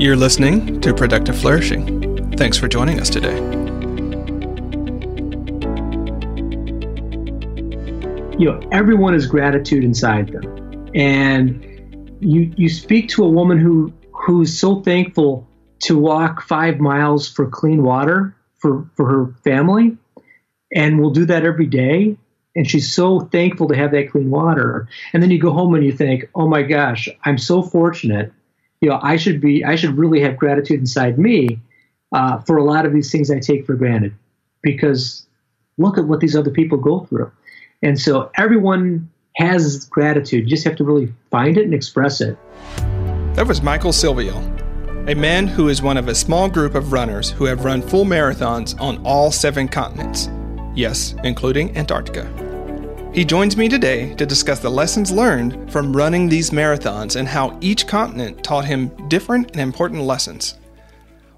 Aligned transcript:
You're 0.00 0.16
listening 0.16 0.80
to 0.80 0.94
Productive 0.94 1.38
Flourishing. 1.38 2.32
Thanks 2.38 2.56
for 2.56 2.68
joining 2.68 3.00
us 3.00 3.10
today. 3.10 3.36
You 8.38 8.46
know, 8.46 8.66
everyone 8.72 9.12
has 9.12 9.26
gratitude 9.26 9.84
inside 9.84 10.28
them. 10.28 10.90
And 10.94 12.16
you 12.18 12.50
you 12.56 12.70
speak 12.70 13.10
to 13.10 13.24
a 13.24 13.28
woman 13.28 13.58
who 13.58 13.92
who's 14.12 14.58
so 14.58 14.80
thankful 14.80 15.46
to 15.80 15.98
walk 15.98 16.40
five 16.40 16.80
miles 16.80 17.28
for 17.28 17.44
clean 17.44 17.82
water 17.82 18.34
for, 18.56 18.88
for 18.96 19.06
her 19.06 19.34
family 19.44 19.98
and 20.74 20.98
will 20.98 21.10
do 21.10 21.26
that 21.26 21.44
every 21.44 21.66
day. 21.66 22.16
And 22.56 22.66
she's 22.66 22.90
so 22.90 23.20
thankful 23.20 23.68
to 23.68 23.76
have 23.76 23.90
that 23.90 24.12
clean 24.12 24.30
water. 24.30 24.88
And 25.12 25.22
then 25.22 25.30
you 25.30 25.38
go 25.38 25.52
home 25.52 25.74
and 25.74 25.84
you 25.84 25.92
think, 25.92 26.30
oh 26.34 26.48
my 26.48 26.62
gosh, 26.62 27.06
I'm 27.22 27.36
so 27.36 27.60
fortunate 27.60 28.32
you 28.80 28.88
know, 28.88 28.98
I 29.02 29.16
should 29.16 29.40
be, 29.40 29.64
I 29.64 29.76
should 29.76 29.96
really 29.96 30.20
have 30.20 30.36
gratitude 30.36 30.80
inside 30.80 31.18
me 31.18 31.60
uh, 32.12 32.40
for 32.40 32.56
a 32.56 32.64
lot 32.64 32.86
of 32.86 32.92
these 32.92 33.10
things 33.10 33.30
I 33.30 33.38
take 33.38 33.66
for 33.66 33.74
granted, 33.74 34.14
because 34.62 35.26
look 35.78 35.98
at 35.98 36.04
what 36.04 36.20
these 36.20 36.34
other 36.34 36.50
people 36.50 36.78
go 36.78 37.00
through, 37.00 37.30
and 37.82 38.00
so 38.00 38.30
everyone 38.36 39.10
has 39.36 39.84
gratitude. 39.86 40.44
You 40.44 40.50
just 40.50 40.64
have 40.64 40.76
to 40.76 40.84
really 40.84 41.12
find 41.30 41.56
it 41.56 41.64
and 41.64 41.74
express 41.74 42.20
it. 42.20 42.36
That 43.34 43.46
was 43.46 43.62
Michael 43.62 43.92
Silvio, 43.92 44.36
a 45.06 45.14
man 45.14 45.46
who 45.46 45.68
is 45.68 45.80
one 45.82 45.96
of 45.96 46.08
a 46.08 46.14
small 46.14 46.48
group 46.48 46.74
of 46.74 46.92
runners 46.92 47.30
who 47.30 47.44
have 47.44 47.64
run 47.64 47.80
full 47.80 48.04
marathons 48.04 48.78
on 48.80 49.00
all 49.04 49.30
seven 49.30 49.68
continents. 49.68 50.28
Yes, 50.74 51.14
including 51.24 51.76
Antarctica. 51.76 52.49
He 53.12 53.24
joins 53.24 53.56
me 53.56 53.68
today 53.68 54.14
to 54.14 54.24
discuss 54.24 54.60
the 54.60 54.70
lessons 54.70 55.10
learned 55.10 55.72
from 55.72 55.96
running 55.96 56.28
these 56.28 56.50
marathons 56.50 57.16
and 57.16 57.26
how 57.26 57.58
each 57.60 57.88
continent 57.88 58.44
taught 58.44 58.66
him 58.66 58.86
different 59.08 59.50
and 59.50 59.60
important 59.60 60.02
lessons. 60.02 60.56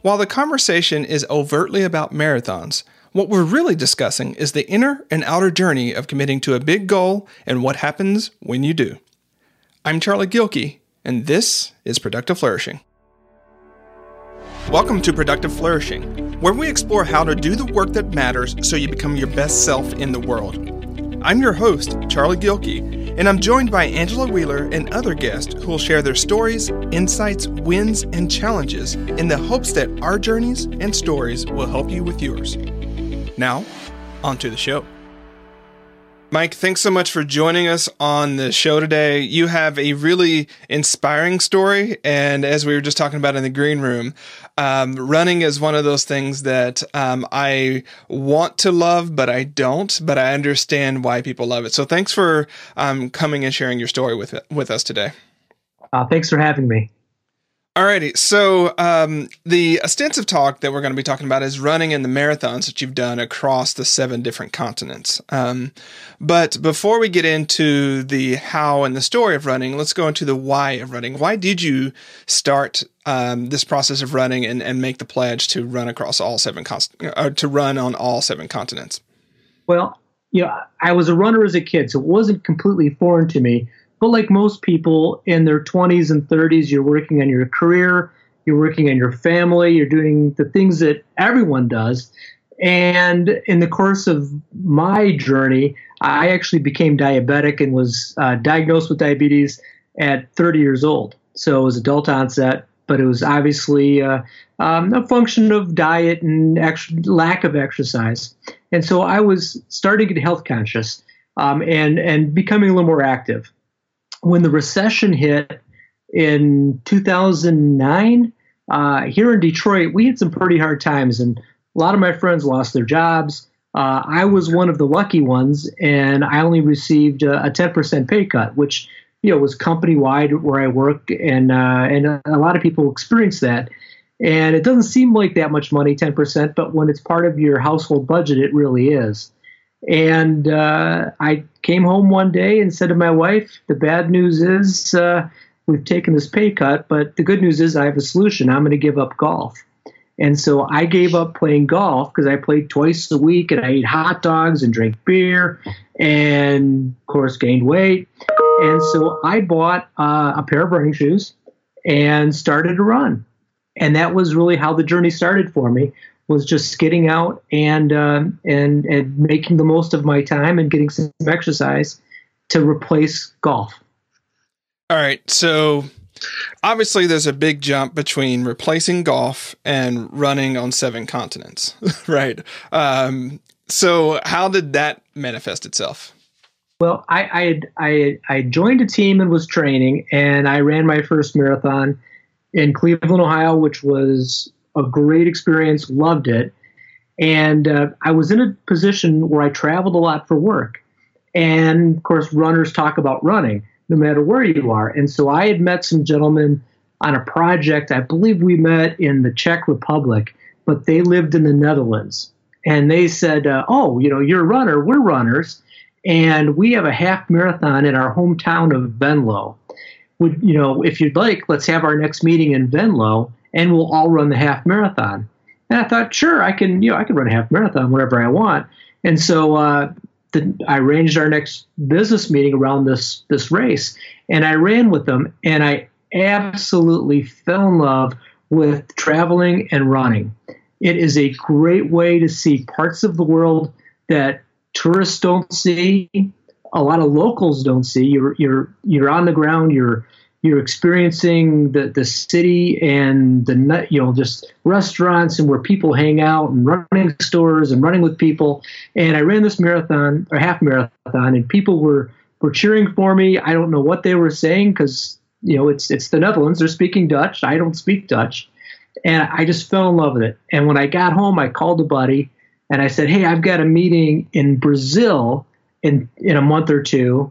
While 0.03 0.19
the 0.19 0.27
conversation 0.27 1.06
is 1.06 1.25
overtly 1.31 1.83
about 1.83 2.12
marathons, 2.12 2.83
what 3.12 3.31
we're 3.31 3.42
really 3.42 3.75
discussing 3.75 4.34
is 4.34 4.53
the 4.53 4.69
inner 4.69 5.06
and 5.11 5.25
outer 5.25 5.51
journey 5.51 5.95
of 5.95 6.09
committing 6.09 6.41
to 6.42 6.55
a 6.55 6.61
big 6.61 6.89
goal 6.89 7.27
and 7.47 7.62
what 7.62 7.77
happens 7.77 8.33
when 8.41 8.62
you 8.62 8.75
do. 8.75 8.98
I'm 9.83 9.98
Charlie 9.98 10.27
Gilkey, 10.27 10.81
and 11.07 11.25
this 11.25 11.73
is 11.86 11.98
Productive 11.98 12.39
Flourishing. 12.39 12.81
Welcome 14.70 15.01
to 15.01 15.12
Productive 15.14 15.55
Flourishing, 15.55 16.39
where 16.42 16.53
we 16.53 16.69
explore 16.69 17.05
how 17.05 17.25
to 17.25 17.34
do 17.34 17.57
the 17.57 17.73
work 17.73 17.95
that 17.95 18.12
matters 18.12 18.57
so 18.61 18.77
you 18.77 18.89
become 18.89 19.17
your 19.17 19.29
best 19.29 19.64
self 19.64 19.95
in 19.95 20.12
the 20.12 20.20
world. 20.20 20.81
I'm 21.25 21.41
your 21.41 21.53
host, 21.53 21.97
Charlie 22.09 22.37
Gilkey, 22.37 23.17
and 23.17 23.28
I'm 23.28 23.39
joined 23.39 23.70
by 23.70 23.84
Angela 23.84 24.27
Wheeler 24.27 24.69
and 24.73 24.92
other 24.92 25.15
guests 25.15 25.55
who 25.55 25.69
will 25.69 25.79
share 25.79 26.03
their 26.03 26.17
stories, 26.17 26.70
insights, 26.91 27.47
wins, 27.47 28.03
and 28.03 28.29
challenges 28.29 28.97
in 28.97 29.29
the 29.29 29.39
hopes 29.39 29.73
that 29.75 29.89
our 30.03 30.19
journeys 30.19 30.64
and 30.64 30.95
stories 30.95 31.47
will 31.47 31.67
help 31.69 31.91
you 31.91 32.03
with 32.03 32.20
yours. 32.20 32.56
Now, 33.37 33.64
on 34.25 34.37
to 34.39 34.51
the 34.51 34.56
show. 34.56 34.84
Mike, 36.33 36.55
thanks 36.55 36.80
so 36.80 36.91
much 36.91 37.11
for 37.11 37.25
joining 37.25 37.69
us 37.69 37.91
on 38.00 38.36
the 38.36 38.52
show 38.52 38.80
today. 38.80 39.20
You 39.20 39.48
have 39.48 39.78
a 39.78 39.92
really 39.92 40.48
inspiring 40.70 41.41
story. 41.41 41.98
And 42.05 42.47
as 42.47 42.64
we 42.64 42.72
were 42.72 42.80
just 42.80 42.97
talking 42.97 43.19
about 43.19 43.36
in 43.36 43.42
the 43.42 43.50
green 43.50 43.80
room, 43.80 44.14
um, 44.56 44.94
running 44.94 45.42
is 45.42 45.61
one 45.61 45.74
of 45.74 45.84
those 45.84 46.06
things 46.06 46.44
that 46.44 46.83
um, 46.94 47.27
I 47.30 47.83
want 48.08 48.56
to 48.58 48.72
love, 48.72 49.14
but 49.14 49.28
I 49.28 49.44
don't, 49.44 50.00
but 50.02 50.16
I 50.16 50.33
understand 50.33 51.05
why 51.05 51.20
people 51.20 51.47
love 51.47 51.66
it. 51.66 51.74
So 51.74 51.84
thanks 51.84 52.12
for 52.12 52.48
um, 52.78 53.11
coming 53.11 53.44
and 53.44 53.52
sharing 53.52 53.78
your 53.78 53.89
story 53.89 54.14
with, 54.14 54.34
with 54.50 54.70
us 54.70 54.83
today. 54.83 55.12
Uh, 55.92 56.06
thanks 56.06 56.30
for 56.30 56.39
having 56.39 56.67
me. 56.67 56.89
Alrighty, 57.75 58.15
so 58.19 58.75
um, 58.77 59.28
the 59.47 59.81
extensive 59.83 60.27
talk 60.27 60.61
that 60.61 60.75
we're 60.75 60.83
going 60.83 60.92
to 60.92 60.97
be 60.97 61.03
talking 61.03 61.25
about 61.25 61.42
is 61.42 61.59
running 61.59 61.92
in 61.92 62.03
the 62.03 62.09
marathons 62.09 62.67
that 62.67 62.83
you've 62.83 62.95
done 62.95 63.19
across 63.19 63.73
the 63.73 63.87
seven 63.87 64.20
different 64.20 64.53
continents. 64.53 65.23
Um, 65.30 65.73
but 66.20 66.61
before 66.61 67.01
we 67.01 67.08
get 67.08 67.24
into 67.24 68.02
the 68.02 68.35
how 68.35 68.85
and 68.85 68.95
the 68.95 69.01
story 69.01 69.36
of 69.36 69.46
running, 69.46 69.79
let's 69.79 69.95
go 69.95 70.07
into 70.07 70.27
the 70.27 70.36
why 70.36 70.73
of 70.73 70.92
running. 70.92 71.19
Why 71.19 71.36
did 71.36 71.63
you 71.63 71.92
start 72.27 72.85
um, 73.07 73.48
this 73.48 73.64
process 73.64 74.02
of 74.02 74.13
running 74.13 74.45
and, 74.45 74.63
and 74.63 74.83
make 74.83 74.98
the 74.98 75.07
pledge 75.07 75.48
to 75.48 75.64
run 75.64 75.89
across 75.89 76.20
all 76.20 76.36
seven 76.36 76.64
con- 76.64 76.80
uh, 77.01 77.30
to 77.30 77.48
run 77.48 77.79
on 77.79 77.95
all 77.95 78.20
seven 78.20 78.48
continents? 78.48 79.01
Well, 79.67 79.98
you 80.30 80.42
know, 80.42 80.55
I 80.83 80.92
was 80.92 81.08
a 81.08 81.14
runner 81.14 81.42
as 81.42 81.55
a 81.55 81.61
kid, 81.63 81.91
so 81.91 82.01
it 82.01 82.05
wasn't 82.05 82.45
completely 82.45 82.91
foreign 82.91 83.29
to 83.29 83.41
me 83.41 83.67
but 84.02 84.08
like 84.08 84.30
most 84.30 84.63
people 84.63 85.23
in 85.27 85.45
their 85.45 85.63
20s 85.63 86.11
and 86.11 86.27
30s, 86.27 86.73
you're 86.73 86.83
working 86.83 87.23
on 87.23 87.29
your 87.29 87.46
career, 87.46 88.11
you're 88.45 88.58
working 88.58 88.90
on 88.90 88.96
your 88.96 89.13
family, 89.13 89.70
you're 89.70 89.86
doing 89.89 90.33
the 90.33 90.45
things 90.45 90.80
that 90.80 91.05
everyone 91.18 91.68
does. 91.68 92.11
And 92.61 93.40
in 93.46 93.61
the 93.61 93.68
course 93.68 94.08
of 94.08 94.29
my 94.64 95.17
journey, 95.17 95.77
I 96.01 96.30
actually 96.30 96.58
became 96.58 96.98
diabetic 96.98 97.61
and 97.61 97.73
was 97.73 98.13
uh, 98.17 98.35
diagnosed 98.35 98.89
with 98.89 98.98
diabetes 98.98 99.61
at 100.01 100.29
30 100.33 100.58
years 100.58 100.83
old. 100.83 101.14
So 101.34 101.61
it 101.61 101.64
was 101.64 101.77
adult 101.77 102.08
onset, 102.08 102.67
but 102.89 103.01
it 103.01 103.07
was 103.07 103.23
obviously 103.23 104.02
uh, 104.02 104.23
um, 104.58 104.92
a 104.92 105.07
function 105.07 105.52
of 105.52 105.77
diet 105.77 106.23
and 106.23 106.58
ex- 106.58 106.90
lack 107.05 107.45
of 107.45 107.55
exercise. 107.55 108.34
And 108.73 108.84
so 108.84 109.02
I 109.02 109.20
was 109.20 109.63
starting 109.69 110.08
to 110.08 110.14
get 110.14 110.20
health 110.24 110.42
conscious 110.42 111.05
um, 111.36 111.63
and 111.63 112.01
and 112.01 112.34
becoming 112.34 112.69
a 112.69 112.73
little 112.74 112.86
more 112.86 113.02
active 113.02 113.52
when 114.22 114.42
the 114.42 114.50
recession 114.50 115.12
hit 115.12 115.60
in 116.12 116.80
2009, 116.84 118.33
uh, 118.70 119.02
here 119.02 119.34
in 119.34 119.40
Detroit, 119.40 119.92
we 119.92 120.06
had 120.06 120.18
some 120.18 120.30
pretty 120.30 120.58
hard 120.58 120.80
times, 120.80 121.20
and 121.20 121.38
a 121.38 121.78
lot 121.78 121.94
of 121.94 122.00
my 122.00 122.12
friends 122.12 122.44
lost 122.44 122.72
their 122.72 122.84
jobs. 122.84 123.48
Uh, 123.74 124.02
I 124.06 124.24
was 124.24 124.52
one 124.52 124.68
of 124.68 124.78
the 124.78 124.86
lucky 124.86 125.20
ones, 125.20 125.68
and 125.80 126.24
I 126.24 126.40
only 126.40 126.60
received 126.60 127.22
a, 127.22 127.46
a 127.46 127.50
10% 127.50 128.08
pay 128.08 128.25
cut, 128.25 128.56
which 128.56 128.88
you 129.22 129.31
know 129.31 129.38
was 129.38 129.55
company 129.55 129.96
wide 129.96 130.32
where 130.43 130.60
I 130.60 130.69
work, 130.69 131.10
and 131.10 131.50
uh, 131.50 131.87
and 131.90 132.06
a 132.25 132.38
lot 132.38 132.56
of 132.56 132.62
people 132.62 132.90
experience 132.90 133.40
that. 133.40 133.69
And 134.20 134.54
it 134.54 134.62
doesn't 134.62 134.84
seem 134.84 135.12
like 135.12 135.34
that 135.34 135.50
much 135.50 135.72
money, 135.72 135.96
10%, 135.96 136.54
but 136.54 136.72
when 136.72 136.88
it's 136.88 137.00
part 137.00 137.26
of 137.26 137.40
your 137.40 137.58
household 137.58 138.06
budget, 138.06 138.38
it 138.38 138.54
really 138.54 138.90
is. 138.90 139.32
And 139.88 140.47
uh, 140.49 141.11
I 141.19 141.44
came 141.62 141.82
home 141.82 142.09
one 142.09 142.31
day 142.31 142.61
and 142.61 142.73
said 142.73 142.88
to 142.91 142.94
my 142.94 143.11
wife, 143.11 143.61
The 143.67 143.75
bad 143.75 144.11
news 144.11 144.43
is 144.43 144.94
uh, 144.94 145.29
we've 145.67 145.85
taken 145.85 146.15
this 146.15 146.29
pay 146.29 146.53
cut, 146.53 146.88
but 146.88 147.17
the 147.17 147.23
good 147.23 147.43
news 147.43 147.61
is 147.61 147.75
I 147.75 147.87
have 147.87 147.97
a 147.97 148.00
solution. 148.00 148.49
I'm 148.49 148.62
going 148.62 148.70
to 148.70 148.76
give 148.76 148.99
up 148.99 149.17
golf. 149.17 149.59
And 150.19 150.38
so 150.38 150.69
I 150.70 150.85
gave 150.85 151.15
up 151.15 151.35
playing 151.35 151.67
golf 151.67 152.12
because 152.12 152.29
I 152.29 152.37
played 152.37 152.70
twice 152.70 153.11
a 153.11 153.19
week 153.19 153.50
and 153.50 153.65
I 153.65 153.70
ate 153.70 153.85
hot 153.85 154.23
dogs 154.23 154.62
and 154.62 154.73
drank 154.73 154.97
beer 155.05 155.61
and, 155.99 156.94
of 157.00 157.06
course, 157.06 157.37
gained 157.37 157.67
weight. 157.67 158.09
And 158.61 158.81
so 158.82 159.19
I 159.25 159.41
bought 159.41 159.88
uh, 159.99 160.35
a 160.37 160.44
pair 160.47 160.62
of 160.62 160.70
running 160.70 160.93
shoes 160.93 161.35
and 161.85 162.35
started 162.35 162.76
to 162.76 162.82
run. 162.82 163.25
And 163.75 163.97
that 163.97 164.14
was 164.14 164.35
really 164.35 164.56
how 164.56 164.75
the 164.75 164.85
journey 164.85 165.11
started 165.11 165.53
for 165.53 165.70
me 165.70 165.93
was 166.28 166.44
just 166.44 166.78
getting 166.78 167.08
out 167.08 167.43
and 167.52 167.93
uh, 167.93 168.25
and 168.44 168.84
and 168.84 169.19
making 169.19 169.56
the 169.56 169.64
most 169.64 169.94
of 169.94 170.05
my 170.05 170.22
time 170.22 170.58
and 170.58 170.70
getting 170.70 170.90
some 170.90 171.10
exercise 171.26 172.00
to 172.50 172.66
replace 172.66 173.32
golf. 173.40 173.72
All 174.90 174.96
right, 174.96 175.28
so 175.28 175.84
obviously 176.62 177.06
there's 177.06 177.26
a 177.26 177.32
big 177.32 177.60
jump 177.60 177.94
between 177.94 178.44
replacing 178.44 179.05
golf 179.05 179.55
and 179.64 180.08
running 180.12 180.56
on 180.56 180.72
seven 180.72 181.06
continents, 181.06 181.75
right? 182.08 182.40
Um, 182.70 183.40
so 183.69 184.20
how 184.25 184.49
did 184.49 184.75
that 184.75 185.02
manifest 185.14 185.64
itself? 185.66 186.12
Well, 186.81 187.04
I 187.08 187.22
I, 187.22 187.60
I 187.78 188.19
I 188.28 188.43
joined 188.43 188.81
a 188.81 188.87
team 188.87 189.20
and 189.20 189.31
was 189.31 189.46
training, 189.46 190.06
and 190.12 190.49
I 190.49 190.60
ran 190.60 190.87
my 190.87 191.02
first 191.02 191.37
marathon 191.37 191.99
in 192.52 192.72
Cleveland, 192.72 193.22
Ohio, 193.22 193.56
which 193.56 193.82
was 193.82 194.52
a 194.76 194.82
great 194.82 195.26
experience, 195.26 195.90
loved 195.90 196.28
it. 196.28 196.54
And 197.19 197.69
uh, 197.69 197.88
I 198.02 198.10
was 198.10 198.30
in 198.30 198.40
a 198.40 198.56
position 198.66 199.28
where 199.28 199.42
I 199.42 199.50
traveled 199.50 199.94
a 199.94 199.98
lot 199.98 200.26
for 200.26 200.38
work. 200.38 200.82
And 201.34 201.96
of 201.96 202.02
course, 202.02 202.32
runners 202.32 202.72
talk 202.72 202.98
about 202.98 203.24
running 203.24 203.62
no 203.88 203.96
matter 203.96 204.22
where 204.22 204.42
you 204.42 204.70
are. 204.70 204.88
And 204.88 205.10
so 205.10 205.28
I 205.28 205.48
had 205.48 205.60
met 205.60 205.84
some 205.84 206.04
gentlemen 206.04 206.62
on 207.02 207.14
a 207.14 207.20
project. 207.20 207.90
I 207.90 208.00
believe 208.00 208.42
we 208.42 208.56
met 208.56 208.98
in 208.98 209.22
the 209.22 209.32
Czech 209.32 209.69
Republic, 209.69 210.34
but 210.64 210.86
they 210.86 211.02
lived 211.02 211.34
in 211.34 211.42
the 211.42 211.52
Netherlands. 211.52 212.32
And 212.64 212.90
they 212.90 213.08
said, 213.08 213.46
uh, 213.46 213.64
Oh, 213.68 213.98
you 213.98 214.08
know, 214.08 214.20
you're 214.20 214.40
a 214.40 214.44
runner, 214.44 214.82
we're 214.82 215.00
runners. 215.00 215.60
And 216.04 216.56
we 216.56 216.72
have 216.72 216.84
a 216.84 216.92
half 216.92 217.28
marathon 217.28 217.84
in 217.84 217.94
our 217.94 218.14
hometown 218.14 218.75
of 218.75 218.92
Venlo. 218.92 219.56
Would, 220.18 220.40
you 220.42 220.54
know, 220.54 220.82
if 220.82 221.00
you'd 221.00 221.16
like, 221.16 221.48
let's 221.48 221.66
have 221.66 221.84
our 221.84 221.96
next 221.96 222.25
meeting 222.25 222.52
in 222.52 222.68
Venlo 222.68 223.32
and 223.54 223.72
we'll 223.72 223.93
all 223.93 224.10
run 224.10 224.28
the 224.28 224.37
half 224.37 224.64
marathon. 224.66 225.28
And 225.70 225.81
I 225.81 225.88
thought, 225.88 226.14
sure, 226.14 226.43
I 226.43 226.52
can, 226.52 226.82
you 226.82 226.90
know, 226.90 226.96
I 226.96 227.04
can 227.04 227.16
run 227.16 227.28
a 227.28 227.32
half 227.32 227.50
marathon 227.50 227.90
whenever 227.90 228.22
I 228.22 228.28
want. 228.28 228.66
And 229.04 229.20
so 229.20 229.56
uh, 229.56 229.93
the, 230.32 230.54
I 230.69 230.78
arranged 230.78 231.16
our 231.16 231.28
next 231.28 231.66
business 231.88 232.31
meeting 232.31 232.54
around 232.54 232.84
this 232.84 233.22
this 233.28 233.50
race, 233.50 233.96
and 234.28 234.44
I 234.44 234.54
ran 234.54 234.90
with 234.90 235.06
them, 235.06 235.34
and 235.44 235.64
I 235.64 235.88
absolutely 236.12 237.22
fell 237.22 237.69
in 237.69 237.78
love 237.78 238.14
with 238.50 238.94
traveling 238.96 239.69
and 239.72 239.90
running. 239.90 240.34
It 240.81 240.96
is 240.96 241.16
a 241.16 241.31
great 241.31 241.90
way 241.90 242.19
to 242.19 242.28
see 242.28 242.64
parts 242.64 243.02
of 243.02 243.16
the 243.16 243.22
world 243.22 243.72
that 244.08 244.43
tourists 244.75 245.20
don't 245.20 245.52
see, 245.52 246.10
a 246.72 246.82
lot 246.82 247.00
of 247.00 247.12
locals 247.12 247.62
don't 247.62 247.84
see. 247.84 248.06
You're 248.06 248.34
you're 248.38 248.75
you're 248.84 249.10
on 249.10 249.26
the 249.26 249.32
ground. 249.32 249.72
You're 249.72 250.06
you're 250.42 250.58
experiencing 250.58 251.70
the, 251.70 251.86
the 251.88 252.04
city 252.04 252.80
and 252.82 253.46
the 253.46 253.86
you 253.90 254.02
know 254.02 254.12
just 254.12 254.52
restaurants 254.64 255.38
and 255.38 255.48
where 255.48 255.60
people 255.60 255.94
hang 255.94 256.20
out 256.20 256.50
and 256.50 256.66
running 256.66 257.14
stores 257.20 257.70
and 257.70 257.82
running 257.82 258.02
with 258.02 258.18
people. 258.18 258.62
And 258.96 259.16
I 259.16 259.20
ran 259.20 259.42
this 259.42 259.60
marathon 259.60 260.26
or 260.30 260.38
half 260.38 260.60
marathon, 260.60 260.90
and 261.34 261.48
people 261.48 261.78
were 261.78 262.10
were 262.40 262.50
cheering 262.50 262.92
for 262.92 263.14
me. 263.14 263.38
I 263.38 263.52
don't 263.52 263.70
know 263.70 263.80
what 263.80 264.02
they 264.02 264.16
were 264.16 264.30
saying 264.30 264.72
because 264.72 265.18
you 265.42 265.56
know 265.56 265.68
it's 265.68 265.90
it's 265.90 266.08
the 266.08 266.18
Netherlands. 266.18 266.58
They're 266.58 266.68
speaking 266.68 267.06
Dutch. 267.06 267.44
I 267.44 267.56
don't 267.56 267.74
speak 267.74 268.08
Dutch, 268.08 268.50
and 269.04 269.28
I 269.32 269.44
just 269.44 269.70
fell 269.70 269.88
in 269.88 269.96
love 269.96 270.14
with 270.14 270.24
it. 270.24 270.38
And 270.50 270.66
when 270.66 270.76
I 270.76 270.88
got 270.88 271.12
home, 271.12 271.38
I 271.38 271.48
called 271.48 271.80
a 271.80 271.84
buddy 271.84 272.30
and 272.68 272.82
I 272.82 272.88
said, 272.88 273.08
"Hey, 273.08 273.24
I've 273.24 273.42
got 273.42 273.60
a 273.60 273.64
meeting 273.64 274.28
in 274.32 274.56
Brazil 274.56 275.46
in 275.84 276.08
in 276.16 276.36
a 276.36 276.42
month 276.42 276.68
or 276.68 276.82
two." 276.82 277.30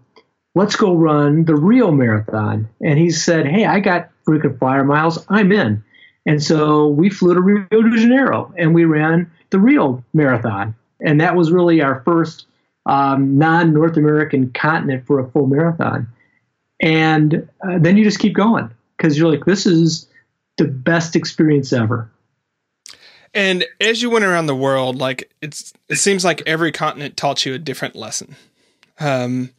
Let's 0.56 0.76
go 0.76 0.94
run 0.94 1.46
the 1.46 1.56
Rio 1.56 1.92
Marathon. 1.92 2.68
And 2.82 3.00
he 3.00 3.10
said, 3.10 3.46
hey, 3.48 3.66
I 3.66 3.80
got 3.80 4.10
frequent 4.24 4.60
flyer 4.60 4.84
miles. 4.84 5.24
I'm 5.30 5.52
in. 5.52 5.84
And 6.26 6.42
so 6.42 6.88
we 6.88 7.10
flew 7.10 7.34
to 7.34 7.42
Rio 7.42 7.66
de 7.70 7.98
Janeiro 7.98 8.54
and 8.58 8.76
we 8.76 8.86
ran 8.86 9.32
the 9.50 9.60
Rio 9.60 10.04
Marathon. 10.14 10.76
And 11.00 11.20
that 11.22 11.36
was 11.36 11.52
really 11.52 11.82
our 11.82 12.02
first 12.04 12.46
um, 12.86 13.38
non 13.38 13.74
North 13.74 13.98
American 13.98 14.52
continent 14.52 15.06
for 15.06 15.20
a 15.20 15.30
full 15.32 15.48
marathon. 15.48 16.08
And 16.82 17.48
uh, 17.64 17.80
then 17.80 17.98
you 17.98 18.04
just 18.04 18.20
keep 18.20 18.34
going 18.34 18.70
because 18.98 19.18
you're 19.18 19.32
like, 19.32 19.46
this 19.46 19.66
is 19.66 20.08
the 20.58 20.66
best 20.66 21.16
experience 21.16 21.74
ever. 21.74 22.10
And 23.34 23.66
as 23.80 24.02
you 24.02 24.10
went 24.10 24.26
around 24.26 24.48
the 24.48 24.56
world, 24.56 24.98
like 24.98 25.32
it's, 25.42 25.74
it 25.90 25.96
seems 25.96 26.26
like 26.26 26.44
every 26.46 26.72
continent 26.72 27.18
taught 27.18 27.46
you 27.46 27.54
a 27.54 27.60
different 27.60 27.96
lesson. 27.96 28.36
Um, 29.00 29.52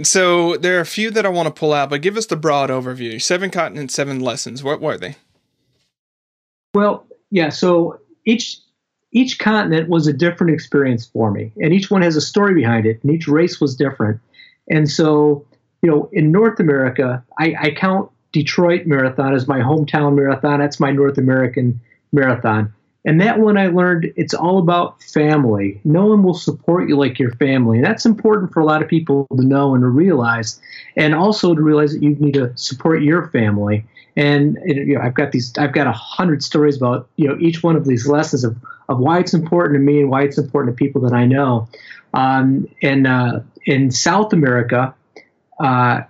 and 0.00 0.06
so 0.06 0.56
there 0.56 0.78
are 0.78 0.80
a 0.80 0.86
few 0.86 1.10
that 1.10 1.26
I 1.26 1.28
want 1.28 1.46
to 1.48 1.52
pull 1.52 1.74
out, 1.74 1.90
but 1.90 2.00
give 2.00 2.16
us 2.16 2.24
the 2.24 2.34
broad 2.34 2.70
overview. 2.70 3.20
Seven 3.20 3.50
continents, 3.50 3.92
seven 3.92 4.18
lessons. 4.18 4.64
What 4.64 4.80
were 4.80 4.96
they? 4.96 5.16
Well, 6.72 7.04
yeah. 7.30 7.50
So 7.50 8.00
each 8.24 8.60
each 9.12 9.38
continent 9.38 9.90
was 9.90 10.06
a 10.06 10.14
different 10.14 10.54
experience 10.54 11.04
for 11.04 11.30
me, 11.30 11.52
and 11.60 11.74
each 11.74 11.90
one 11.90 12.00
has 12.00 12.16
a 12.16 12.22
story 12.22 12.54
behind 12.54 12.86
it, 12.86 12.98
and 13.02 13.12
each 13.12 13.28
race 13.28 13.60
was 13.60 13.76
different. 13.76 14.18
And 14.70 14.90
so, 14.90 15.44
you 15.82 15.90
know, 15.90 16.08
in 16.14 16.32
North 16.32 16.60
America, 16.60 17.22
I, 17.38 17.54
I 17.60 17.70
count 17.72 18.10
Detroit 18.32 18.86
Marathon 18.86 19.34
as 19.34 19.46
my 19.46 19.58
hometown 19.58 20.14
marathon. 20.14 20.60
That's 20.60 20.80
my 20.80 20.92
North 20.92 21.18
American 21.18 21.78
marathon. 22.10 22.72
And 23.04 23.20
that 23.20 23.38
one 23.38 23.56
I 23.56 23.68
learned 23.68 24.12
it's 24.16 24.34
all 24.34 24.58
about 24.58 25.02
family. 25.02 25.80
No 25.84 26.06
one 26.06 26.22
will 26.22 26.34
support 26.34 26.88
you 26.88 26.96
like 26.96 27.18
your 27.18 27.32
family. 27.32 27.78
And 27.78 27.86
that's 27.86 28.04
important 28.04 28.52
for 28.52 28.60
a 28.60 28.64
lot 28.64 28.82
of 28.82 28.88
people 28.88 29.26
to 29.34 29.42
know 29.42 29.74
and 29.74 29.82
to 29.82 29.88
realize. 29.88 30.60
And 30.96 31.14
also 31.14 31.54
to 31.54 31.62
realize 31.62 31.94
that 31.94 32.02
you 32.02 32.10
need 32.16 32.34
to 32.34 32.56
support 32.56 33.02
your 33.02 33.28
family. 33.28 33.84
And 34.16 34.58
you 34.64 34.94
know, 34.94 35.00
I've 35.00 35.14
got 35.14 35.32
these 35.32 35.56
I've 35.56 35.72
got 35.72 35.86
a 35.86 35.92
hundred 35.92 36.42
stories 36.42 36.76
about, 36.76 37.08
you 37.16 37.26
know, 37.26 37.38
each 37.40 37.62
one 37.62 37.76
of 37.76 37.86
these 37.86 38.06
lessons 38.06 38.44
of, 38.44 38.56
of 38.88 38.98
why 38.98 39.18
it's 39.18 39.32
important 39.32 39.76
to 39.76 39.80
me 39.80 40.00
and 40.00 40.10
why 40.10 40.22
it's 40.22 40.36
important 40.36 40.76
to 40.76 40.84
people 40.84 41.00
that 41.02 41.14
I 41.14 41.24
know. 41.24 41.68
Um, 42.12 42.68
and 42.82 43.06
uh, 43.06 43.40
in 43.64 43.90
South 43.90 44.32
America, 44.32 44.94
uh, 45.58 46.02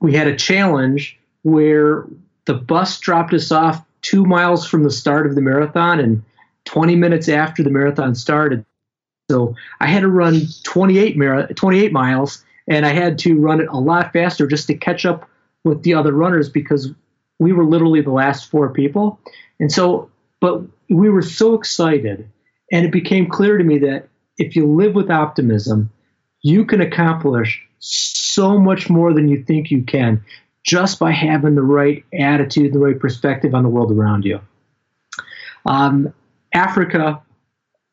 we 0.00 0.14
had 0.14 0.26
a 0.28 0.36
challenge 0.36 1.18
where 1.42 2.06
the 2.44 2.54
bus 2.54 2.98
dropped 3.00 3.34
us 3.34 3.50
off 3.50 3.83
two 4.04 4.24
miles 4.24 4.68
from 4.68 4.84
the 4.84 4.90
start 4.90 5.26
of 5.26 5.34
the 5.34 5.40
marathon 5.40 5.98
and 5.98 6.22
20 6.66 6.94
minutes 6.94 7.28
after 7.28 7.62
the 7.62 7.70
marathon 7.70 8.14
started. 8.14 8.64
So 9.30 9.56
I 9.80 9.86
had 9.88 10.00
to 10.00 10.08
run 10.08 10.42
28, 10.62 11.16
mar- 11.16 11.46
28 11.48 11.90
miles, 11.90 12.44
and 12.68 12.84
I 12.84 12.90
had 12.90 13.18
to 13.20 13.40
run 13.40 13.60
it 13.60 13.68
a 13.68 13.78
lot 13.78 14.12
faster 14.12 14.46
just 14.46 14.66
to 14.68 14.74
catch 14.74 15.06
up 15.06 15.28
with 15.64 15.82
the 15.82 15.94
other 15.94 16.12
runners 16.12 16.48
because 16.48 16.90
we 17.38 17.52
were 17.52 17.64
literally 17.64 18.02
the 18.02 18.12
last 18.12 18.50
four 18.50 18.68
people. 18.70 19.18
And 19.58 19.72
so, 19.72 20.10
but 20.40 20.62
we 20.90 21.08
were 21.08 21.22
so 21.22 21.54
excited, 21.54 22.30
and 22.70 22.84
it 22.84 22.92
became 22.92 23.28
clear 23.28 23.56
to 23.56 23.64
me 23.64 23.78
that 23.78 24.08
if 24.36 24.54
you 24.54 24.70
live 24.70 24.94
with 24.94 25.10
optimism, 25.10 25.90
you 26.42 26.66
can 26.66 26.82
accomplish 26.82 27.66
so 27.78 28.58
much 28.58 28.90
more 28.90 29.14
than 29.14 29.28
you 29.28 29.42
think 29.42 29.70
you 29.70 29.82
can 29.82 30.22
just 30.64 30.98
by 30.98 31.12
having 31.12 31.54
the 31.54 31.62
right 31.62 32.04
attitude, 32.18 32.72
the 32.72 32.78
right 32.78 32.98
perspective 32.98 33.54
on 33.54 33.62
the 33.62 33.68
world 33.68 33.92
around 33.92 34.24
you. 34.24 34.40
Um, 35.66 36.12
Africa 36.52 37.22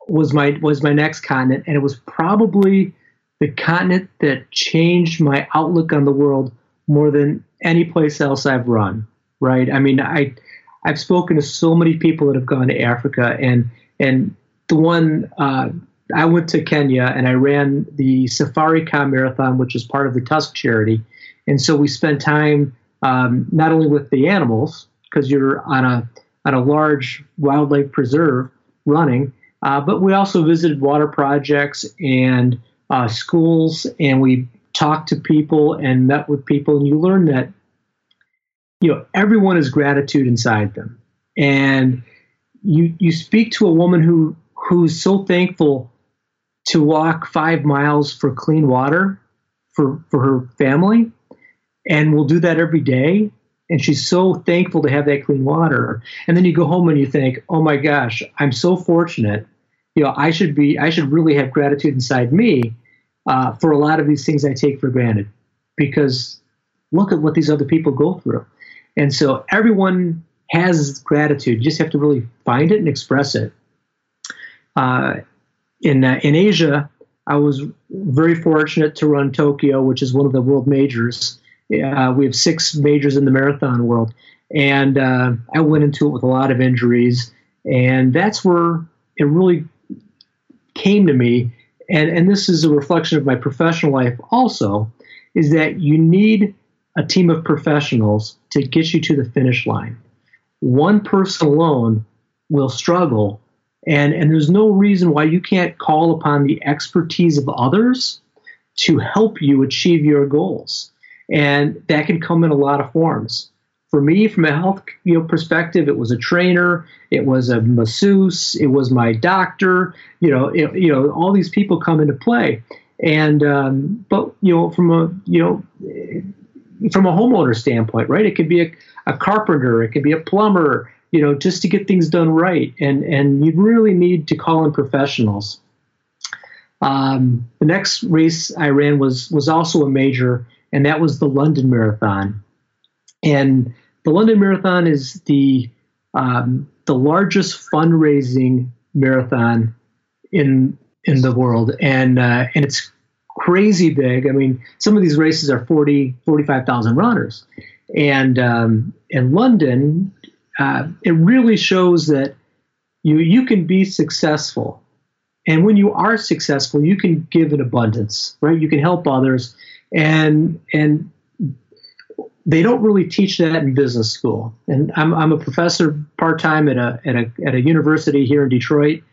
was 0.08 0.34
my 0.34 0.58
was 0.62 0.82
my 0.82 0.94
next 0.94 1.22
continent, 1.22 1.66
and 1.68 1.76
it 1.76 1.80
was 1.80 1.98
probably 2.08 2.94
the 3.40 3.50
continent 3.50 4.10
that 4.20 4.50
changed 4.52 5.22
my 5.22 5.48
outlook 5.54 5.94
on 5.94 6.06
the 6.06 6.12
world 6.12 6.52
more 6.88 7.12
than 7.12 7.44
any 7.64 7.86
place 7.86 8.22
else 8.22 8.46
I've 8.46 8.68
run. 8.68 9.08
Right? 9.40 9.72
I 9.72 9.80
mean, 9.80 10.00
I 10.00 10.34
I've 10.86 11.00
spoken 11.00 11.36
to 11.36 11.42
so 11.42 11.76
many 11.76 11.98
people 11.98 12.28
that 12.28 12.36
have 12.36 12.46
gone 12.46 12.68
to 12.68 12.82
Africa, 12.82 13.38
and 13.40 13.70
and 14.00 14.36
the 14.68 14.76
one 14.76 15.32
uh, 15.38 15.70
I 16.16 16.26
went 16.26 16.50
to 16.50 16.62
Kenya 16.64 17.14
and 17.16 17.28
I 17.28 17.34
ran 17.34 17.86
the 17.94 18.26
Safaricom 18.26 19.12
Marathon, 19.12 19.58
which 19.58 19.76
is 19.76 19.84
part 19.84 20.08
of 20.08 20.14
the 20.14 20.22
Tusk 20.22 20.56
charity, 20.56 21.02
and 21.48 21.62
so 21.62 21.76
we 21.76 21.88
spent 21.88 22.22
time 22.22 22.76
um, 23.02 23.48
not 23.52 23.72
only 23.72 23.88
with 23.88 24.10
the 24.10 24.28
animals, 24.28 24.88
because 25.04 25.30
you're 25.30 25.62
on 25.62 25.86
a 25.86 26.10
on 26.46 26.54
a 26.54 26.64
large 26.64 27.24
wildlife 27.38 27.92
preserve 27.92 28.50
running, 28.86 29.34
uh, 29.62 29.80
but 29.82 30.02
we 30.02 30.14
also 30.14 30.44
visited 30.44 30.82
water 30.82 31.08
projects 31.08 31.86
and 32.00 32.60
uh, 32.90 33.08
schools, 33.08 33.86
and 34.00 34.22
we 34.22 34.48
talked 34.74 35.10
to 35.10 35.16
people 35.16 35.74
and 35.74 36.08
met 36.08 36.28
with 36.28 36.46
people, 36.46 36.78
and 36.78 36.88
you 36.88 37.00
learn 37.00 37.26
that 37.26 37.50
you 38.80 38.92
know 38.92 39.06
everyone 39.14 39.56
has 39.56 39.70
gratitude 39.70 40.28
inside 40.28 40.74
them, 40.76 41.02
and 41.38 42.04
you 42.64 42.96
you 43.00 43.12
speak 43.12 43.52
to 43.54 43.68
a 43.68 43.74
woman 43.74 44.02
who 44.04 44.36
who's 44.54 45.02
so 45.02 45.26
thankful 45.26 45.92
to 46.68 46.84
walk 46.84 47.26
five 47.28 47.64
miles 47.64 48.14
for 48.14 48.32
clean 48.32 48.68
water 48.68 49.20
for 49.74 50.04
for 50.10 50.22
her 50.22 50.50
family 50.58 51.12
and 51.88 52.14
we'll 52.14 52.26
do 52.26 52.40
that 52.40 52.60
every 52.60 52.82
day. 52.82 53.32
And 53.70 53.82
she's 53.82 54.06
so 54.06 54.36
thankful 54.36 54.82
to 54.82 54.90
have 54.90 55.06
that 55.06 55.26
clean 55.26 55.46
water. 55.46 56.04
And 56.28 56.36
then 56.36 56.44
you 56.44 56.54
go 56.54 56.66
home 56.66 56.90
and 56.90 57.00
you 57.00 57.06
think, 57.06 57.44
oh 57.48 57.62
my 57.62 57.78
gosh, 57.78 58.22
I'm 58.38 58.52
so 58.52 58.76
fortunate. 58.76 59.48
You 59.96 60.04
know, 60.04 60.14
I 60.16 60.32
should 60.32 60.56
be, 60.56 60.78
I 60.78 60.90
should 60.90 61.12
really 61.12 61.36
have 61.36 61.52
gratitude 61.52 61.94
inside 61.94 62.34
me 62.34 62.74
uh, 63.28 63.54
for 63.54 63.72
a 63.72 63.78
lot 63.78 64.00
of 64.00 64.08
these 64.08 64.26
things 64.26 64.44
I 64.44 64.54
take 64.54 64.80
for 64.80 64.90
granted 64.90 65.30
because 65.78 66.42
look 66.92 67.12
at 67.12 67.22
what 67.22 67.34
these 67.34 67.50
other 67.50 67.66
people 67.66 67.94
go 67.94 68.16
through. 68.16 68.46
And 68.98 69.14
so 69.14 69.46
everyone 69.50 70.26
has 70.50 71.00
gratitude. 71.00 71.60
You 71.60 71.64
just 71.64 71.80
have 71.80 71.92
to 71.92 71.98
really 71.98 72.28
find 72.46 72.72
it 72.72 72.80
and 72.80 72.88
express 72.88 73.36
it. 73.36 73.54
Uh, 74.76 75.16
in 75.82 76.04
uh, 76.04 76.20
in 76.24 76.36
Asia, 76.36 76.90
I 77.28 77.36
was 77.36 77.64
very 77.90 78.36
fortunate 78.36 78.96
to 78.98 79.08
run 79.08 79.32
Tokyo, 79.32 79.82
which 79.82 80.02
is 80.02 80.14
one 80.14 80.26
of 80.26 80.32
the 80.32 80.42
world 80.42 80.68
majors, 80.68 81.40
uh, 81.80 82.14
we 82.16 82.26
have 82.26 82.36
six 82.36 82.76
majors 82.76 83.16
in 83.16 83.26
the 83.26 83.32
marathon 83.32 83.86
world, 83.86 84.14
and 84.54 84.98
uh, 84.98 85.34
I 85.54 85.62
went 85.62 85.84
into 85.84 86.08
it 86.08 86.12
with 86.12 86.24
a 86.24 86.28
lot 86.28 86.52
of 86.52 86.60
injuries, 86.60 87.34
and 87.66 88.14
that's 88.14 88.44
where 88.44 88.86
it 89.18 89.26
really 89.26 89.66
came 90.74 91.08
to 91.08 91.14
me. 91.14 91.52
And 91.90 92.10
and 92.10 92.30
this 92.30 92.50
is 92.50 92.64
a 92.64 92.70
reflection 92.70 93.18
of 93.18 93.26
my 93.26 93.36
professional 93.36 93.94
life 93.94 94.20
also, 94.32 94.92
is 95.34 95.52
that 95.52 95.80
you 95.80 95.98
need 95.98 96.56
a 96.98 97.04
team 97.04 97.30
of 97.30 97.44
professionals 97.46 98.38
to 98.52 98.62
get 98.64 98.94
you 98.94 99.00
to 99.02 99.16
the 99.16 99.30
finish 99.30 99.66
line. 99.66 99.98
One 100.60 101.02
person 101.02 101.48
alone 101.48 102.06
will 102.50 102.70
struggle, 102.70 103.40
and 103.88 104.14
and 104.14 104.30
there's 104.30 104.50
no 104.50 104.70
reason 104.70 105.14
why 105.14 105.24
you 105.24 105.40
can't 105.40 105.78
call 105.78 106.14
upon 106.14 106.44
the 106.44 106.62
expertise 106.66 107.38
of 107.38 107.48
others 107.48 108.20
to 108.78 108.98
help 108.98 109.42
you 109.42 109.64
achieve 109.64 110.04
your 110.04 110.26
goals 110.26 110.91
and 111.32 111.82
that 111.88 112.06
can 112.06 112.20
come 112.20 112.44
in 112.44 112.52
a 112.52 112.56
lot 112.56 112.82
of 112.82 112.92
forms. 112.92 113.50
For 113.90 114.02
me, 114.02 114.28
from 114.28 114.46
a 114.46 114.52
health 114.54 114.84
you 115.04 115.16
know, 115.16 115.26
perspective, 115.26 115.90
it 115.90 115.98
was 115.98 116.12
a 116.12 116.18
trainer, 116.18 116.86
it 117.10 117.26
was 117.26 117.50
a 117.50 117.60
masseuse, 117.60 118.56
it 118.56 118.68
was 118.68 118.90
my 118.90 119.12
doctor. 119.12 119.94
You 120.20 120.32
know, 120.32 120.48
it, 120.48 120.76
you 120.76 120.92
know, 120.92 121.12
all 121.12 121.34
these 121.34 121.50
people 121.50 121.80
come 121.80 122.00
into 122.00 122.14
play. 122.14 122.64
And 123.02 123.44
um, 123.44 124.06
but 124.10 124.32
you 124.42 124.54
know, 124.54 124.70
from 124.70 124.92
a 124.92 125.12
you 125.26 125.42
know, 125.42 125.64
from 126.92 127.06
a 127.06 127.12
homeowner 127.12 127.56
standpoint, 127.56 128.10
right? 128.10 128.26
It 128.26 128.36
could 128.36 128.48
be 128.48 128.62
a, 128.62 128.72
a 129.08 129.18
carpenter, 129.18 129.84
it 129.84 129.90
could 129.90 130.04
be 130.04 130.12
a 130.12 130.20
plumber, 130.20 130.92
you 131.12 131.22
know, 131.22 131.34
just 131.34 131.62
to 131.64 131.68
get 131.68 131.88
things 131.88 132.10
done 132.10 132.30
right. 132.30 132.74
And 132.80 133.04
and 133.04 133.46
you 133.46 133.54
really 133.56 133.94
need 133.94 134.28
to 134.30 134.36
call 134.36 134.66
in 134.66 134.72
professionals. 134.72 135.60
Um, 136.82 137.50
the 137.60 137.66
next 137.66 138.04
race 138.04 138.56
I 138.56 138.70
ran 138.70 139.00
was 139.00 139.30
was 139.32 139.50
also 139.50 139.86
a 139.86 139.90
major, 139.90 140.46
and 140.72 140.86
that 140.86 141.00
was 141.00 141.20
the 141.20 141.28
London 141.28 141.70
Marathon. 141.70 142.44
And 143.24 143.74
the 144.04 144.12
London 144.12 144.40
Marathon 144.40 144.88
is 144.88 145.22
the 145.26 145.70
um, 146.14 146.70
the 146.86 146.96
largest 146.96 147.70
fundraising 147.72 148.70
marathon 148.94 149.76
in 150.32 150.78
in 151.04 151.22
the 151.22 151.32
world, 151.32 151.72
and 151.80 152.20
uh, 152.20 152.46
and 152.54 152.66
it's 152.66 152.92
crazy 153.38 153.94
big. 153.94 154.28
I 154.28 154.32
mean, 154.32 154.62
some 154.80 154.96
of 154.96 155.04
these 155.04 155.18
races 155.18 155.50
are 155.50 155.66
40, 155.66 156.16
45,000 156.26 156.96
runners, 156.96 157.46
and 157.96 158.38
um, 158.38 158.94
in 159.10 159.32
London, 159.32 160.14
uh, 160.60 160.88
it 161.04 161.12
really 161.12 161.58
shows 161.58 162.08
that 162.08 162.36
you 163.04 163.18
you 163.20 163.46
can 163.46 163.66
be 163.66 163.86
successful, 163.86 164.82
and 165.48 165.66
when 165.66 165.78
you 165.78 165.94
are 165.94 166.18
successful, 166.18 166.84
you 166.84 166.98
can 166.98 167.28
give 167.32 167.54
in 167.54 167.62
abundance, 167.62 168.38
right? 168.42 168.60
You 168.60 168.70
can 168.70 168.80
help 168.80 169.08
others, 169.08 169.56
and 169.94 170.60
and 170.74 171.10
they 172.46 172.64
don't 172.64 172.82
really 172.82 173.06
teach 173.06 173.38
that 173.38 173.58
in 173.58 173.74
business 173.74 174.12
school. 174.12 174.54
And 174.68 174.92
I'm, 174.96 175.14
I'm 175.14 175.32
a 175.32 175.38
professor 175.38 176.04
part 176.18 176.40
time 176.40 176.68
at 176.68 176.78
a, 176.78 177.00
at 177.06 177.16
a 177.16 177.32
at 177.46 177.56
a 177.56 177.62
university 177.62 178.26
here 178.26 178.44
in 178.44 178.50
Detroit, 178.50 179.04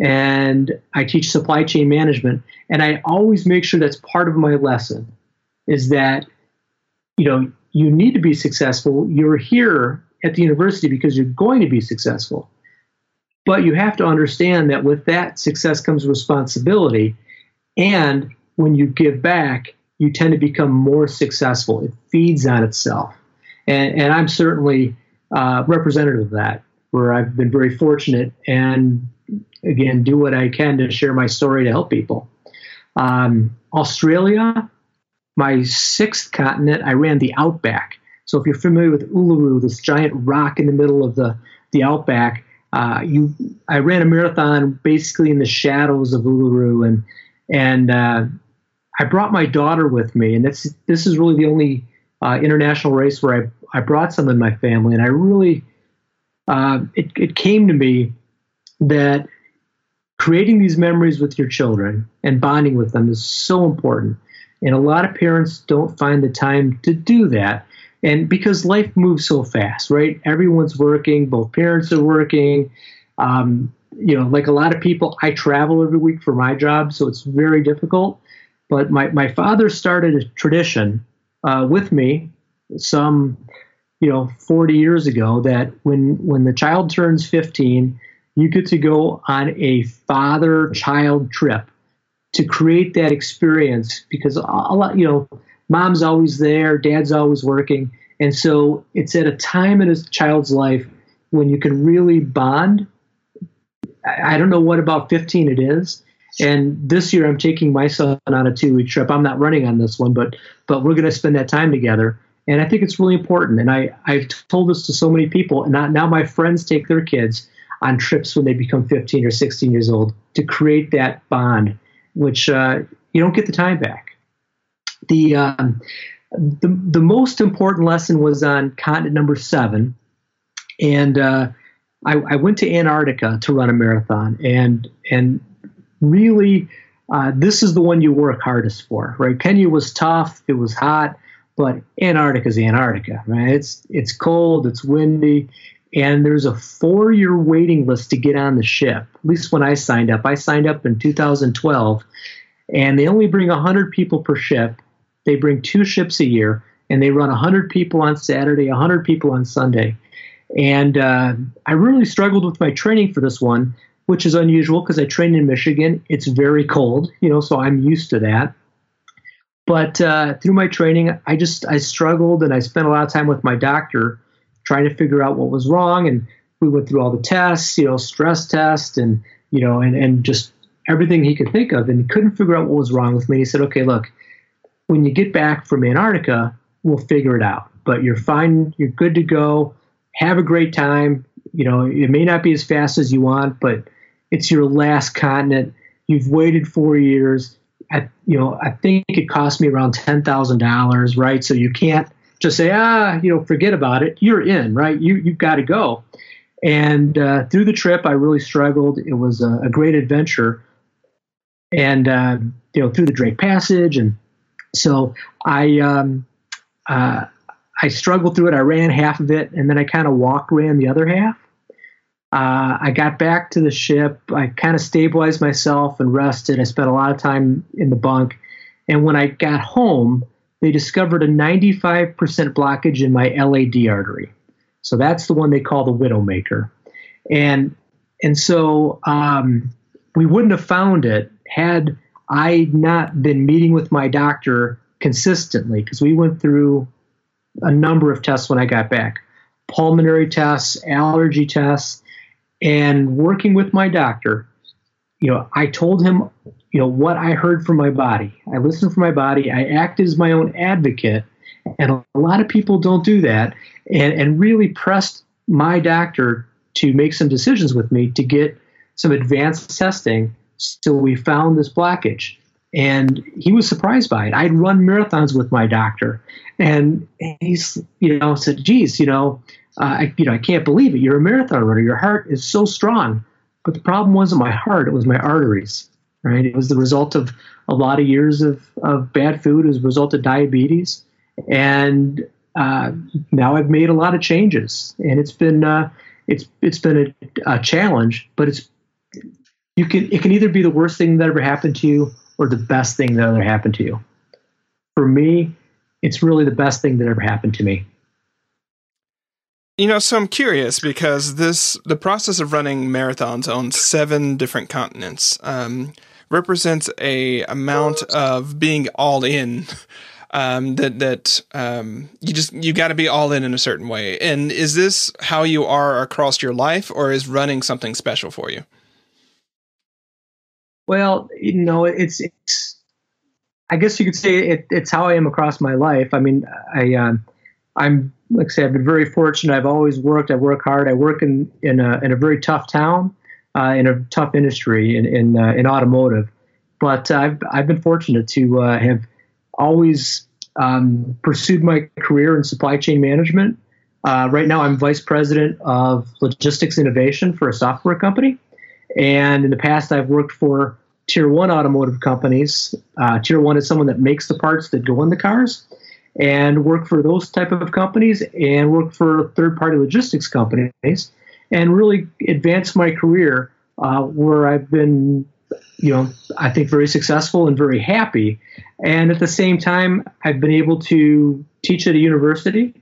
and 0.00 0.72
I 0.94 1.04
teach 1.04 1.30
supply 1.30 1.64
chain 1.64 1.88
management. 1.88 2.42
And 2.70 2.82
I 2.82 3.02
always 3.04 3.46
make 3.46 3.64
sure 3.64 3.80
that's 3.80 4.00
part 4.10 4.28
of 4.28 4.36
my 4.36 4.54
lesson 4.54 5.10
is 5.66 5.88
that 5.88 6.26
you 7.16 7.28
know 7.28 7.50
you 7.72 7.90
need 7.90 8.14
to 8.14 8.20
be 8.20 8.34
successful. 8.34 9.08
You're 9.10 9.36
here 9.36 10.02
at 10.24 10.34
the 10.34 10.42
university 10.42 10.88
because 10.88 11.16
you're 11.16 11.26
going 11.26 11.60
to 11.60 11.68
be 11.68 11.80
successful. 11.80 12.50
But 13.44 13.64
you 13.64 13.74
have 13.74 13.96
to 13.98 14.04
understand 14.04 14.70
that 14.70 14.82
with 14.82 15.04
that 15.04 15.38
success 15.38 15.80
comes 15.80 16.06
responsibility. 16.06 17.14
And 17.76 18.34
when 18.56 18.74
you 18.74 18.86
give 18.86 19.22
back, 19.22 19.74
you 19.98 20.12
tend 20.12 20.32
to 20.32 20.38
become 20.38 20.70
more 20.70 21.08
successful. 21.08 21.84
It 21.84 21.92
feeds 22.10 22.46
on 22.46 22.62
itself. 22.64 23.14
And, 23.66 24.00
and 24.00 24.12
I'm 24.12 24.28
certainly 24.28 24.94
uh, 25.34 25.64
representative 25.66 26.20
of 26.20 26.30
that, 26.30 26.62
where 26.90 27.12
I've 27.12 27.36
been 27.36 27.50
very 27.50 27.76
fortunate 27.76 28.32
and, 28.46 29.08
again, 29.64 30.02
do 30.02 30.16
what 30.16 30.34
I 30.34 30.48
can 30.48 30.78
to 30.78 30.90
share 30.90 31.12
my 31.12 31.26
story 31.26 31.64
to 31.64 31.70
help 31.70 31.90
people. 31.90 32.28
Um, 32.94 33.56
Australia, 33.72 34.70
my 35.36 35.62
sixth 35.64 36.32
continent, 36.32 36.82
I 36.84 36.92
ran 36.92 37.18
the 37.18 37.34
Outback. 37.36 37.98
So 38.24 38.40
if 38.40 38.46
you're 38.46 38.54
familiar 38.54 38.90
with 38.90 39.12
Uluru, 39.12 39.60
this 39.60 39.80
giant 39.80 40.12
rock 40.14 40.58
in 40.58 40.66
the 40.66 40.72
middle 40.72 41.04
of 41.04 41.14
the, 41.14 41.36
the 41.72 41.82
Outback, 41.82 42.44
uh, 42.72 43.00
you 43.04 43.34
I 43.68 43.78
ran 43.78 44.02
a 44.02 44.04
marathon 44.04 44.78
basically 44.82 45.30
in 45.30 45.38
the 45.38 45.46
shadows 45.46 46.12
of 46.12 46.22
Uluru 46.22 46.86
and 46.86 47.04
and 47.48 47.90
uh, 47.90 48.24
I 48.98 49.04
brought 49.04 49.32
my 49.32 49.46
daughter 49.46 49.86
with 49.88 50.14
me, 50.14 50.34
and 50.34 50.44
this 50.44 50.74
this 50.86 51.06
is 51.06 51.18
really 51.18 51.36
the 51.36 51.46
only 51.46 51.84
uh, 52.22 52.38
international 52.42 52.94
race 52.94 53.22
where 53.22 53.52
I 53.72 53.78
I 53.78 53.80
brought 53.80 54.12
some 54.12 54.28
in 54.28 54.38
my 54.38 54.54
family, 54.56 54.94
and 54.94 55.02
I 55.02 55.08
really 55.08 55.64
uh, 56.48 56.80
it 56.94 57.10
it 57.16 57.36
came 57.36 57.68
to 57.68 57.74
me 57.74 58.12
that 58.80 59.28
creating 60.18 60.58
these 60.60 60.78
memories 60.78 61.20
with 61.20 61.38
your 61.38 61.48
children 61.48 62.08
and 62.22 62.40
bonding 62.40 62.74
with 62.76 62.92
them 62.92 63.10
is 63.10 63.24
so 63.24 63.64
important, 63.64 64.16
and 64.62 64.74
a 64.74 64.78
lot 64.78 65.04
of 65.04 65.14
parents 65.14 65.58
don't 65.66 65.98
find 65.98 66.22
the 66.22 66.30
time 66.30 66.78
to 66.82 66.94
do 66.94 67.28
that, 67.28 67.66
and 68.02 68.28
because 68.28 68.64
life 68.64 68.90
moves 68.96 69.26
so 69.26 69.44
fast, 69.44 69.90
right? 69.90 70.20
Everyone's 70.24 70.78
working, 70.78 71.26
both 71.26 71.52
parents 71.52 71.92
are 71.92 72.02
working. 72.02 72.70
Um, 73.18 73.72
you 73.98 74.14
know, 74.18 74.28
like 74.28 74.46
a 74.46 74.52
lot 74.52 74.74
of 74.74 74.80
people, 74.82 75.16
I 75.22 75.30
travel 75.30 75.82
every 75.82 75.96
week 75.98 76.22
for 76.22 76.34
my 76.34 76.54
job, 76.54 76.92
so 76.92 77.08
it's 77.08 77.22
very 77.22 77.62
difficult. 77.62 78.20
But 78.68 78.90
my, 78.90 79.08
my 79.08 79.28
father 79.28 79.68
started 79.68 80.14
a 80.14 80.24
tradition 80.24 81.04
uh, 81.44 81.66
with 81.68 81.92
me 81.92 82.30
some, 82.76 83.36
you 84.00 84.08
know, 84.08 84.28
40 84.38 84.74
years 84.74 85.06
ago 85.06 85.40
that 85.42 85.72
when 85.82 86.16
when 86.26 86.44
the 86.44 86.52
child 86.52 86.90
turns 86.90 87.28
15, 87.28 87.98
you 88.34 88.48
get 88.48 88.66
to 88.66 88.78
go 88.78 89.22
on 89.28 89.54
a 89.60 89.84
father-child 89.84 91.30
trip 91.30 91.70
to 92.34 92.44
create 92.44 92.94
that 92.94 93.12
experience 93.12 94.04
because 94.10 94.36
a 94.36 94.42
lot, 94.42 94.98
you 94.98 95.06
know, 95.06 95.28
mom's 95.68 96.02
always 96.02 96.38
there, 96.38 96.76
dad's 96.76 97.12
always 97.12 97.42
working, 97.42 97.90
and 98.20 98.34
so 98.34 98.84
it's 98.94 99.14
at 99.14 99.26
a 99.26 99.36
time 99.36 99.80
in 99.80 99.90
a 99.90 99.96
child's 99.96 100.50
life 100.52 100.86
when 101.30 101.48
you 101.48 101.58
can 101.58 101.84
really 101.84 102.20
bond. 102.20 102.86
I 104.04 104.38
don't 104.38 104.50
know 104.50 104.60
what 104.60 104.78
about 104.78 105.08
15 105.08 105.50
it 105.50 105.58
is, 105.58 106.02
and 106.40 106.76
this 106.88 107.12
year, 107.12 107.26
I'm 107.26 107.38
taking 107.38 107.72
my 107.72 107.86
son 107.86 108.20
on 108.26 108.46
a 108.46 108.54
two 108.54 108.74
week 108.74 108.88
trip. 108.88 109.10
I'm 109.10 109.22
not 109.22 109.38
running 109.38 109.66
on 109.66 109.78
this 109.78 109.98
one, 109.98 110.12
but 110.12 110.36
but 110.66 110.84
we're 110.84 110.94
going 110.94 111.04
to 111.04 111.10
spend 111.10 111.36
that 111.36 111.48
time 111.48 111.70
together. 111.70 112.18
And 112.48 112.60
I 112.60 112.68
think 112.68 112.82
it's 112.82 113.00
really 113.00 113.14
important. 113.14 113.60
And 113.60 113.70
I 113.70 113.94
I've 114.06 114.28
told 114.48 114.68
this 114.68 114.86
to 114.86 114.92
so 114.92 115.10
many 115.10 115.28
people, 115.28 115.64
and 115.64 115.72
now 115.72 116.06
my 116.06 116.24
friends 116.24 116.64
take 116.64 116.88
their 116.88 117.04
kids 117.04 117.48
on 117.82 117.98
trips 117.98 118.36
when 118.36 118.44
they 118.44 118.54
become 118.54 118.86
15 118.88 119.24
or 119.24 119.30
16 119.30 119.70
years 119.70 119.90
old 119.90 120.14
to 120.34 120.42
create 120.42 120.90
that 120.92 121.26
bond, 121.28 121.78
which 122.14 122.48
uh, 122.48 122.80
you 123.12 123.22
don't 123.22 123.34
get 123.34 123.46
the 123.46 123.52
time 123.52 123.78
back. 123.78 124.12
The 125.08 125.36
um, 125.36 125.80
the 126.32 126.68
the 126.68 127.00
most 127.00 127.40
important 127.40 127.86
lesson 127.86 128.20
was 128.20 128.42
on 128.42 128.72
continent 128.72 129.14
number 129.14 129.36
seven, 129.36 129.94
and 130.80 131.18
uh, 131.18 131.48
I, 132.04 132.14
I 132.28 132.36
went 132.36 132.58
to 132.58 132.74
Antarctica 132.74 133.38
to 133.42 133.52
run 133.54 133.70
a 133.70 133.72
marathon, 133.72 134.38
and 134.44 134.86
and 135.10 135.40
really, 136.10 136.68
uh, 137.12 137.32
this 137.34 137.62
is 137.62 137.74
the 137.74 137.80
one 137.80 138.00
you 138.00 138.12
work 138.12 138.40
hardest 138.40 138.88
for, 138.88 139.14
right? 139.18 139.38
Kenya 139.38 139.68
was 139.68 139.92
tough, 139.92 140.42
it 140.48 140.54
was 140.54 140.74
hot, 140.74 141.18
but 141.56 141.76
Antarctica 142.00 142.48
is 142.48 142.58
Antarctica, 142.58 143.24
right? 143.26 143.48
It's 143.48 143.86
it's 143.88 144.12
cold, 144.12 144.66
it's 144.66 144.84
windy, 144.84 145.48
and 145.94 146.24
there's 146.24 146.44
a 146.44 146.54
four-year 146.54 147.36
waiting 147.36 147.86
list 147.86 148.10
to 148.10 148.16
get 148.16 148.36
on 148.36 148.56
the 148.56 148.62
ship. 148.62 149.06
At 149.14 149.24
least 149.24 149.52
when 149.52 149.62
I 149.62 149.74
signed 149.74 150.10
up, 150.10 150.26
I 150.26 150.34
signed 150.34 150.66
up 150.66 150.84
in 150.84 150.98
2012, 150.98 152.04
and 152.74 152.98
they 152.98 153.08
only 153.08 153.26
bring 153.26 153.48
100 153.48 153.92
people 153.92 154.22
per 154.22 154.36
ship. 154.36 154.76
They 155.24 155.36
bring 155.36 155.62
two 155.62 155.84
ships 155.84 156.20
a 156.20 156.26
year, 156.26 156.62
and 156.90 157.02
they 157.02 157.10
run 157.10 157.30
100 157.30 157.70
people 157.70 158.02
on 158.02 158.16
Saturday, 158.16 158.68
100 158.68 159.04
people 159.04 159.32
on 159.32 159.44
Sunday. 159.44 159.96
And 160.56 160.96
uh, 160.96 161.34
I 161.64 161.72
really 161.72 162.04
struggled 162.04 162.44
with 162.44 162.60
my 162.60 162.70
training 162.70 163.12
for 163.12 163.20
this 163.20 163.40
one 163.40 163.74
which 164.06 164.26
is 164.26 164.34
unusual 164.34 164.80
because 164.80 164.98
I 164.98 165.04
trained 165.04 165.36
in 165.36 165.46
Michigan. 165.46 166.04
It's 166.08 166.26
very 166.26 166.64
cold, 166.64 167.10
you 167.20 167.28
know, 167.28 167.40
so 167.40 167.60
I'm 167.60 167.82
used 167.82 168.10
to 168.10 168.20
that. 168.20 168.54
But 169.66 170.00
uh, 170.00 170.34
through 170.34 170.54
my 170.54 170.68
training, 170.68 171.18
I 171.26 171.36
just 171.36 171.66
I 171.66 171.78
struggled 171.78 172.42
and 172.42 172.54
I 172.54 172.60
spent 172.60 172.86
a 172.86 172.90
lot 172.90 173.04
of 173.04 173.12
time 173.12 173.26
with 173.26 173.42
my 173.42 173.56
doctor 173.56 174.20
trying 174.64 174.88
to 174.88 174.94
figure 174.94 175.22
out 175.22 175.36
what 175.36 175.50
was 175.50 175.68
wrong. 175.68 176.06
And 176.06 176.26
we 176.60 176.68
went 176.68 176.88
through 176.88 177.02
all 177.02 177.10
the 177.10 177.22
tests, 177.22 177.76
you 177.76 177.84
know, 177.84 177.96
stress 177.96 178.46
test 178.46 178.96
and 178.96 179.22
you 179.50 179.60
know, 179.60 179.80
and 179.80 179.96
and 179.96 180.24
just 180.24 180.52
everything 180.88 181.24
he 181.24 181.34
could 181.34 181.50
think 181.50 181.72
of, 181.72 181.88
and 181.88 182.00
he 182.00 182.06
couldn't 182.06 182.36
figure 182.36 182.56
out 182.56 182.68
what 182.68 182.78
was 182.78 182.92
wrong 182.92 183.14
with 183.14 183.28
me. 183.28 183.38
He 183.38 183.44
said, 183.44 183.60
"Okay, 183.62 183.82
look, 183.82 184.10
when 184.86 185.04
you 185.04 185.12
get 185.12 185.32
back 185.32 185.66
from 185.66 185.84
Antarctica, 185.84 186.56
we'll 186.82 186.98
figure 186.98 187.36
it 187.36 187.42
out. 187.42 187.70
But 187.84 188.02
you're 188.02 188.16
fine. 188.16 188.74
You're 188.78 188.88
good 188.88 189.14
to 189.16 189.22
go. 189.22 189.74
Have 190.14 190.38
a 190.38 190.42
great 190.42 190.72
time. 190.72 191.24
You 191.52 191.64
know, 191.64 191.82
it 191.82 192.10
may 192.10 192.24
not 192.24 192.42
be 192.42 192.52
as 192.52 192.64
fast 192.64 192.98
as 192.98 193.12
you 193.12 193.20
want, 193.20 193.60
but 193.60 193.88
it's 194.36 194.50
your 194.50 194.66
last 194.66 195.10
continent. 195.10 195.72
You've 196.06 196.28
waited 196.28 196.68
four 196.68 196.96
years. 196.96 197.56
I, 197.90 198.08
you 198.26 198.38
know, 198.38 198.58
I 198.60 198.70
think 198.70 199.04
it 199.08 199.30
cost 199.30 199.60
me 199.60 199.68
around 199.68 199.94
ten 199.94 200.22
thousand 200.22 200.58
dollars, 200.58 201.16
right? 201.16 201.42
So 201.42 201.54
you 201.54 201.72
can't 201.72 202.06
just 202.38 202.58
say, 202.58 202.70
ah, 202.70 203.18
you 203.22 203.34
know, 203.34 203.44
forget 203.44 203.72
about 203.72 204.02
it. 204.02 204.18
You're 204.20 204.46
in, 204.46 204.74
right? 204.74 205.00
You 205.00 205.16
you've 205.16 205.38
got 205.38 205.56
to 205.56 205.62
go. 205.62 206.04
And 206.62 207.16
uh, 207.16 207.46
through 207.46 207.64
the 207.64 207.72
trip, 207.72 208.04
I 208.04 208.12
really 208.12 208.40
struggled. 208.40 208.98
It 208.98 209.14
was 209.14 209.40
a, 209.40 209.60
a 209.64 209.70
great 209.70 209.94
adventure, 209.94 210.62
and 211.72 212.06
uh, 212.06 212.38
you 212.74 212.82
know, 212.82 212.90
through 212.90 213.06
the 213.06 213.12
Drake 213.12 213.38
Passage, 213.38 213.96
and 213.96 214.16
so 214.74 215.14
I 215.44 215.80
um, 215.80 216.26
uh, 216.88 217.24
I 217.80 217.88
struggled 217.88 218.36
through 218.36 218.48
it. 218.48 218.54
I 218.54 218.60
ran 218.60 218.90
half 218.90 219.20
of 219.20 219.30
it, 219.30 219.52
and 219.52 219.70
then 219.70 219.78
I 219.78 219.84
kind 219.84 220.06
of 220.06 220.14
walk 220.14 220.50
ran 220.50 220.78
the 220.78 220.88
other 220.88 221.06
half. 221.06 221.38
Uh, 222.36 222.76
I 222.82 222.90
got 222.90 223.18
back 223.18 223.52
to 223.52 223.62
the 223.62 223.70
ship. 223.70 224.20
I 224.30 224.48
kind 224.48 224.74
of 224.74 224.82
stabilized 224.82 225.40
myself 225.40 226.00
and 226.00 226.12
rested. 226.12 226.60
I 226.60 226.64
spent 226.64 226.86
a 226.86 226.92
lot 226.92 227.10
of 227.10 227.16
time 227.16 227.64
in 227.72 227.88
the 227.88 227.96
bunk. 227.96 228.36
And 228.86 229.04
when 229.04 229.16
I 229.16 229.28
got 229.28 229.60
home, 229.60 230.22
they 230.60 230.70
discovered 230.70 231.22
a 231.22 231.28
95% 231.28 232.14
blockage 232.52 233.00
in 233.00 233.10
my 233.10 233.28
LAD 233.28 233.88
artery. 233.88 234.30
So 234.82 234.98
that's 234.98 235.28
the 235.28 235.32
one 235.32 235.48
they 235.48 235.60
call 235.60 235.86
the 235.86 235.94
widowmaker. 235.94 236.70
And 237.30 237.74
and 238.22 238.36
so 238.36 238.98
um, 239.04 239.70
we 240.14 240.26
wouldn't 240.26 240.52
have 240.52 240.64
found 240.64 241.06
it 241.06 241.32
had 241.48 241.96
I 242.28 242.68
not 242.70 243.22
been 243.22 243.46
meeting 243.46 243.72
with 243.72 243.90
my 243.90 244.08
doctor 244.08 244.78
consistently 245.00 245.82
because 245.82 246.02
we 246.02 246.12
went 246.12 246.42
through 246.42 246.86
a 247.62 247.72
number 247.72 248.12
of 248.12 248.20
tests 248.20 248.50
when 248.50 248.58
I 248.58 248.66
got 248.66 248.90
back 248.90 249.20
pulmonary 249.68 250.28
tests, 250.28 250.76
allergy 250.86 251.46
tests, 251.46 252.02
and 252.62 253.16
working 253.16 253.54
with 253.54 253.72
my 253.72 253.88
doctor, 253.88 254.48
you 255.20 255.30
know, 255.30 255.48
I 255.54 255.66
told 255.66 256.04
him, 256.04 256.28
you 256.72 256.80
know, 256.80 256.86
what 256.86 257.16
I 257.16 257.32
heard 257.32 257.64
from 257.64 257.76
my 257.76 257.90
body. 257.90 258.32
I 258.52 258.58
listened 258.58 258.92
for 258.92 259.00
my 259.00 259.10
body. 259.10 259.50
I 259.50 259.64
act 259.64 260.00
as 260.00 260.16
my 260.16 260.32
own 260.32 260.54
advocate. 260.56 261.24
And 261.78 261.90
a 261.90 262.18
lot 262.18 262.40
of 262.40 262.48
people 262.48 262.78
don't 262.78 263.04
do 263.04 263.20
that 263.22 263.54
and, 263.92 264.12
and 264.12 264.38
really 264.38 264.68
pressed 264.68 265.24
my 265.48 265.80
doctor 265.80 266.46
to 266.74 266.92
make 266.92 267.14
some 267.14 267.28
decisions 267.28 267.74
with 267.74 267.90
me 267.90 268.10
to 268.10 268.22
get 268.22 268.58
some 268.94 269.12
advanced 269.12 269.76
testing. 269.76 270.34
So 270.58 270.92
we 270.92 271.16
found 271.16 271.58
this 271.58 271.72
blockage, 271.72 272.36
and 272.76 273.24
he 273.38 273.52
was 273.52 273.66
surprised 273.66 274.10
by 274.10 274.26
it. 274.26 274.34
I'd 274.34 274.52
run 274.52 274.80
marathons 274.80 275.34
with 275.34 275.50
my 275.50 275.66
doctor, 275.66 276.22
and 276.58 277.08
he's 277.40 277.78
you 278.00 278.18
know 278.18 278.34
said, 278.34 278.62
"Geez, 278.62 279.00
you 279.00 279.06
know, 279.06 279.42
uh, 279.80 279.84
I, 279.84 280.14
you 280.18 280.26
know, 280.26 280.34
I 280.34 280.38
can't 280.38 280.64
believe 280.64 280.94
it. 280.94 280.98
You're 280.98 281.16
a 281.16 281.20
marathon 281.20 281.64
runner. 281.64 281.80
Your 281.80 281.96
heart 281.96 282.26
is 282.28 282.44
so 282.44 282.66
strong." 282.66 283.24
But 283.64 283.74
the 283.74 283.80
problem 283.80 284.12
wasn't 284.14 284.40
my 284.40 284.52
heart; 284.52 284.86
it 284.86 284.92
was 284.92 285.06
my 285.06 285.16
arteries. 285.16 285.88
Right? 286.22 286.44
It 286.44 286.56
was 286.56 286.68
the 286.68 286.76
result 286.76 287.14
of 287.14 287.32
a 287.68 287.74
lot 287.74 288.00
of 288.00 288.06
years 288.06 288.42
of, 288.42 288.60
of 288.82 289.12
bad 289.12 289.42
food. 289.42 289.64
It 289.64 289.68
was 289.68 289.78
a 289.78 289.82
result 289.82 290.12
of 290.12 290.22
diabetes, 290.22 291.02
and 291.48 292.28
uh, 292.56 292.92
now 293.32 293.56
I've 293.56 293.70
made 293.70 293.88
a 293.88 293.94
lot 293.94 294.14
of 294.14 294.20
changes, 294.20 294.94
and 294.98 295.18
it's 295.18 295.32
been 295.32 295.64
uh, 295.64 295.88
it's 296.26 296.46
it's 296.60 296.78
been 296.78 297.14
a, 297.46 297.54
a, 297.54 297.58
challenge. 297.62 298.28
But 298.36 298.48
it's 298.48 298.68
you 299.76 299.86
can 299.86 300.12
it 300.12 300.20
can 300.20 300.32
either 300.32 300.50
be 300.50 300.62
the 300.62 300.70
worst 300.70 300.98
thing 300.98 301.16
that 301.18 301.28
ever 301.28 301.40
happened 301.40 301.76
to 301.76 301.86
you 301.86 302.12
or 302.38 302.48
the 302.48 302.56
best 302.56 302.96
thing 302.96 303.14
that 303.14 303.28
ever 303.28 303.42
happened 303.42 303.74
to 303.74 303.84
you. 303.84 304.00
For 304.96 305.06
me, 305.06 305.54
it's 306.02 306.22
really 306.22 306.44
the 306.44 306.50
best 306.50 306.82
thing 306.82 306.98
that 306.98 307.08
ever 307.08 307.20
happened 307.20 307.54
to 307.54 307.64
me. 307.64 307.84
You 309.78 309.88
know, 309.88 309.98
so 309.98 310.16
I'm 310.16 310.28
curious 310.28 310.80
because 310.80 311.34
this 311.34 311.76
the 311.84 311.96
process 311.96 312.40
of 312.40 312.52
running 312.52 312.88
marathons 312.88 313.52
on 313.54 313.72
seven 313.72 314.38
different 314.38 314.70
continents 314.70 315.38
um, 315.42 315.92
represents 316.30 316.88
a 316.98 317.42
amount 317.42 318.02
of 318.04 318.58
being 318.58 318.88
all 318.94 319.22
in 319.22 319.66
um, 320.30 320.76
that 320.76 320.98
that 320.98 321.42
um, 321.52 322.08
you 322.20 322.32
just 322.32 322.54
you 322.54 322.72
got 322.72 322.88
to 322.88 322.94
be 322.94 323.06
all 323.06 323.32
in 323.32 323.44
in 323.44 323.52
a 323.52 323.58
certain 323.58 323.88
way. 323.88 324.18
And 324.18 324.50
is 324.50 324.74
this 324.74 325.12
how 325.20 325.42
you 325.42 325.64
are 325.64 326.00
across 326.00 326.40
your 326.40 326.54
life, 326.54 326.90
or 326.90 327.12
is 327.12 327.28
running 327.28 327.60
something 327.60 327.94
special 327.94 328.30
for 328.30 328.50
you? 328.50 328.64
Well, 330.86 331.28
you 331.40 331.54
know, 331.54 331.84
it's 331.84 332.20
it's. 332.20 332.76
I 333.68 333.76
guess 333.76 333.98
you 333.98 334.06
could 334.06 334.14
say 334.14 334.48
it, 334.48 334.66
it's 334.70 334.90
how 334.92 335.06
I 335.06 335.14
am 335.14 335.26
across 335.26 335.60
my 335.60 335.74
life. 335.74 336.14
I 336.14 336.20
mean, 336.20 336.46
I 336.74 336.94
um, 336.94 337.24
I'm 337.74 338.12
like 338.30 338.46
I 338.46 338.50
say, 338.50 338.64
I've 338.64 338.72
been 338.72 338.84
very 338.84 339.04
fortunate. 339.04 339.56
I've 339.56 339.66
always 339.66 339.98
worked. 339.98 340.30
I 340.30 340.36
work 340.36 340.62
hard. 340.62 340.88
I 340.88 340.92
work 340.92 341.22
in 341.22 341.50
in 341.62 341.80
a 341.80 342.00
in 342.00 342.12
a 342.12 342.16
very 342.16 342.40
tough 342.40 342.70
town, 342.70 343.14
uh, 343.56 343.74
in 343.76 343.86
a 343.86 344.00
tough 344.10 344.34
industry 344.34 344.96
in 344.96 345.06
in, 345.06 345.36
uh, 345.38 345.52
in 345.52 345.66
automotive. 345.66 346.30
But 346.80 347.10
I've 347.10 347.40
I've 347.50 347.66
been 347.66 347.82
fortunate 347.82 348.28
to 348.28 348.62
uh, 348.62 348.78
have 348.78 349.02
always 349.54 350.26
um, 350.56 351.18
pursued 351.22 351.62
my 351.62 351.88
career 351.98 352.36
in 352.36 352.44
supply 352.44 352.76
chain 352.76 353.00
management. 353.00 353.58
Uh, 354.04 354.28
right 354.30 354.46
now, 354.46 354.62
I'm 354.62 354.76
vice 354.76 355.00
president 355.00 355.60
of 355.62 356.06
logistics 356.20 356.78
innovation 356.78 357.32
for 357.32 357.48
a 357.48 357.52
software 357.52 357.96
company. 357.96 358.38
And 358.96 359.44
in 359.44 359.50
the 359.50 359.56
past, 359.56 359.92
I've 359.92 360.08
worked 360.08 360.32
for 360.32 360.76
tier 361.06 361.28
one 361.28 361.50
automotive 361.50 362.00
companies. 362.00 362.74
Uh, 362.96 363.18
tier 363.18 363.40
one 363.40 363.56
is 363.56 363.68
someone 363.68 363.86
that 363.86 364.00
makes 364.00 364.28
the 364.28 364.38
parts 364.38 364.70
that 364.70 364.84
go 364.84 365.02
in 365.02 365.10
the 365.10 365.16
cars, 365.16 365.66
and 366.18 366.64
work 366.64 366.86
for 366.86 367.02
those 367.02 367.30
type 367.30 367.52
of 367.52 367.72
companies, 367.72 368.22
and 368.38 368.72
work 368.72 368.92
for 368.94 369.32
third 369.36 369.56
party 369.56 369.76
logistics 369.76 370.28
companies, 370.28 371.10
and 371.50 371.76
really 371.76 372.08
advance 372.26 372.74
my 372.74 372.90
career 372.90 373.52
uh, 373.78 374.02
where 374.02 374.48
I've 374.48 374.70
been 374.70 375.26
you 375.78 375.92
know, 375.92 376.08
I 376.38 376.50
think 376.50 376.68
very 376.68 376.86
successful 376.86 377.48
and 377.48 377.56
very 377.56 377.78
happy. 377.78 378.40
And 378.84 379.10
at 379.10 379.18
the 379.18 379.26
same 379.26 379.58
time, 379.58 380.04
I've 380.24 380.40
been 380.40 380.52
able 380.52 380.80
to 380.80 381.44
teach 381.62 381.86
at 381.86 381.94
a 381.94 381.98
university 381.98 382.74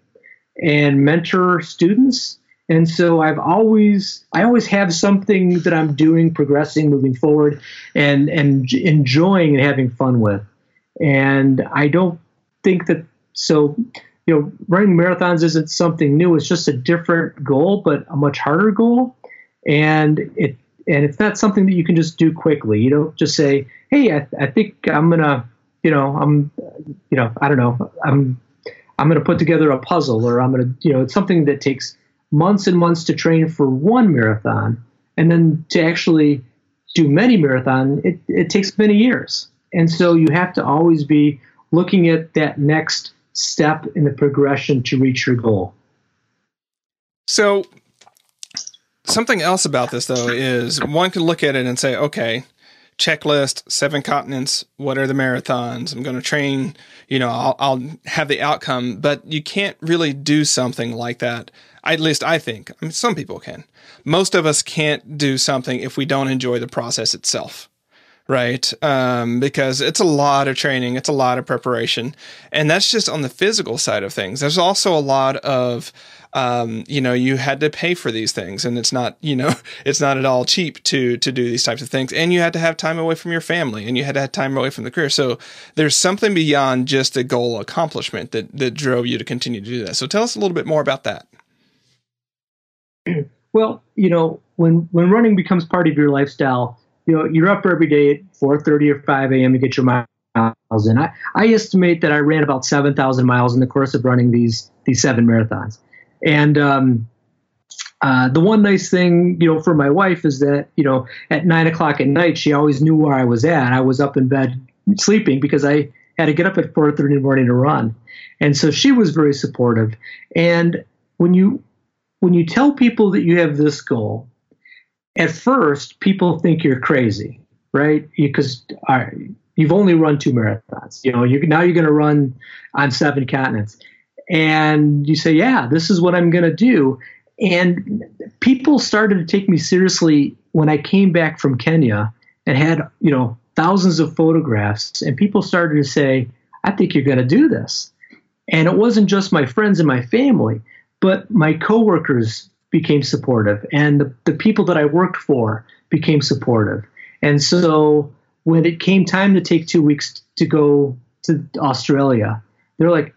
and 0.62 1.04
mentor 1.04 1.60
students. 1.60 2.38
And 2.68 2.88
so 2.88 3.20
I've 3.20 3.38
always, 3.38 4.24
I 4.32 4.42
always 4.42 4.66
have 4.68 4.94
something 4.94 5.60
that 5.60 5.74
I'm 5.74 5.94
doing, 5.94 6.32
progressing, 6.32 6.88
moving 6.88 7.14
forward, 7.14 7.60
and 7.94 8.30
and 8.30 8.72
enjoying 8.72 9.54
and 9.54 9.64
having 9.64 9.90
fun 9.90 10.20
with. 10.20 10.42
And 11.00 11.62
I 11.72 11.88
don't 11.88 12.18
think 12.62 12.86
that 12.86 13.04
so. 13.32 13.76
You 14.26 14.34
know, 14.34 14.52
running 14.68 14.96
marathons 14.96 15.42
isn't 15.42 15.68
something 15.68 16.16
new. 16.16 16.34
It's 16.34 16.48
just 16.48 16.66
a 16.66 16.72
different 16.72 17.44
goal, 17.44 17.82
but 17.84 18.06
a 18.08 18.16
much 18.16 18.38
harder 18.38 18.70
goal. 18.70 19.14
And 19.66 20.18
it 20.36 20.56
and 20.86 21.04
it's 21.04 21.18
not 21.18 21.38
something 21.38 21.66
that 21.66 21.74
you 21.74 21.84
can 21.84 21.96
just 21.96 22.18
do 22.18 22.32
quickly. 22.32 22.80
You 22.80 22.90
don't 22.90 23.16
just 23.16 23.36
say, 23.36 23.66
"Hey, 23.90 24.12
I, 24.16 24.26
I 24.38 24.46
think 24.46 24.88
I'm 24.88 25.10
gonna, 25.10 25.48
you 25.82 25.90
know, 25.90 26.16
I'm, 26.16 26.50
you 27.10 27.16
know, 27.16 27.32
I 27.40 27.48
don't 27.48 27.56
know, 27.56 27.90
I'm, 28.04 28.40
I'm 28.98 29.08
gonna 29.08 29.20
put 29.20 29.38
together 29.38 29.70
a 29.70 29.78
puzzle, 29.78 30.24
or 30.26 30.40
I'm 30.40 30.50
gonna, 30.52 30.72
you 30.80 30.92
know, 30.92 31.02
it's 31.02 31.14
something 31.14 31.46
that 31.46 31.60
takes 31.60 31.96
months 32.34 32.66
and 32.66 32.76
months 32.76 33.04
to 33.04 33.14
train 33.14 33.48
for 33.48 33.68
one 33.68 34.12
marathon, 34.12 34.82
and 35.16 35.30
then 35.30 35.64
to 35.70 35.82
actually 35.82 36.42
do 36.94 37.08
many 37.08 37.36
marathon, 37.36 38.00
it, 38.04 38.18
it 38.28 38.50
takes 38.50 38.76
many 38.76 38.96
years, 38.96 39.48
and 39.72 39.90
so 39.90 40.14
you 40.14 40.28
have 40.32 40.52
to 40.54 40.64
always 40.64 41.04
be 41.04 41.40
looking 41.70 42.08
at 42.08 42.34
that 42.34 42.58
next 42.58 43.12
step 43.32 43.86
in 43.96 44.04
the 44.04 44.12
progression 44.12 44.82
to 44.82 44.98
reach 44.98 45.26
your 45.26 45.36
goal. 45.36 45.74
So 47.26 47.64
Something 49.06 49.42
else 49.42 49.66
about 49.66 49.90
this 49.90 50.06
though 50.06 50.28
is 50.28 50.82
one 50.82 51.10
can 51.10 51.22
look 51.22 51.42
at 51.42 51.54
it 51.54 51.66
and 51.66 51.78
say, 51.78 51.94
okay, 51.94 52.44
checklist, 52.98 53.70
seven 53.70 54.00
continents. 54.02 54.64
What 54.76 54.96
are 54.96 55.06
the 55.06 55.12
marathons? 55.12 55.94
I'm 55.94 56.02
going 56.02 56.16
to 56.16 56.22
train. 56.22 56.74
You 57.08 57.18
know, 57.18 57.28
I'll, 57.28 57.56
I'll 57.58 57.82
have 58.06 58.28
the 58.28 58.40
outcome, 58.40 59.00
but 59.00 59.24
you 59.26 59.42
can't 59.42 59.76
really 59.82 60.14
do 60.14 60.44
something 60.44 60.92
like 60.92 61.18
that. 61.18 61.50
At 61.84 62.00
least 62.00 62.24
I 62.24 62.38
think. 62.38 62.70
I 62.70 62.74
mean, 62.80 62.92
some 62.92 63.14
people 63.14 63.38
can. 63.38 63.64
Most 64.04 64.34
of 64.34 64.46
us 64.46 64.62
can't 64.62 65.18
do 65.18 65.38
something 65.38 65.80
if 65.80 65.96
we 65.96 66.04
don't 66.04 66.28
enjoy 66.28 66.58
the 66.58 66.66
process 66.66 67.14
itself 67.14 67.68
right? 68.26 68.72
Um, 68.82 69.38
because 69.38 69.82
it's 69.82 70.00
a 70.00 70.04
lot 70.04 70.48
of 70.48 70.56
training, 70.56 70.96
it's 70.96 71.10
a 71.10 71.12
lot 71.12 71.36
of 71.36 71.44
preparation, 71.44 72.14
and 72.52 72.70
that's 72.70 72.90
just 72.90 73.08
on 73.08 73.20
the 73.20 73.28
physical 73.28 73.76
side 73.76 74.02
of 74.02 74.14
things. 74.14 74.40
There's 74.40 74.56
also 74.56 74.96
a 74.96 75.00
lot 75.00 75.36
of 75.36 75.92
um, 76.34 76.82
you 76.88 77.00
know, 77.00 77.12
you 77.12 77.36
had 77.36 77.60
to 77.60 77.70
pay 77.70 77.94
for 77.94 78.10
these 78.10 78.32
things, 78.32 78.64
and 78.64 78.76
it's 78.76 78.92
not, 78.92 79.16
you 79.20 79.36
know, 79.36 79.54
it's 79.86 80.00
not 80.00 80.18
at 80.18 80.24
all 80.24 80.44
cheap 80.44 80.82
to 80.84 81.16
to 81.16 81.32
do 81.32 81.44
these 81.44 81.62
types 81.62 81.80
of 81.80 81.88
things. 81.88 82.12
And 82.12 82.32
you 82.32 82.40
had 82.40 82.52
to 82.54 82.58
have 82.58 82.76
time 82.76 82.98
away 82.98 83.14
from 83.14 83.30
your 83.30 83.40
family, 83.40 83.86
and 83.86 83.96
you 83.96 84.04
had 84.04 84.14
to 84.14 84.20
have 84.20 84.32
time 84.32 84.56
away 84.56 84.70
from 84.70 84.84
the 84.84 84.90
career. 84.90 85.10
So 85.10 85.38
there's 85.76 85.96
something 85.96 86.34
beyond 86.34 86.88
just 86.88 87.16
a 87.16 87.22
goal 87.24 87.60
accomplishment 87.60 88.32
that 88.32 88.50
that 88.56 88.72
drove 88.72 89.06
you 89.06 89.16
to 89.16 89.24
continue 89.24 89.60
to 89.60 89.66
do 89.66 89.84
that. 89.84 89.94
So 89.94 90.06
tell 90.06 90.24
us 90.24 90.34
a 90.34 90.40
little 90.40 90.54
bit 90.54 90.66
more 90.66 90.80
about 90.80 91.04
that. 91.04 91.26
Well, 93.52 93.82
you 93.94 94.10
know, 94.10 94.40
when 94.56 94.88
when 94.92 95.10
running 95.10 95.36
becomes 95.36 95.64
part 95.64 95.86
of 95.88 95.96
your 95.96 96.10
lifestyle, 96.10 96.78
you 97.06 97.14
know, 97.14 97.24
you're 97.24 97.48
up 97.48 97.64
every 97.64 97.86
day 97.86 98.10
at 98.10 98.20
4:30 98.40 98.90
or 98.90 99.02
5 99.02 99.32
a.m. 99.32 99.52
to 99.52 99.58
get 99.58 99.76
your 99.76 99.84
miles 99.84 100.88
in. 100.88 100.98
I, 100.98 101.12
I 101.36 101.46
estimate 101.46 102.00
that 102.00 102.12
I 102.12 102.18
ran 102.18 102.42
about 102.42 102.64
7,000 102.64 103.24
miles 103.24 103.54
in 103.54 103.60
the 103.60 103.66
course 103.66 103.94
of 103.94 104.04
running 104.04 104.32
these 104.32 104.70
these 104.84 105.00
seven 105.00 105.26
marathons. 105.26 105.78
And 106.26 106.58
um, 106.58 107.08
uh, 108.02 108.28
the 108.28 108.40
one 108.40 108.62
nice 108.62 108.90
thing, 108.90 109.40
you 109.40 109.54
know, 109.54 109.60
for 109.60 109.74
my 109.74 109.88
wife 109.88 110.24
is 110.24 110.40
that, 110.40 110.68
you 110.76 110.84
know, 110.84 111.06
at 111.30 111.46
nine 111.46 111.66
o'clock 111.66 112.00
at 112.00 112.08
night, 112.08 112.36
she 112.36 112.52
always 112.52 112.82
knew 112.82 112.96
where 112.96 113.14
I 113.14 113.24
was 113.24 113.44
at. 113.44 113.72
I 113.72 113.80
was 113.80 114.00
up 114.00 114.16
in 114.16 114.28
bed 114.28 114.60
sleeping 114.96 115.40
because 115.40 115.64
I 115.64 115.90
had 116.18 116.26
to 116.26 116.34
get 116.34 116.46
up 116.46 116.58
at 116.58 116.74
4:30 116.74 116.98
in 116.98 117.14
the 117.14 117.20
morning 117.20 117.46
to 117.46 117.54
run, 117.54 117.94
and 118.40 118.56
so 118.56 118.72
she 118.72 118.90
was 118.90 119.10
very 119.10 119.32
supportive. 119.32 119.94
And 120.34 120.84
when 121.18 121.34
you 121.34 121.62
when 122.24 122.32
you 122.32 122.46
tell 122.46 122.72
people 122.72 123.10
that 123.10 123.22
you 123.22 123.38
have 123.38 123.58
this 123.58 123.82
goal, 123.82 124.26
at 125.14 125.30
first 125.30 126.00
people 126.00 126.38
think 126.38 126.64
you're 126.64 126.80
crazy, 126.80 127.38
right? 127.74 128.08
Because 128.16 128.64
you've 129.56 129.72
only 129.72 129.92
run 129.92 130.18
two 130.18 130.32
marathons. 130.32 131.04
You 131.04 131.12
know, 131.12 131.22
you 131.22 131.46
now 131.46 131.60
you're 131.60 131.74
going 131.74 131.84
to 131.84 131.92
run 131.92 132.34
on 132.72 132.90
seven 132.90 133.26
continents 133.26 133.76
and 134.30 135.06
you 135.06 135.16
say, 135.16 135.32
yeah, 135.32 135.68
this 135.70 135.90
is 135.90 136.00
what 136.00 136.14
I'm 136.14 136.30
going 136.30 136.44
to 136.44 136.54
do. 136.54 136.98
And 137.38 138.02
people 138.40 138.78
started 138.78 139.18
to 139.18 139.26
take 139.26 139.46
me 139.46 139.58
seriously 139.58 140.34
when 140.52 140.70
I 140.70 140.78
came 140.78 141.12
back 141.12 141.38
from 141.38 141.58
Kenya 141.58 142.10
and 142.46 142.56
had, 142.56 142.88
you 143.02 143.10
know, 143.10 143.36
thousands 143.54 144.00
of 144.00 144.16
photographs. 144.16 145.02
And 145.02 145.14
people 145.14 145.42
started 145.42 145.74
to 145.74 145.84
say, 145.84 146.28
I 146.64 146.70
think 146.70 146.94
you're 146.94 147.04
going 147.04 147.18
to 147.18 147.24
do 147.24 147.50
this. 147.50 147.92
And 148.48 148.66
it 148.66 148.76
wasn't 148.78 149.10
just 149.10 149.30
my 149.30 149.44
friends 149.44 149.78
and 149.78 149.86
my 149.86 150.00
family, 150.06 150.62
but 151.04 151.30
my 151.30 151.52
coworkers 151.52 152.48
became 152.70 153.02
supportive 153.02 153.66
and 153.74 154.00
the, 154.00 154.14
the 154.24 154.32
people 154.32 154.64
that 154.64 154.78
I 154.78 154.86
worked 154.86 155.18
for 155.18 155.66
became 155.90 156.22
supportive. 156.22 156.82
And 157.20 157.42
so 157.42 158.10
when 158.44 158.64
it 158.64 158.80
came 158.80 159.04
time 159.04 159.34
to 159.34 159.42
take 159.42 159.66
two 159.66 159.82
weeks 159.82 160.22
to 160.36 160.46
go 160.46 160.96
to 161.24 161.46
Australia, 161.58 162.42
they're 162.78 162.90
like, 162.90 163.14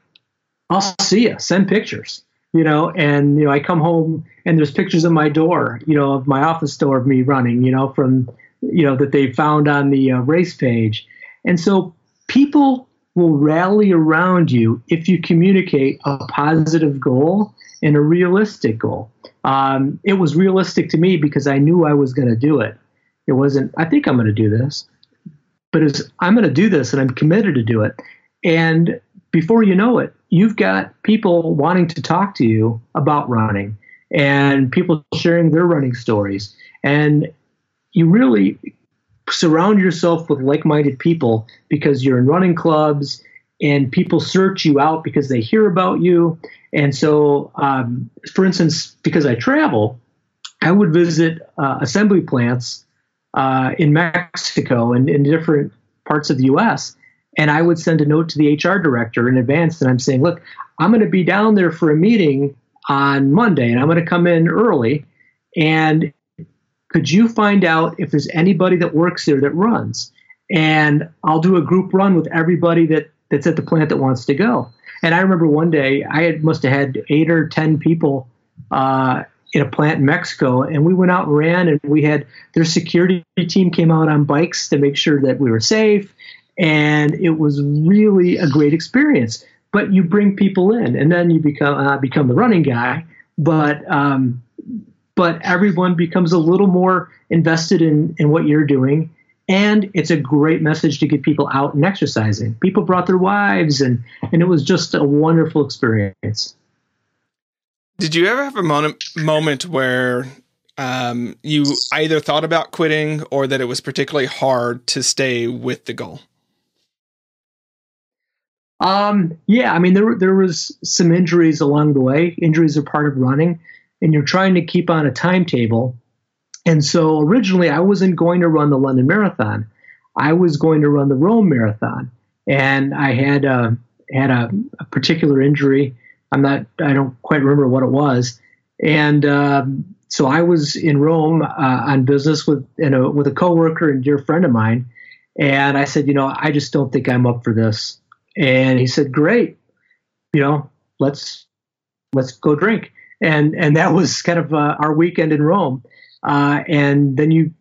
I'll 0.70 0.94
see 1.00 1.30
you. 1.30 1.40
Send 1.40 1.70
pictures. 1.70 2.24
You 2.52 2.66
know, 2.66 2.90
and 2.90 3.40
you 3.40 3.46
know, 3.46 3.52
I 3.52 3.62
come 3.62 3.80
home 3.80 4.26
and 4.46 4.58
there's 4.58 4.72
pictures 4.72 5.06
of 5.06 5.14
my 5.14 5.30
door, 5.30 5.80
you 5.88 5.96
know, 5.96 6.12
of 6.12 6.28
my 6.28 6.44
office 6.44 6.76
door 6.76 6.98
of 6.98 7.08
me 7.08 7.22
running, 7.22 7.64
you 7.64 7.72
know, 7.72 7.94
from 7.94 8.30
you 8.62 8.84
know 8.84 8.98
that 8.98 9.14
they 9.14 9.32
found 9.32 9.70
on 9.70 9.92
the 9.92 10.12
uh, 10.12 10.20
race 10.20 10.56
page, 10.56 11.06
and 11.46 11.60
so 11.60 11.94
people 12.28 12.87
will 13.18 13.36
rally 13.36 13.92
around 13.92 14.52
you 14.52 14.80
if 14.90 15.10
you 15.10 15.20
communicate 15.20 16.00
a 16.06 16.20
positive 16.28 17.00
goal 17.00 17.52
and 17.82 17.96
a 17.96 18.00
realistic 18.00 18.78
goal. 18.78 19.10
Um, 19.44 20.00
it 20.04 20.14
was 20.14 20.36
realistic 20.36 20.90
to 20.90 20.98
me 20.98 21.18
because 21.18 21.48
I 21.48 21.58
knew 21.58 21.84
I 21.84 21.94
was 21.94 22.14
going 22.14 22.28
to 22.28 22.36
do 22.36 22.62
it. 22.62 22.78
It 23.26 23.32
wasn't, 23.32 23.74
I 23.76 23.86
think 23.86 24.08
I'm 24.08 24.18
going 24.18 24.28
to 24.28 24.34
do 24.34 24.52
this, 24.52 24.88
but 25.72 25.82
it's, 25.82 26.04
I'm 26.20 26.36
going 26.36 26.48
to 26.48 26.54
do 26.54 26.70
this 26.70 26.94
and 26.94 27.02
I'm 27.02 27.10
committed 27.10 27.56
to 27.56 27.64
do 27.64 27.82
it. 27.82 27.96
And 28.44 29.02
before 29.32 29.64
you 29.64 29.74
know 29.74 29.98
it, 29.98 30.14
you've 30.30 30.56
got 30.56 30.94
people 31.02 31.56
wanting 31.56 31.88
to 31.88 32.02
talk 32.04 32.36
to 32.36 32.46
you 32.46 32.80
about 32.94 33.28
running 33.28 33.76
and 34.12 34.72
people 34.72 35.04
sharing 35.16 35.50
their 35.50 35.66
running 35.66 35.96
stories. 35.96 36.56
And 36.84 37.34
you 37.94 38.08
really 38.08 38.60
surround 39.30 39.80
yourself 39.80 40.30
with 40.30 40.42
like 40.42 40.66
minded 40.66 41.00
people 41.00 41.48
because 41.70 42.04
you're 42.04 42.18
in 42.18 42.26
running 42.26 42.56
clubs 42.56 43.24
and 43.62 43.92
people 43.92 44.20
search 44.20 44.66
you 44.66 44.80
out 44.80 45.04
because 45.04 45.30
they 45.30 45.42
hear 45.42 45.68
about 45.68 46.02
you. 46.02 46.40
And 46.74 46.96
so, 46.96 47.52
um, 47.56 48.10
for 48.34 48.46
instance, 48.46 48.96
because 49.04 49.26
I 49.26 49.36
travel, 49.36 50.00
I 50.62 50.72
would 50.72 50.94
visit 50.94 51.40
uh, 51.58 51.80
assembly 51.82 52.22
plants 52.22 52.86
uh, 53.34 53.72
in 53.78 53.94
Mexico 53.94 54.94
and 54.94 55.10
in 55.10 55.24
different 55.24 55.72
parts 56.06 56.30
of 56.30 56.38
the 56.38 56.46
US. 56.46 56.96
And 57.38 57.52
I 57.52 57.62
would 57.62 57.80
send 57.80 58.02
a 58.02 58.06
note 58.06 58.30
to 58.30 58.38
the 58.38 58.54
HR 58.54 58.80
director 58.80 59.28
in 59.30 59.38
advance 59.38 59.82
and 59.82 59.90
I'm 59.90 60.00
saying, 60.00 60.22
look, 60.22 60.42
I'm 60.80 60.92
going 60.92 61.04
to 61.04 61.10
be 61.10 61.24
down 61.24 61.56
there 61.56 61.72
for 61.72 61.92
a 61.92 61.96
meeting 61.96 62.56
on 62.90 63.32
Monday 63.32 63.72
and 63.72 63.80
I'm 63.80 63.88
going 63.88 64.00
to 64.00 64.06
come 64.06 64.28
in 64.28 64.48
early. 64.48 65.06
And 65.56 66.14
could 66.90 67.10
you 67.10 67.28
find 67.28 67.64
out 67.64 68.00
if 68.00 68.12
there's 68.12 68.28
anybody 68.34 68.78
that 68.78 68.96
works 68.96 69.26
there 69.26 69.42
that 69.42 69.52
runs? 69.52 70.12
And 70.50 71.10
I'll 71.24 71.42
do 71.42 71.58
a 71.58 71.62
group 71.62 71.94
run 71.94 72.16
with 72.16 72.28
everybody 72.28 72.86
that, 72.88 73.10
that's 73.30 73.48
at 73.48 73.56
the 73.56 73.62
plant 73.62 73.90
that 73.90 73.98
wants 73.98 74.26
to 74.26 74.34
go. 74.34 74.70
And 75.04 75.14
I 75.14 75.20
remember 75.20 75.48
one 75.48 75.70
day 75.70 76.04
I 76.04 76.24
had, 76.24 76.44
must 76.44 76.64
have 76.64 76.72
had 76.72 77.04
eight 77.10 77.30
or 77.30 77.48
10 77.48 77.80
people 77.80 78.28
uh, 78.72 79.24
in 79.54 79.62
a 79.62 79.70
plant 79.70 80.00
in 80.00 80.06
Mexico, 80.06 80.64
and 80.64 80.86
we 80.86 80.94
went 80.94 81.12
out 81.12 81.28
and 81.28 81.36
ran, 81.36 81.68
and 81.68 81.80
we 81.84 82.04
had 82.04 82.26
their 82.54 82.66
security 82.66 83.24
team 83.48 83.72
came 83.72 83.92
out 83.92 84.10
on 84.10 84.24
bikes 84.24 84.70
to 84.70 84.78
make 84.78 84.98
sure 84.98 85.22
that 85.22 85.40
we 85.40 85.50
were 85.50 85.60
safe, 85.60 86.14
and 86.58 87.14
it 87.16 87.38
was 87.38 87.62
really 87.62 88.38
a 88.38 88.48
great 88.48 88.74
experience. 88.74 89.46
But 89.72 89.94
you 89.94 90.04
bring 90.04 90.36
people 90.36 90.74
in, 90.74 90.96
and 90.96 91.12
then 91.12 91.30
you 91.30 91.40
become 91.40 91.76
uh, 91.76 91.98
become 91.98 92.28
the 92.28 92.34
running 92.34 92.64
guy. 92.64 93.06
But 93.38 93.90
um, 93.90 94.44
but 95.18 95.42
everyone 95.42 95.96
becomes 95.96 96.32
a 96.32 96.38
little 96.38 96.68
more 96.68 97.12
invested 97.30 97.82
in 97.82 98.16
in 98.18 98.30
what 98.30 98.46
you're 98.46 98.66
doing, 98.66 99.14
and 99.50 99.90
it's 99.94 100.12
a 100.12 100.16
great 100.16 100.62
message 100.62 101.00
to 101.00 101.08
get 101.08 101.24
people 101.24 101.50
out 101.52 101.74
and 101.74 101.84
exercising. 101.84 102.54
People 102.62 102.84
brought 102.84 103.08
their 103.08 103.18
wives, 103.18 103.82
and 103.82 104.02
and 104.32 104.42
it 104.42 104.46
was 104.46 104.64
just 104.64 104.94
a 104.94 105.04
wonderful 105.04 105.66
experience. 105.66 106.56
Did 107.98 108.14
you 108.14 108.28
ever 108.28 108.44
have 108.44 108.56
a 108.56 108.64
moment 108.64 109.04
moment 109.18 109.66
where 109.66 110.28
um, 110.78 111.36
you 111.42 111.66
either 111.92 112.20
thought 112.20 112.44
about 112.44 112.72
quitting 112.72 113.24
or 113.24 113.48
that 113.48 113.60
it 113.60 113.66
was 113.66 113.82
particularly 113.82 114.28
hard 114.28 114.86
to 114.88 115.02
stay 115.02 115.48
with 115.48 115.86
the 115.86 115.94
goal? 115.94 116.22
Um, 118.80 119.36
yeah, 119.48 119.74
I 119.74 119.80
mean 119.80 119.96
there 119.96 120.16
there 120.16 120.36
was 120.36 120.78
some 120.84 121.12
injuries 121.12 121.60
along 121.60 121.94
the 121.94 122.02
way. 122.02 122.36
Injuries 122.40 122.78
are 122.78 122.84
part 122.84 123.08
of 123.08 123.18
running, 123.18 123.60
and 124.02 124.14
you're 124.14 124.24
trying 124.24 124.56
to 124.56 124.66
keep 124.66 124.90
on 124.90 125.06
a 125.06 125.12
timetable. 125.12 125.96
And 126.66 126.84
so 126.84 127.20
originally, 127.22 127.70
I 127.70 127.80
wasn't 127.80 128.16
going 128.16 128.42
to 128.42 128.48
run 128.48 128.70
the 128.70 128.78
London 128.78 129.08
Marathon. 129.08 129.70
I 130.16 130.34
was 130.34 130.58
going 130.58 130.82
to 130.82 130.90
run 130.90 131.10
the 131.10 131.16
Rome 131.16 131.50
Marathon, 131.50 132.12
and 132.48 132.94
I 132.94 133.14
had 133.14 133.46
uh, 133.46 133.72
had 134.12 134.30
a, 134.32 134.50
a 134.80 134.86
particular 134.86 135.42
injury 135.42 135.96
I'm 136.32 136.42
not, 136.42 136.66
I 136.80 136.94
don't 136.94 137.20
quite 137.22 137.42
remember 137.42 137.68
what 137.68 137.84
it 137.84 137.90
was. 137.90 138.40
And 138.84 139.26
um, 139.26 139.96
so 140.10 140.28
I 140.28 140.42
was 140.42 140.76
in 140.76 141.00
Rome 141.00 141.42
uh, 141.42 141.48
on 141.48 142.06
business 142.06 142.46
with, 142.46 142.68
know, 142.90 143.10
with 143.10 143.28
a 143.28 143.32
coworker 143.32 143.90
and 143.90 144.04
dear 144.04 144.20
friend 144.20 144.46
of 144.46 144.52
mine. 144.52 144.88
And 145.40 145.78
I 145.78 145.86
said, 145.86 146.08
you 146.08 146.14
know, 146.14 146.34
I 146.36 146.52
just 146.52 146.74
don't 146.74 146.92
think 146.92 147.08
I'm 147.08 147.26
up 147.26 147.44
for 147.44 147.54
this. 147.54 148.00
And 148.36 148.80
he 148.80 148.88
said, 148.88 149.12
great, 149.12 149.58
you 150.34 150.42
know, 150.42 150.70
let's, 151.00 151.46
let's 152.14 152.32
go 152.34 152.56
drink. 152.56 152.92
And, 153.22 153.56
and 153.56 153.76
that 153.76 153.94
was 153.94 154.22
kind 154.22 154.40
of 154.40 154.54
uh, 154.54 154.76
our 154.80 154.94
weekend 154.94 155.34
in 155.34 155.42
Rome. 155.42 155.84
Uh, 156.24 156.64
and 156.68 157.18
then 157.18 157.32
you 157.32 157.54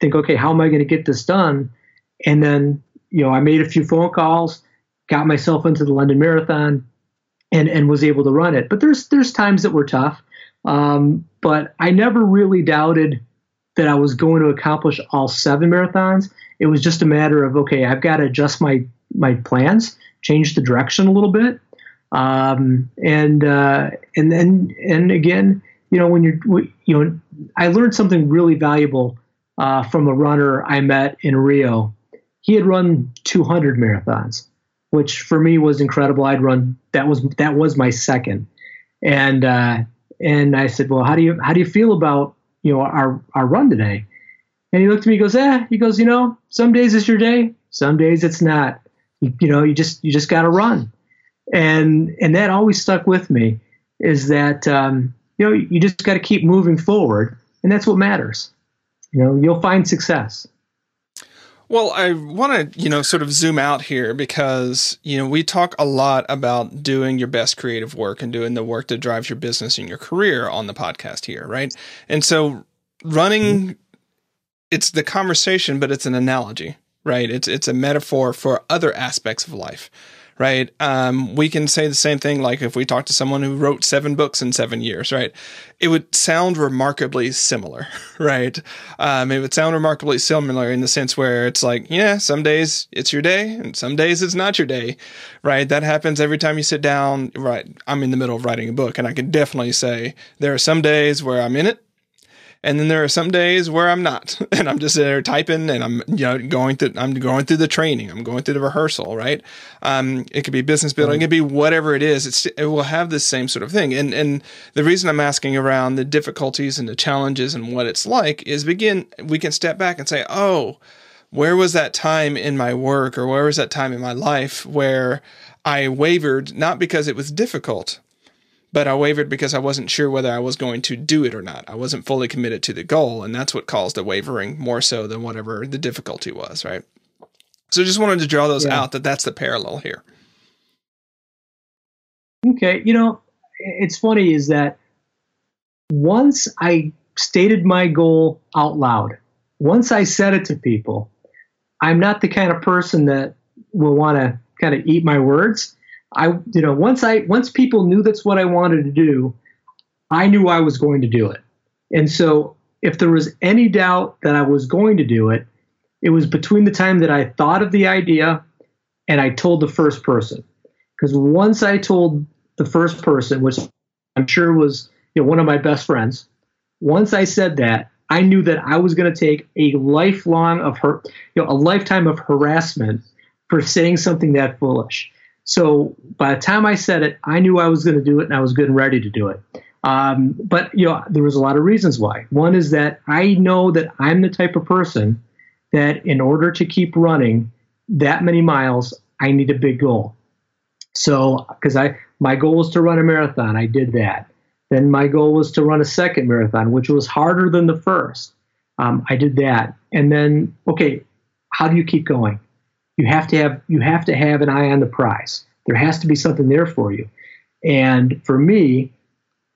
think, 0.00 0.14
okay, 0.14 0.36
how 0.36 0.50
am 0.50 0.60
I 0.60 0.68
going 0.68 0.80
to 0.80 0.84
get 0.84 1.06
this 1.06 1.24
done? 1.24 1.70
And 2.24 2.42
then, 2.42 2.82
you 3.10 3.22
know, 3.22 3.30
I 3.30 3.40
made 3.40 3.60
a 3.60 3.68
few 3.68 3.84
phone 3.84 4.10
calls, 4.10 4.62
got 5.08 5.26
myself 5.26 5.66
into 5.66 5.84
the 5.84 5.92
London 5.92 6.18
Marathon, 6.18 6.86
and 7.52 7.68
and 7.68 7.88
was 7.88 8.02
able 8.02 8.24
to 8.24 8.30
run 8.30 8.54
it. 8.54 8.68
But 8.68 8.80
there's 8.80 9.08
there's 9.08 9.32
times 9.32 9.62
that 9.62 9.72
were 9.72 9.84
tough. 9.84 10.22
Um, 10.64 11.28
but 11.40 11.74
I 11.78 11.90
never 11.90 12.24
really 12.24 12.62
doubted 12.62 13.20
that 13.76 13.88
I 13.88 13.94
was 13.94 14.14
going 14.14 14.42
to 14.42 14.48
accomplish 14.48 15.00
all 15.10 15.28
seven 15.28 15.70
marathons. 15.70 16.32
It 16.58 16.66
was 16.66 16.80
just 16.80 17.02
a 17.02 17.06
matter 17.06 17.44
of 17.44 17.56
okay, 17.56 17.84
I've 17.84 18.00
got 18.00 18.16
to 18.18 18.24
adjust 18.24 18.60
my 18.60 18.84
my 19.14 19.34
plans, 19.34 19.96
change 20.22 20.54
the 20.54 20.62
direction 20.62 21.06
a 21.06 21.12
little 21.12 21.32
bit, 21.32 21.60
um, 22.12 22.90
and 23.02 23.42
uh, 23.42 23.90
and 24.16 24.30
then 24.30 24.74
and 24.86 25.10
again, 25.10 25.62
you 25.90 25.98
know, 25.98 26.06
when 26.06 26.22
you're 26.22 26.38
you 26.84 27.04
know, 27.04 27.18
I 27.56 27.68
learned 27.68 27.94
something 27.94 28.28
really 28.28 28.54
valuable 28.54 29.18
uh, 29.58 29.82
from 29.82 30.06
a 30.06 30.14
runner 30.14 30.62
I 30.64 30.80
met 30.80 31.16
in 31.22 31.34
Rio. 31.34 31.94
He 32.42 32.54
had 32.54 32.66
run 32.66 33.12
200 33.24 33.78
marathons, 33.78 34.46
which 34.90 35.22
for 35.22 35.40
me 35.40 35.58
was 35.58 35.80
incredible. 35.80 36.24
I'd 36.24 36.42
run 36.42 36.76
that 36.92 37.08
was 37.08 37.22
that 37.38 37.54
was 37.54 37.76
my 37.76 37.90
second, 37.90 38.46
and 39.02 39.44
uh, 39.44 39.78
and 40.20 40.56
I 40.56 40.66
said, 40.66 40.90
well, 40.90 41.04
how 41.04 41.16
do 41.16 41.22
you 41.22 41.40
how 41.42 41.54
do 41.54 41.60
you 41.60 41.66
feel 41.66 41.92
about 41.92 42.34
you 42.62 42.74
know 42.74 42.82
our 42.82 43.22
our 43.34 43.46
run 43.46 43.70
today? 43.70 44.04
And 44.72 44.82
he 44.82 44.88
looked 44.88 45.02
at 45.02 45.06
me, 45.06 45.14
he 45.14 45.18
goes, 45.18 45.34
eh, 45.34 45.66
he 45.68 45.76
goes, 45.76 45.98
you 45.98 46.06
know, 46.06 46.38
some 46.48 46.72
days 46.72 46.94
it's 46.94 47.06
your 47.06 47.18
day, 47.18 47.52
some 47.70 47.96
days 47.96 48.24
it's 48.24 48.40
not. 48.40 48.80
You, 49.20 49.32
you 49.40 49.48
know, 49.48 49.62
you 49.62 49.74
just 49.74 50.02
you 50.04 50.12
just 50.12 50.28
got 50.28 50.42
to 50.42 50.48
run, 50.50 50.92
and 51.52 52.14
and 52.20 52.34
that 52.34 52.50
always 52.50 52.80
stuck 52.80 53.06
with 53.06 53.30
me 53.30 53.58
is 54.00 54.28
that 54.28 54.66
um, 54.68 55.14
you 55.38 55.48
know 55.48 55.52
you 55.54 55.80
just 55.80 56.02
got 56.04 56.14
to 56.14 56.20
keep 56.20 56.44
moving 56.44 56.76
forward, 56.76 57.36
and 57.62 57.70
that's 57.70 57.86
what 57.86 57.96
matters. 57.96 58.50
You 59.12 59.22
know, 59.22 59.36
you'll 59.36 59.60
find 59.60 59.86
success. 59.86 60.46
Well, 61.68 61.90
I 61.92 62.12
want 62.12 62.74
to, 62.74 62.78
you 62.78 62.90
know, 62.90 63.00
sort 63.00 63.22
of 63.22 63.32
zoom 63.32 63.58
out 63.58 63.80
here 63.80 64.12
because, 64.12 64.98
you 65.02 65.16
know, 65.16 65.26
we 65.26 65.42
talk 65.42 65.74
a 65.78 65.86
lot 65.86 66.26
about 66.28 66.82
doing 66.82 67.18
your 67.18 67.28
best 67.28 67.56
creative 67.56 67.94
work 67.94 68.20
and 68.20 68.30
doing 68.30 68.52
the 68.52 68.62
work 68.62 68.88
that 68.88 68.98
drives 68.98 69.30
your 69.30 69.38
business 69.38 69.78
and 69.78 69.88
your 69.88 69.96
career 69.96 70.50
on 70.50 70.66
the 70.66 70.74
podcast 70.74 71.24
here, 71.24 71.46
right? 71.46 71.74
And 72.10 72.22
so 72.22 72.66
running 73.02 73.76
it's 74.70 74.90
the 74.90 75.02
conversation, 75.02 75.78
but 75.78 75.90
it's 75.90 76.06
an 76.06 76.14
analogy, 76.14 76.76
right? 77.04 77.30
It's 77.30 77.48
it's 77.48 77.68
a 77.68 77.74
metaphor 77.74 78.32
for 78.32 78.62
other 78.68 78.92
aspects 78.94 79.46
of 79.46 79.54
life 79.54 79.90
right? 80.38 80.70
Um, 80.80 81.34
we 81.34 81.48
can 81.48 81.68
say 81.68 81.86
the 81.86 81.94
same 81.94 82.18
thing 82.18 82.40
like 82.40 82.62
if 82.62 82.76
we 82.76 82.84
talk 82.84 83.06
to 83.06 83.12
someone 83.12 83.42
who 83.42 83.56
wrote 83.56 83.84
seven 83.84 84.14
books 84.14 84.42
in 84.42 84.52
seven 84.52 84.80
years, 84.80 85.12
right? 85.12 85.32
It 85.80 85.88
would 85.88 86.14
sound 86.14 86.56
remarkably 86.56 87.32
similar, 87.32 87.88
right? 88.18 88.58
Um, 88.98 89.30
it 89.30 89.40
would 89.40 89.54
sound 89.54 89.74
remarkably 89.74 90.18
similar 90.18 90.70
in 90.70 90.80
the 90.80 90.88
sense 90.88 91.16
where 91.16 91.46
it's 91.46 91.62
like, 91.62 91.90
yeah, 91.90 92.18
some 92.18 92.42
days 92.42 92.88
it's 92.92 93.12
your 93.12 93.22
day 93.22 93.54
and 93.54 93.76
some 93.76 93.96
days 93.96 94.22
it's 94.22 94.34
not 94.34 94.58
your 94.58 94.66
day, 94.66 94.96
right? 95.42 95.68
That 95.68 95.82
happens 95.82 96.20
every 96.20 96.38
time 96.38 96.56
you 96.56 96.64
sit 96.64 96.80
down, 96.80 97.32
right? 97.36 97.66
I'm 97.86 98.02
in 98.02 98.10
the 98.10 98.16
middle 98.16 98.36
of 98.36 98.44
writing 98.44 98.68
a 98.68 98.72
book 98.72 98.98
and 98.98 99.06
I 99.06 99.12
can 99.12 99.30
definitely 99.30 99.72
say 99.72 100.14
there 100.38 100.54
are 100.54 100.58
some 100.58 100.82
days 100.82 101.22
where 101.22 101.42
I'm 101.42 101.56
in 101.56 101.66
it 101.66 101.84
and 102.62 102.78
then 102.78 102.88
there 102.88 103.02
are 103.02 103.08
some 103.08 103.30
days 103.30 103.68
where 103.68 103.90
I'm 103.90 104.02
not, 104.02 104.40
and 104.52 104.68
I'm 104.68 104.78
just 104.78 104.94
there 104.94 105.20
typing, 105.22 105.68
and 105.68 105.82
I'm 105.82 106.02
you 106.06 106.24
know 106.24 106.38
going 106.38 106.76
through 106.76 106.92
I'm 106.96 107.14
going 107.14 107.44
through 107.44 107.56
the 107.58 107.68
training, 107.68 108.10
I'm 108.10 108.22
going 108.22 108.42
through 108.42 108.54
the 108.54 108.60
rehearsal, 108.60 109.16
right? 109.16 109.42
Um, 109.82 110.26
it 110.32 110.42
could 110.42 110.52
be 110.52 110.62
business 110.62 110.92
building, 110.92 111.20
it 111.20 111.24
could 111.24 111.30
be 111.30 111.40
whatever 111.40 111.94
it 111.94 112.02
is. 112.02 112.26
It's 112.26 112.46
it 112.46 112.66
will 112.66 112.84
have 112.84 113.10
this 113.10 113.26
same 113.26 113.48
sort 113.48 113.62
of 113.62 113.72
thing, 113.72 113.92
and 113.94 114.14
and 114.14 114.42
the 114.74 114.84
reason 114.84 115.08
I'm 115.08 115.20
asking 115.20 115.56
around 115.56 115.96
the 115.96 116.04
difficulties 116.04 116.78
and 116.78 116.88
the 116.88 116.96
challenges 116.96 117.54
and 117.54 117.74
what 117.74 117.86
it's 117.86 118.06
like 118.06 118.46
is 118.46 118.64
begin 118.64 119.06
we 119.24 119.38
can 119.38 119.52
step 119.52 119.78
back 119.78 119.98
and 119.98 120.08
say, 120.08 120.24
oh, 120.28 120.78
where 121.30 121.56
was 121.56 121.72
that 121.72 121.94
time 121.94 122.36
in 122.36 122.56
my 122.56 122.74
work 122.74 123.16
or 123.16 123.26
where 123.26 123.44
was 123.44 123.56
that 123.56 123.70
time 123.70 123.92
in 123.92 124.00
my 124.00 124.12
life 124.12 124.66
where 124.66 125.22
I 125.64 125.88
wavered, 125.88 126.54
not 126.54 126.78
because 126.78 127.08
it 127.08 127.16
was 127.16 127.30
difficult, 127.30 128.00
but 128.72 128.88
I 128.88 128.94
wavered 128.94 129.28
because 129.28 129.54
I 129.54 129.58
wasn't 129.58 129.90
sure 129.90 130.10
whether 130.10 130.30
I 130.30 130.38
was 130.38 130.56
going 130.56 130.82
to 130.82 130.96
do 130.96 131.24
it 131.24 131.34
or 131.34 131.42
not. 131.42 131.64
I 131.68 131.74
wasn't 131.74 132.06
fully 132.06 132.26
committed 132.26 132.62
to 132.64 132.72
the 132.72 132.84
goal, 132.84 133.22
and 133.22 133.34
that's 133.34 133.54
what 133.54 133.66
caused 133.66 133.96
the 133.96 134.04
wavering 134.04 134.58
more 134.58 134.80
so 134.80 135.06
than 135.06 135.22
whatever 135.22 135.66
the 135.66 135.78
difficulty 135.78 136.32
was, 136.32 136.64
right? 136.64 136.82
So 137.70 137.84
just 137.84 137.98
wanted 137.98 138.20
to 138.20 138.26
draw 138.26 138.48
those 138.48 138.64
yeah. 138.64 138.80
out 138.80 138.92
that 138.92 139.02
that's 139.02 139.24
the 139.24 139.32
parallel 139.32 139.78
here. 139.78 140.02
Okay, 142.46 142.82
you 142.84 142.92
know, 142.92 143.20
it's 143.58 143.98
funny 143.98 144.34
is 144.34 144.48
that 144.48 144.78
once 145.90 146.48
I 146.60 146.92
stated 147.16 147.64
my 147.64 147.86
goal 147.86 148.40
out 148.56 148.78
loud, 148.78 149.18
once 149.58 149.92
I 149.92 150.04
said 150.04 150.34
it 150.34 150.46
to 150.46 150.56
people, 150.56 151.10
I'm 151.80 152.00
not 152.00 152.20
the 152.20 152.28
kind 152.28 152.50
of 152.50 152.62
person 152.62 153.06
that 153.06 153.34
will 153.72 153.94
want 153.94 154.18
to 154.18 154.38
kind 154.60 154.74
of 154.74 154.86
eat 154.86 155.04
my 155.04 155.18
words. 155.18 155.76
I, 156.16 156.28
you 156.52 156.60
know, 156.60 156.72
once 156.72 157.02
I 157.02 157.20
once 157.20 157.50
people 157.50 157.84
knew 157.84 158.02
that's 158.02 158.24
what 158.24 158.38
I 158.38 158.44
wanted 158.44 158.84
to 158.84 158.90
do, 158.90 159.34
I 160.10 160.26
knew 160.26 160.48
I 160.48 160.60
was 160.60 160.78
going 160.78 161.00
to 161.02 161.08
do 161.08 161.30
it. 161.30 161.40
And 161.92 162.10
so 162.10 162.56
if 162.82 162.98
there 162.98 163.10
was 163.10 163.34
any 163.40 163.68
doubt 163.68 164.18
that 164.22 164.34
I 164.34 164.42
was 164.42 164.66
going 164.66 164.96
to 164.96 165.04
do 165.04 165.30
it, 165.30 165.46
it 166.02 166.10
was 166.10 166.26
between 166.26 166.64
the 166.64 166.70
time 166.70 166.98
that 166.98 167.10
I 167.10 167.26
thought 167.30 167.62
of 167.62 167.70
the 167.70 167.86
idea 167.86 168.44
and 169.08 169.20
I 169.20 169.30
told 169.30 169.60
the 169.60 169.68
first 169.68 170.02
person. 170.02 170.42
Because 170.96 171.16
once 171.16 171.62
I 171.62 171.78
told 171.78 172.24
the 172.56 172.64
first 172.64 173.02
person, 173.02 173.40
which 173.40 173.58
I'm 174.16 174.26
sure 174.26 174.52
was 174.52 174.90
you 175.14 175.22
know, 175.22 175.28
one 175.28 175.38
of 175.38 175.46
my 175.46 175.58
best 175.58 175.86
friends, 175.86 176.28
once 176.80 177.12
I 177.12 177.24
said 177.24 177.56
that, 177.56 177.90
I 178.10 178.20
knew 178.20 178.42
that 178.42 178.58
I 178.64 178.76
was 178.76 178.94
going 178.94 179.12
to 179.12 179.18
take 179.18 179.48
a 179.56 179.72
lifelong 179.76 180.60
of 180.60 180.76
her, 180.78 181.02
you 181.34 181.42
know, 181.42 181.48
a 181.48 181.54
lifetime 181.54 182.06
of 182.06 182.18
harassment 182.18 183.00
for 183.48 183.62
saying 183.62 183.96
something 183.98 184.34
that 184.34 184.58
foolish. 184.58 185.10
So 185.44 185.96
by 186.16 186.34
the 186.34 186.40
time 186.40 186.66
I 186.66 186.74
said 186.74 187.02
it, 187.02 187.18
I 187.24 187.40
knew 187.40 187.58
I 187.58 187.68
was 187.68 187.84
going 187.84 187.96
to 187.96 188.04
do 188.04 188.20
it 188.20 188.24
and 188.24 188.34
I 188.34 188.40
was 188.40 188.52
good 188.52 188.66
and 188.66 188.76
ready 188.76 189.00
to 189.00 189.10
do 189.10 189.28
it. 189.28 189.40
Um, 189.84 190.36
but 190.44 190.70
you 190.74 190.86
know, 190.86 191.02
there 191.10 191.22
was 191.22 191.34
a 191.34 191.40
lot 191.40 191.56
of 191.56 191.64
reasons 191.64 191.98
why. 191.98 192.26
One 192.30 192.54
is 192.54 192.70
that 192.70 193.00
I 193.08 193.34
know 193.34 193.70
that 193.72 193.92
I'm 193.98 194.22
the 194.22 194.28
type 194.28 194.54
of 194.54 194.64
person 194.64 195.22
that, 195.72 196.04
in 196.06 196.20
order 196.20 196.52
to 196.52 196.64
keep 196.64 196.94
running 196.94 197.50
that 197.88 198.22
many 198.22 198.42
miles, 198.42 198.98
I 199.20 199.32
need 199.32 199.50
a 199.50 199.54
big 199.54 199.80
goal. 199.80 200.14
So, 200.94 201.46
because 201.48 201.74
I 201.74 201.98
my 202.20 202.36
goal 202.36 202.56
was 202.56 202.70
to 202.70 202.82
run 202.82 202.98
a 202.98 203.02
marathon, 203.02 203.56
I 203.56 203.66
did 203.66 203.92
that. 203.92 204.30
Then 204.70 204.90
my 204.90 205.08
goal 205.08 205.32
was 205.34 205.50
to 205.52 205.64
run 205.64 205.80
a 205.80 205.84
second 205.84 206.28
marathon, 206.28 206.70
which 206.70 206.88
was 206.88 207.06
harder 207.06 207.50
than 207.50 207.66
the 207.66 207.76
first. 207.76 208.34
Um, 208.78 209.04
I 209.08 209.16
did 209.16 209.36
that, 209.36 209.74
and 209.92 210.12
then 210.12 210.56
okay, 210.68 211.02
how 211.50 211.68
do 211.68 211.76
you 211.76 211.84
keep 211.84 212.04
going? 212.04 212.38
You 212.96 213.06
have 213.06 213.26
to 213.28 213.36
have 213.36 213.62
you 213.68 213.80
have 213.80 214.04
to 214.06 214.16
have 214.16 214.42
an 214.42 214.48
eye 214.48 214.70
on 214.70 214.80
the 214.80 214.86
prize. 214.86 215.44
There 215.66 215.76
has 215.76 215.98
to 216.00 216.06
be 216.06 216.14
something 216.14 216.48
there 216.48 216.66
for 216.66 216.92
you. 216.92 217.08
And 217.64 218.24
for 218.24 218.38
me, 218.38 218.92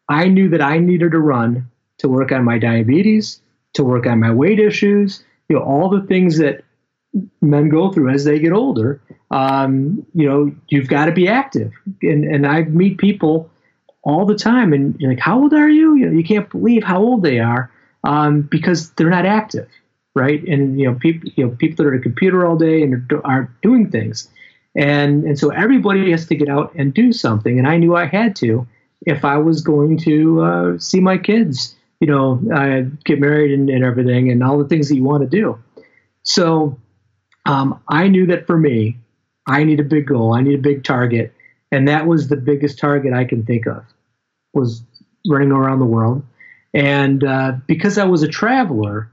I 0.08 0.28
knew 0.28 0.48
that 0.50 0.62
I 0.62 0.78
needed 0.78 1.12
to 1.12 1.18
run 1.18 1.70
to 1.98 2.08
work 2.08 2.32
on 2.32 2.44
my 2.44 2.58
diabetes, 2.58 3.40
to 3.74 3.84
work 3.84 4.06
on 4.06 4.20
my 4.20 4.30
weight 4.30 4.60
issues, 4.60 5.24
you 5.48 5.56
know, 5.56 5.62
all 5.62 5.88
the 5.88 6.06
things 6.06 6.38
that 6.38 6.62
men 7.40 7.68
go 7.68 7.92
through 7.92 8.10
as 8.10 8.24
they 8.24 8.38
get 8.38 8.52
older. 8.52 9.00
Um, 9.30 10.06
you 10.14 10.28
know, 10.28 10.54
you've 10.68 10.88
got 10.88 11.06
to 11.06 11.12
be 11.12 11.28
active. 11.28 11.72
And, 12.02 12.24
and 12.24 12.46
I 12.46 12.62
meet 12.62 12.98
people 12.98 13.50
all 14.02 14.24
the 14.24 14.36
time 14.36 14.72
and 14.72 14.94
you're 15.00 15.10
like, 15.10 15.20
how 15.20 15.40
old 15.40 15.52
are 15.52 15.68
you? 15.68 15.96
You 15.96 16.06
know, 16.06 16.12
you 16.12 16.24
can't 16.24 16.48
believe 16.48 16.84
how 16.84 17.00
old 17.00 17.22
they 17.22 17.40
are 17.40 17.70
um, 18.04 18.42
because 18.42 18.90
they're 18.92 19.10
not 19.10 19.26
active. 19.26 19.68
Right. 20.16 20.42
And, 20.48 20.80
you 20.80 20.86
know, 20.86 20.94
people, 20.94 21.30
you 21.36 21.44
know, 21.44 21.54
people 21.56 21.76
that 21.76 21.90
are 21.90 21.94
at 21.94 22.00
a 22.00 22.02
computer 22.02 22.46
all 22.46 22.56
day 22.56 22.82
and 22.82 23.12
aren't 23.22 23.50
doing 23.60 23.90
things. 23.90 24.30
And, 24.74 25.24
and 25.24 25.38
so 25.38 25.50
everybody 25.50 26.10
has 26.10 26.26
to 26.28 26.34
get 26.34 26.48
out 26.48 26.74
and 26.74 26.94
do 26.94 27.12
something. 27.12 27.58
And 27.58 27.68
I 27.68 27.76
knew 27.76 27.94
I 27.94 28.06
had 28.06 28.34
to 28.36 28.66
if 29.02 29.26
I 29.26 29.36
was 29.36 29.60
going 29.60 29.98
to 29.98 30.42
uh, 30.42 30.78
see 30.78 31.00
my 31.00 31.18
kids, 31.18 31.76
you 32.00 32.06
know, 32.06 32.40
uh, 32.54 32.88
get 33.04 33.20
married 33.20 33.52
and, 33.52 33.68
and, 33.68 33.84
everything, 33.84 34.30
and 34.30 34.42
all 34.42 34.56
the 34.56 34.66
things 34.66 34.88
that 34.88 34.96
you 34.96 35.04
want 35.04 35.22
to 35.22 35.28
do. 35.28 35.58
So 36.22 36.78
um, 37.44 37.78
I 37.88 38.08
knew 38.08 38.26
that 38.26 38.46
for 38.46 38.58
me, 38.58 38.96
I 39.46 39.64
need 39.64 39.80
a 39.80 39.84
big 39.84 40.06
goal, 40.06 40.34
I 40.34 40.40
need 40.40 40.54
a 40.54 40.62
big 40.62 40.82
target, 40.82 41.32
and 41.70 41.86
that 41.88 42.06
was 42.06 42.28
the 42.28 42.36
biggest 42.36 42.78
target 42.78 43.12
I 43.12 43.24
can 43.24 43.44
think 43.44 43.66
of 43.66 43.84
was 44.54 44.82
running 45.28 45.52
around 45.52 45.78
the 45.78 45.86
world. 45.86 46.24
And 46.74 47.22
uh, 47.22 47.52
because 47.66 47.98
I 47.98 48.04
was 48.04 48.22
a 48.22 48.28
traveler, 48.28 49.10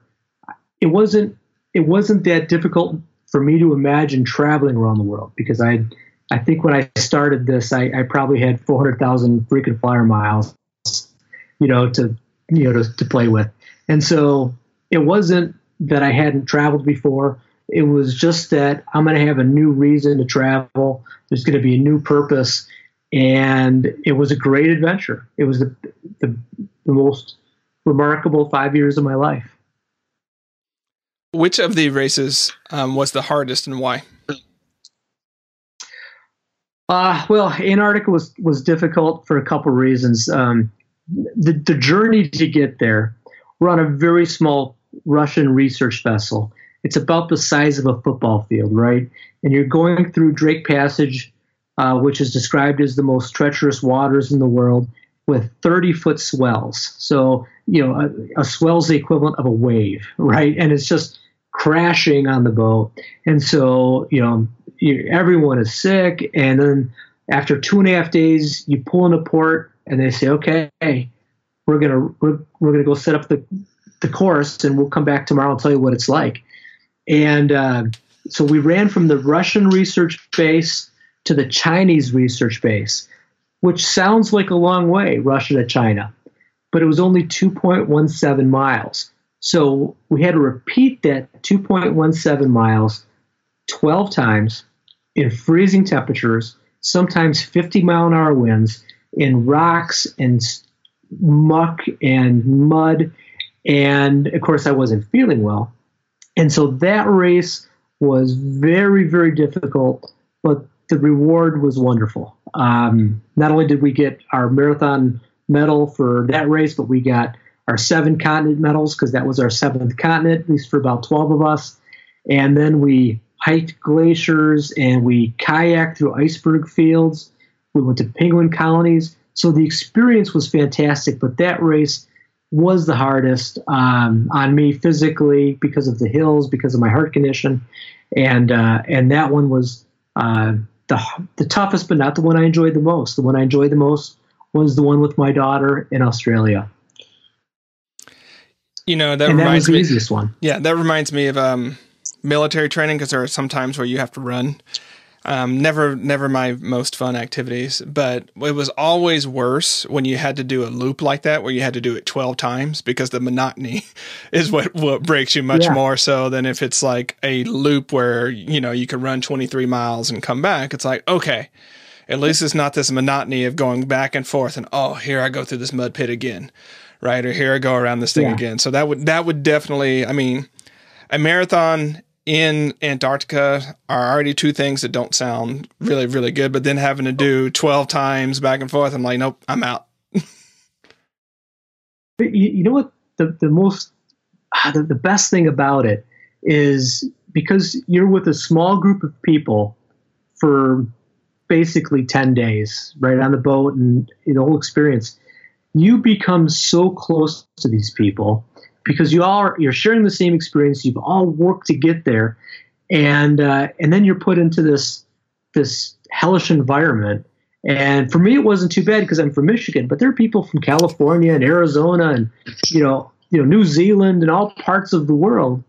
it 0.84 0.88
wasn't 0.88 1.38
it 1.74 1.88
wasn't 1.88 2.26
that 2.26 2.50
difficult 2.50 2.98
for 3.28 3.42
me 3.42 3.58
to 3.58 3.72
imagine 3.72 4.26
traveling 4.26 4.76
around 4.76 4.98
the 4.98 5.04
world 5.04 5.32
because 5.38 5.62
I 5.62 5.86
I 6.30 6.40
think 6.40 6.64
when 6.64 6.76
I 6.76 6.90
started 6.98 7.48
this, 7.48 7.72
I, 7.72 7.86
I 7.86 8.04
probably 8.04 8.40
had 8.40 8.60
400,000 8.60 9.48
frequent 9.48 9.80
flyer 9.80 10.04
miles, 10.04 10.56
you 11.60 11.68
know, 11.68 11.90
to 11.92 12.18
you 12.52 12.66
know 12.66 12.84
to, 12.84 12.96
to 12.98 13.06
play 13.06 13.30
with, 13.30 13.50
and 13.88 14.04
so 14.04 14.54
it 14.92 14.98
wasn't 14.98 15.56
that 15.80 16.04
I 16.04 16.12
hadn't 16.12 16.48
traveled 16.48 16.86
before. 16.86 17.40
It 17.70 17.84
was 17.84 18.14
just 18.14 18.50
that 18.50 18.84
I'm 18.94 19.06
going 19.06 19.16
to 19.16 19.26
have 19.26 19.40
a 19.40 19.44
new 19.44 19.72
reason 19.72 20.18
to 20.18 20.26
travel. 20.26 21.06
There's 21.30 21.46
going 21.46 21.58
to 21.58 21.64
be 21.64 21.76
a 21.76 21.80
new 21.80 22.02
purpose, 22.02 22.68
and 23.14 23.86
it 24.06 24.14
was 24.14 24.32
a 24.32 24.36
great 24.36 24.70
adventure. 24.70 25.30
It 25.38 25.46
was 25.46 25.60
the 25.60 25.74
the, 26.20 26.38
the 26.86 26.92
most 26.92 27.38
remarkable 27.86 28.50
five 28.50 28.76
years 28.76 28.98
of 28.98 29.06
my 29.06 29.16
life. 29.16 29.50
Which 31.34 31.60
of 31.60 31.76
the 31.76 31.90
races 31.90 32.54
um, 32.70 32.96
was 32.96 33.12
the 33.12 33.24
hardest, 33.24 33.66
and 33.66 33.80
why? 33.80 34.04
Uh, 36.90 37.26
well, 37.30 37.50
Antarctica 37.50 38.12
was 38.12 38.34
was 38.40 38.62
difficult 38.62 39.26
for 39.26 39.38
a 39.38 39.46
couple 39.46 39.72
of 39.72 39.78
reasons. 39.78 40.30
Um, 40.30 40.72
the 41.08 41.54
the 41.54 41.74
journey 41.74 42.30
to 42.30 42.48
get 42.48 42.80
there, 42.80 43.16
we're 43.60 43.70
on 43.70 43.80
a 43.80 43.90
very 43.90 44.26
small 44.26 44.78
Russian 45.06 45.54
research 45.54 46.04
vessel. 46.04 46.54
It's 46.84 46.98
about 46.98 47.30
the 47.30 47.38
size 47.38 47.80
of 47.80 47.88
a 47.88 48.00
football 48.02 48.46
field, 48.50 48.76
right? 48.76 49.10
And 49.42 49.54
you're 49.54 49.64
going 49.64 50.12
through 50.12 50.34
Drake 50.34 50.68
Passage, 50.68 51.34
uh, 51.78 51.98
which 51.98 52.22
is 52.22 52.32
described 52.32 52.82
as 52.82 52.96
the 52.96 53.04
most 53.04 53.32
treacherous 53.34 53.82
waters 53.82 54.32
in 54.32 54.40
the 54.40 54.46
world, 54.46 54.88
with 55.26 55.50
30 55.62 55.94
foot 55.94 56.20
swells. 56.20 56.94
So 57.00 57.48
you 57.66 57.86
know, 57.86 58.00
a, 58.36 58.42
a 58.42 58.44
swell's 58.44 58.88
the 58.88 58.96
equivalent 58.96 59.38
of 59.40 59.46
a 59.46 59.52
wave, 59.52 60.06
right? 60.18 60.56
And 60.58 60.72
it's 60.72 60.86
just 60.86 61.20
crashing 61.54 62.28
on 62.28 62.44
the 62.44 62.52
boat. 62.52 62.92
And 63.26 63.42
so, 63.42 64.08
you 64.12 64.22
know, 64.22 64.48
everyone 65.10 65.60
is 65.60 65.74
sick. 65.74 66.30
And 66.34 66.60
then 66.60 66.94
after 67.32 67.60
two 67.60 67.80
and 67.80 67.88
a 67.88 67.92
half 67.92 68.12
days, 68.12 68.66
you 68.68 68.84
pull 68.86 69.06
into 69.06 69.20
port 69.20 69.72
and 69.88 70.00
they 70.00 70.12
say, 70.12 70.28
okay, 70.28 70.70
we're 70.82 71.80
going 71.80 71.92
to, 71.92 72.16
we're, 72.20 72.40
we're 72.60 72.72
going 72.72 72.84
to 72.84 72.84
go 72.84 72.96
set 72.96 73.16
up 73.16 73.30
the, 73.30 73.44
the 74.02 74.10
course 74.10 74.64
and 74.64 74.78
we'll 74.78 74.90
come 74.90 75.06
back 75.06 75.26
tomorrow 75.26 75.52
and 75.52 75.60
tell 75.60 75.72
you 75.72 75.80
what 75.80 75.94
it's 75.94 76.10
like. 76.10 76.44
And 77.08 77.52
uh, 77.52 77.84
so 78.28 78.44
we 78.44 78.60
ran 78.60 78.90
from 78.90 79.08
the 79.08 79.18
Russian 79.18 79.70
research 79.70 80.28
base 80.36 80.90
to 81.26 81.34
the 81.34 81.48
Chinese 81.48 82.14
research 82.14 82.62
base, 82.62 83.08
which 83.62 83.86
sounds 83.86 84.34
like 84.34 84.50
a 84.50 84.56
long 84.56 84.90
way, 84.90 85.20
Russia 85.20 85.56
to 85.56 85.66
China, 85.66 86.14
but 86.72 86.82
it 86.82 86.86
was 86.86 87.00
only 87.00 87.24
2.17 87.24 88.48
miles. 88.48 89.13
So 89.44 89.98
we 90.08 90.24
had 90.24 90.36
to 90.36 90.40
repeat 90.40 91.02
that 91.02 91.30
2.17 91.44 92.48
miles 92.48 93.06
12 93.70 94.10
times 94.10 94.64
in 95.16 95.30
freezing 95.32 95.84
temperatures, 95.84 96.56
sometimes 96.80 97.44
50 97.44 97.84
mile 97.84 98.08
an 98.08 98.14
hour 98.14 98.34
winds, 98.34 98.86
in 99.12 99.46
rocks 99.46 100.08
and 100.18 100.42
muck 101.20 101.82
and 102.02 102.46
mud. 102.46 103.12
And 103.66 104.28
of 104.28 104.42
course, 104.42 104.66
I 104.66 104.72
wasn't 104.72 105.10
feeling 105.12 105.44
well. 105.44 105.74
And 106.38 106.52
so 106.52 106.68
that 106.78 107.06
race 107.10 107.68
was 108.00 108.36
very, 108.36 109.10
very 109.10 109.36
difficult, 109.36 110.10
but 110.42 110.66
the 110.88 110.98
reward 110.98 111.62
was 111.62 111.78
wonderful. 111.78 112.38
Um, 112.54 113.22
not 113.36 113.52
only 113.52 113.68
did 113.68 113.82
we 113.82 113.92
get 113.92 114.22
our 114.32 114.50
marathon 114.50 115.20
medal 115.50 115.88
for 115.88 116.28
that 116.30 116.48
race, 116.48 116.76
but 116.76 116.84
we 116.84 117.02
got 117.02 117.36
our 117.68 117.78
seven 117.78 118.20
continent 118.20 118.60
medals 118.60 118.96
because 118.96 119.12
that 119.14 119.26
was 119.26 119.40
our 119.40 119.50
seventh 119.50 119.98
continent, 119.98 120.42
at 120.42 120.50
least 120.50 120.70
for 120.70 120.78
about 120.78 121.04
12 121.04 121.32
of 121.32 121.42
us. 121.42 121.80
And 122.30 122.58
then 122.58 122.80
we 122.80 123.20
hiked 123.38 123.80
glaciers 123.80 124.72
and 124.78 125.04
we 125.04 125.32
kayaked 125.38 125.98
through 125.98 126.16
iceberg 126.16 126.68
fields. 126.68 127.32
We 127.74 127.82
went 127.82 127.98
to 128.00 128.06
penguin 128.06 128.50
colonies. 128.50 129.16
So 129.34 129.52
the 129.52 129.66
experience 129.66 130.34
was 130.34 130.50
fantastic, 130.50 131.20
but 131.20 131.38
that 131.38 131.62
race 131.62 132.08
was 132.52 132.86
the 132.86 132.96
hardest 132.96 133.58
um, 133.68 134.30
on 134.32 134.54
me 134.54 134.74
physically 134.74 135.54
because 135.60 135.88
of 135.88 135.98
the 135.98 136.08
hills, 136.08 136.48
because 136.48 136.76
of 136.76 136.80
my 136.80 136.90
heart 136.90 137.12
condition, 137.12 137.66
and 138.16 138.52
uh, 138.52 138.84
and 138.88 139.12
that 139.12 139.32
one 139.32 139.50
was 139.50 139.84
uh, 140.16 140.54
the 140.88 141.02
the 141.38 141.46
toughest, 141.46 141.90
but 141.90 141.98
not 141.98 142.14
the 142.14 142.22
one 142.22 142.38
I 142.38 142.46
enjoyed 142.46 142.76
the 142.76 142.80
most. 142.80 143.16
The 143.16 143.24
one 143.24 143.36
I 143.36 143.42
enjoyed 143.42 143.72
the 143.72 143.76
most 143.76 144.18
was 144.54 144.76
the 144.76 144.84
one 144.84 145.02
with 145.02 145.18
my 145.18 145.32
daughter 145.32 145.88
in 145.90 146.04
Australia. 146.04 146.70
You 148.86 148.96
know 148.96 149.16
that 149.16 149.30
and 149.30 149.38
reminds 149.40 149.66
that 149.68 149.72
me. 149.74 149.80
easiest 149.80 150.12
one. 150.12 150.36
Yeah, 150.42 150.60
that 150.60 150.76
reminds 150.76 151.14
me 151.14 151.28
of 151.28 151.38
um, 151.38 151.78
military 152.22 152.70
training 152.70 152.98
because 152.98 153.12
there 153.12 153.22
are 153.24 153.28
some 153.28 153.48
times 153.50 153.78
where 153.78 153.86
you 153.86 153.98
have 154.00 154.12
to 154.14 154.20
run. 154.22 154.60
Um, 155.26 155.62
never, 155.62 155.96
never 155.96 156.28
my 156.28 156.52
most 156.60 156.98
fun 156.98 157.16
activities, 157.16 157.82
but 157.86 158.28
it 158.42 158.52
was 158.52 158.68
always 158.68 159.26
worse 159.26 159.86
when 159.86 160.04
you 160.04 160.18
had 160.18 160.36
to 160.36 160.44
do 160.44 160.66
a 160.66 160.68
loop 160.68 161.02
like 161.02 161.22
that, 161.22 161.44
where 161.44 161.54
you 161.54 161.62
had 161.62 161.74
to 161.76 161.80
do 161.82 161.96
it 161.96 162.06
twelve 162.06 162.36
times 162.36 162.82
because 162.82 163.12
the 163.12 163.22
monotony 163.22 163.86
is 164.34 164.52
what 164.52 164.74
what 164.76 165.04
breaks 165.04 165.34
you 165.34 165.42
much 165.42 165.64
Yeah. 165.64 165.74
more 165.74 165.96
so 165.96 166.28
than 166.30 166.46
if 166.46 166.62
it's 166.62 166.84
like 166.84 167.16
a 167.24 167.46
loop 167.46 167.94
where 167.94 168.28
you 168.30 168.60
know 168.60 168.72
you 168.72 168.86
could 168.86 169.02
run 169.02 169.22
twenty 169.22 169.48
three 169.48 169.66
miles 169.66 170.10
and 170.10 170.22
come 170.22 170.42
back. 170.42 170.74
It's 170.74 170.84
like 170.84 171.08
okay, 171.08 171.48
at 172.10 172.20
least 172.20 172.42
it's 172.42 172.54
not 172.54 172.74
this 172.74 172.92
monotony 172.92 173.46
of 173.46 173.56
going 173.56 173.86
back 173.88 174.16
and 174.16 174.28
forth 174.28 174.58
and 174.58 174.68
oh 174.74 174.96
here 174.96 175.22
I 175.22 175.30
go 175.30 175.46
through 175.46 175.60
this 175.60 175.72
mud 175.72 175.94
pit 175.94 176.10
again, 176.10 176.52
right? 177.04 177.26
Or 177.26 177.32
here 177.34 177.54
I 177.54 177.60
go 177.60 177.76
around 177.76 178.00
this 178.00 178.14
thing 178.14 178.24
Yeah. 178.24 178.34
again. 178.34 178.60
So 178.60 178.72
that 178.72 178.88
would 178.88 179.06
that 179.06 179.26
would 179.26 179.44
definitely, 179.44 180.06
I 180.06 180.14
mean, 180.14 180.48
a 181.10 181.20
marathon 181.20 182.02
in 182.26 182.74
Antarctica 182.82 183.76
are 183.90 184.12
already 184.12 184.34
two 184.34 184.54
things 184.54 184.82
that 184.82 184.92
don't 184.92 185.14
sound 185.14 185.68
really, 185.80 186.06
really 186.06 186.32
good. 186.32 186.52
But 186.52 186.64
then 186.64 186.78
having 186.78 187.06
to 187.06 187.12
do 187.12 187.50
12 187.50 187.88
times 187.88 188.40
back 188.40 188.62
and 188.62 188.72
forth, 188.72 188.94
I'm 188.94 189.04
like, 189.04 189.20
nope, 189.20 189.44
I'm 189.48 189.64
out. 189.64 189.88
you, 190.14 190.24
you 192.20 192.64
know 192.64 192.72
what? 192.72 192.92
The, 193.18 193.38
the 193.40 193.50
most, 193.50 193.92
ah, 194.56 194.72
the, 194.74 194.84
the 194.84 194.96
best 194.96 195.30
thing 195.30 195.48
about 195.48 195.86
it 195.86 196.06
is 196.42 197.08
because 197.32 197.82
you're 197.88 198.08
with 198.08 198.28
a 198.28 198.34
small 198.34 198.78
group 198.78 199.04
of 199.04 199.14
people 199.22 199.78
for 200.36 200.86
basically 201.48 202.06
10 202.06 202.34
days, 202.34 202.96
right, 203.00 203.20
on 203.20 203.32
the 203.32 203.38
boat 203.38 203.74
and 203.76 204.12
the 204.26 204.42
whole 204.42 204.58
experience, 204.58 205.20
you 205.74 205.98
become 205.98 206.50
so 206.50 206.90
close 206.90 207.46
to 207.58 207.68
these 207.68 207.92
people 207.92 208.46
because 208.84 209.14
you 209.14 209.24
all 209.24 209.40
are, 209.40 209.56
you're 209.60 209.72
sharing 209.72 210.04
the 210.04 210.12
same 210.12 210.34
experience. 210.34 210.86
You've 210.86 210.98
all 210.98 211.26
worked 211.26 211.68
to 211.68 211.74
get 211.74 212.06
there, 212.06 212.38
and 212.90 213.40
uh, 213.40 213.70
and 213.80 213.92
then 213.92 214.06
you're 214.06 214.20
put 214.20 214.38
into 214.38 214.62
this 214.62 215.04
this 215.54 215.96
hellish 216.12 216.52
environment. 216.52 217.26
And 217.66 218.12
for 218.12 218.20
me, 218.20 218.36
it 218.36 218.44
wasn't 218.44 218.74
too 218.74 218.84
bad 218.84 219.02
because 219.02 219.20
I'm 219.20 219.32
from 219.32 219.46
Michigan, 219.46 219.88
but 219.88 220.00
there 220.00 220.10
are 220.10 220.14
people 220.14 220.44
from 220.44 220.60
California 220.62 221.34
and 221.34 221.44
Arizona 221.44 222.10
and 222.10 222.30
you 222.70 222.84
know 222.84 223.12
you 223.30 223.40
know 223.40 223.46
New 223.46 223.64
Zealand 223.64 224.22
and 224.22 224.30
all 224.30 224.52
parts 224.52 224.94
of 224.94 225.08
the 225.08 225.16
world, 225.16 225.64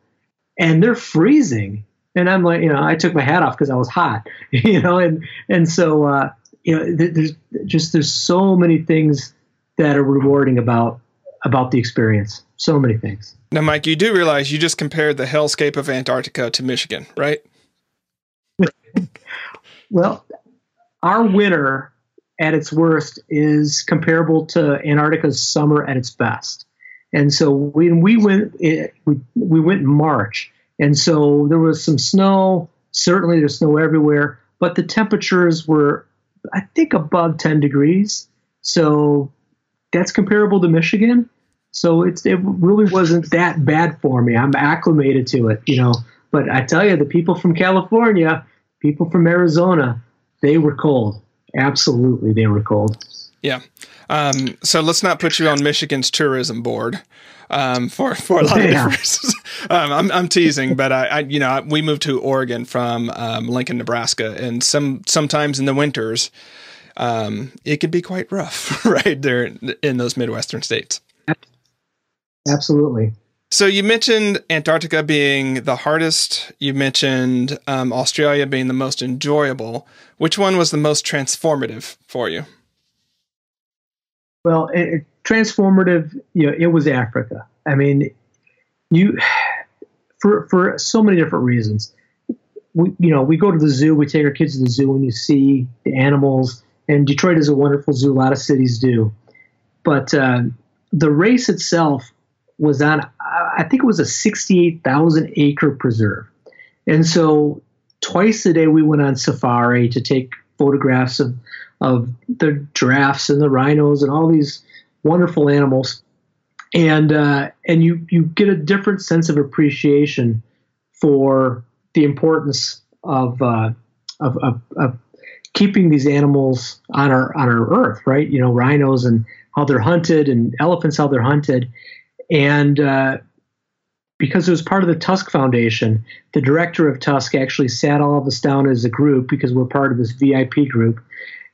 and 0.58 0.82
they're 0.82 0.94
freezing. 0.94 1.84
And 2.16 2.30
I'm 2.30 2.44
like, 2.44 2.62
you 2.62 2.68
know, 2.68 2.80
I 2.80 2.94
took 2.94 3.12
my 3.12 3.22
hat 3.22 3.42
off 3.42 3.56
because 3.56 3.70
I 3.70 3.74
was 3.74 3.88
hot, 3.88 4.28
you 4.50 4.82
know, 4.82 4.98
and 4.98 5.24
and 5.48 5.68
so 5.68 6.04
uh, 6.04 6.30
you 6.62 6.76
know, 6.76 6.96
there's 6.96 7.32
just 7.64 7.92
there's 7.92 8.10
so 8.10 8.56
many 8.56 8.82
things 8.82 9.34
that 9.78 9.96
are 9.96 10.04
rewarding 10.04 10.58
about 10.58 11.00
about 11.44 11.70
the 11.70 11.78
experience. 11.78 12.42
So 12.56 12.78
many 12.78 12.96
things. 12.96 13.36
Now, 13.52 13.60
Mike, 13.60 13.86
you 13.86 13.96
do 13.96 14.14
realize 14.14 14.50
you 14.50 14.58
just 14.58 14.78
compared 14.78 15.16
the 15.16 15.26
hellscape 15.26 15.76
of 15.76 15.90
Antarctica 15.90 16.50
to 16.50 16.62
Michigan, 16.62 17.06
right? 17.16 17.40
well, 19.90 20.24
our 21.02 21.22
winter 21.22 21.92
at 22.40 22.54
its 22.54 22.72
worst 22.72 23.20
is 23.28 23.82
comparable 23.82 24.46
to 24.46 24.74
Antarctica's 24.84 25.46
summer 25.46 25.84
at 25.84 25.96
its 25.96 26.10
best. 26.10 26.66
And 27.12 27.32
so 27.32 27.52
when 27.52 28.00
we 28.00 28.16
went, 28.16 28.56
it, 28.58 28.94
we, 29.04 29.20
we 29.34 29.60
went 29.60 29.80
in 29.80 29.86
March, 29.86 30.52
and 30.80 30.98
so 30.98 31.46
there 31.48 31.60
was 31.60 31.84
some 31.84 31.98
snow. 31.98 32.70
Certainly, 32.90 33.38
there's 33.38 33.58
snow 33.58 33.76
everywhere, 33.76 34.40
but 34.58 34.74
the 34.74 34.82
temperatures 34.82 35.66
were, 35.66 36.06
I 36.52 36.62
think, 36.74 36.92
above 36.92 37.38
10 37.38 37.60
degrees. 37.60 38.28
So 38.62 39.30
that's 39.94 40.12
comparable 40.12 40.60
to 40.60 40.68
Michigan. 40.68 41.30
So 41.70 42.02
it's 42.02 42.26
it 42.26 42.38
really 42.42 42.90
wasn't 42.90 43.30
that 43.30 43.64
bad 43.64 43.98
for 44.00 44.22
me. 44.22 44.36
I'm 44.36 44.54
acclimated 44.54 45.26
to 45.28 45.48
it, 45.48 45.62
you 45.66 45.78
know. 45.78 45.94
But 46.30 46.50
I 46.50 46.62
tell 46.62 46.86
you, 46.86 46.96
the 46.96 47.04
people 47.04 47.34
from 47.34 47.54
California, 47.54 48.44
people 48.80 49.08
from 49.08 49.26
Arizona, 49.26 50.02
they 50.42 50.58
were 50.58 50.74
cold. 50.74 51.22
Absolutely, 51.56 52.32
they 52.32 52.46
were 52.46 52.62
cold. 52.62 53.04
Yeah. 53.42 53.60
Um, 54.10 54.56
so 54.62 54.80
let's 54.80 55.02
not 55.02 55.18
put 55.18 55.38
you 55.38 55.48
on 55.48 55.62
Michigan's 55.62 56.10
tourism 56.10 56.62
board 56.62 57.00
um, 57.50 57.88
for 57.88 58.14
for 58.14 58.40
a 58.40 58.44
lot 58.44 58.58
of 58.58 58.70
yeah. 58.70 58.88
different 58.88 59.34
um, 59.70 59.92
I'm, 59.92 60.12
I'm 60.12 60.28
teasing, 60.28 60.74
but 60.74 60.92
I, 60.92 61.06
I, 61.06 61.18
you 61.20 61.40
know 61.40 61.64
we 61.66 61.82
moved 61.82 62.02
to 62.02 62.20
Oregon 62.20 62.64
from 62.64 63.10
um, 63.10 63.48
Lincoln, 63.48 63.78
Nebraska, 63.78 64.34
and 64.38 64.62
some 64.62 65.02
sometimes 65.06 65.58
in 65.58 65.66
the 65.66 65.74
winters 65.74 66.30
um, 66.96 67.52
it 67.64 67.78
could 67.78 67.90
be 67.90 68.02
quite 68.02 68.30
rough 68.30 68.84
right 68.86 69.20
there 69.20 69.50
in 69.82 69.96
those 69.96 70.16
midwestern 70.16 70.62
states. 70.62 71.00
Absolutely. 72.48 73.12
So 73.50 73.66
you 73.66 73.84
mentioned 73.84 74.42
Antarctica 74.50 75.02
being 75.02 75.62
the 75.62 75.76
hardest. 75.76 76.50
You 76.58 76.74
mentioned 76.74 77.58
um, 77.68 77.92
Australia 77.92 78.46
being 78.46 78.66
the 78.66 78.74
most 78.74 79.00
enjoyable. 79.00 79.86
Which 80.18 80.36
one 80.36 80.56
was 80.56 80.70
the 80.70 80.76
most 80.76 81.06
transformative 81.06 81.96
for 82.06 82.28
you? 82.28 82.44
Well, 84.44 84.68
it, 84.74 85.06
transformative. 85.22 86.20
You 86.34 86.48
know, 86.48 86.56
it 86.58 86.66
was 86.66 86.88
Africa. 86.88 87.46
I 87.66 87.76
mean, 87.76 88.10
you 88.90 89.18
for 90.20 90.48
for 90.48 90.76
so 90.78 91.02
many 91.02 91.16
different 91.16 91.44
reasons. 91.44 91.94
We, 92.74 92.92
you 92.98 93.10
know, 93.10 93.22
we 93.22 93.36
go 93.36 93.52
to 93.52 93.58
the 93.58 93.68
zoo. 93.68 93.94
We 93.94 94.06
take 94.06 94.24
our 94.24 94.32
kids 94.32 94.56
to 94.56 94.64
the 94.64 94.70
zoo, 94.70 94.94
and 94.96 95.04
you 95.04 95.12
see 95.12 95.68
the 95.84 95.96
animals. 95.96 96.64
And 96.88 97.06
Detroit 97.06 97.38
is 97.38 97.48
a 97.48 97.54
wonderful 97.54 97.92
zoo. 97.94 98.12
A 98.12 98.14
lot 98.14 98.32
of 98.32 98.38
cities 98.38 98.78
do, 98.78 99.12
but 99.84 100.12
uh, 100.14 100.42
the 100.92 101.10
race 101.10 101.48
itself 101.48 102.10
was 102.58 102.80
on, 102.80 103.00
I 103.20 103.64
think 103.64 103.82
it 103.82 103.86
was 103.86 104.00
a 104.00 104.06
68,000 104.06 105.32
acre 105.36 105.72
preserve. 105.72 106.26
And 106.86 107.06
so 107.06 107.62
twice 108.00 108.46
a 108.46 108.52
day 108.52 108.66
we 108.66 108.82
went 108.82 109.02
on 109.02 109.16
safari 109.16 109.88
to 109.88 110.00
take 110.00 110.32
photographs 110.58 111.20
of, 111.20 111.34
of 111.80 112.08
the 112.28 112.64
giraffes 112.74 113.28
and 113.28 113.40
the 113.40 113.50
rhinos 113.50 114.02
and 114.02 114.12
all 114.12 114.28
these 114.28 114.62
wonderful 115.02 115.48
animals. 115.48 116.02
And, 116.74 117.12
uh, 117.12 117.50
and 117.66 117.82
you, 117.82 118.06
you 118.10 118.22
get 118.22 118.48
a 118.48 118.56
different 118.56 119.02
sense 119.02 119.28
of 119.28 119.36
appreciation 119.36 120.42
for 120.92 121.64
the 121.94 122.04
importance 122.04 122.82
of, 123.02 123.40
uh, 123.42 123.70
of, 124.20 124.36
of, 124.38 124.60
of 124.76 124.98
keeping 125.54 125.88
these 125.88 126.06
animals 126.06 126.80
on 126.90 127.10
our 127.10 127.34
on 127.36 127.48
our 127.48 127.72
earth, 127.72 128.00
right? 128.06 128.28
You 128.28 128.40
know, 128.40 128.52
rhinos 128.52 129.04
and 129.04 129.24
how 129.56 129.64
they're 129.64 129.78
hunted, 129.78 130.28
and 130.28 130.54
elephants 130.60 130.96
how 130.96 131.08
they're 131.08 131.22
hunted, 131.22 131.72
and 132.30 132.78
uh, 132.78 133.18
because 134.18 134.48
it 134.48 134.50
was 134.50 134.62
part 134.62 134.82
of 134.82 134.88
the 134.88 134.94
Tusk 134.94 135.30
Foundation, 135.30 136.04
the 136.32 136.40
director 136.40 136.88
of 136.88 137.00
Tusk 137.00 137.34
actually 137.34 137.68
sat 137.68 138.00
all 138.00 138.18
of 138.18 138.26
us 138.26 138.40
down 138.40 138.68
as 138.68 138.84
a 138.84 138.88
group 138.88 139.28
because 139.28 139.52
we're 139.52 139.64
part 139.64 139.92
of 139.92 139.98
this 139.98 140.12
VIP 140.12 140.68
group 140.68 141.00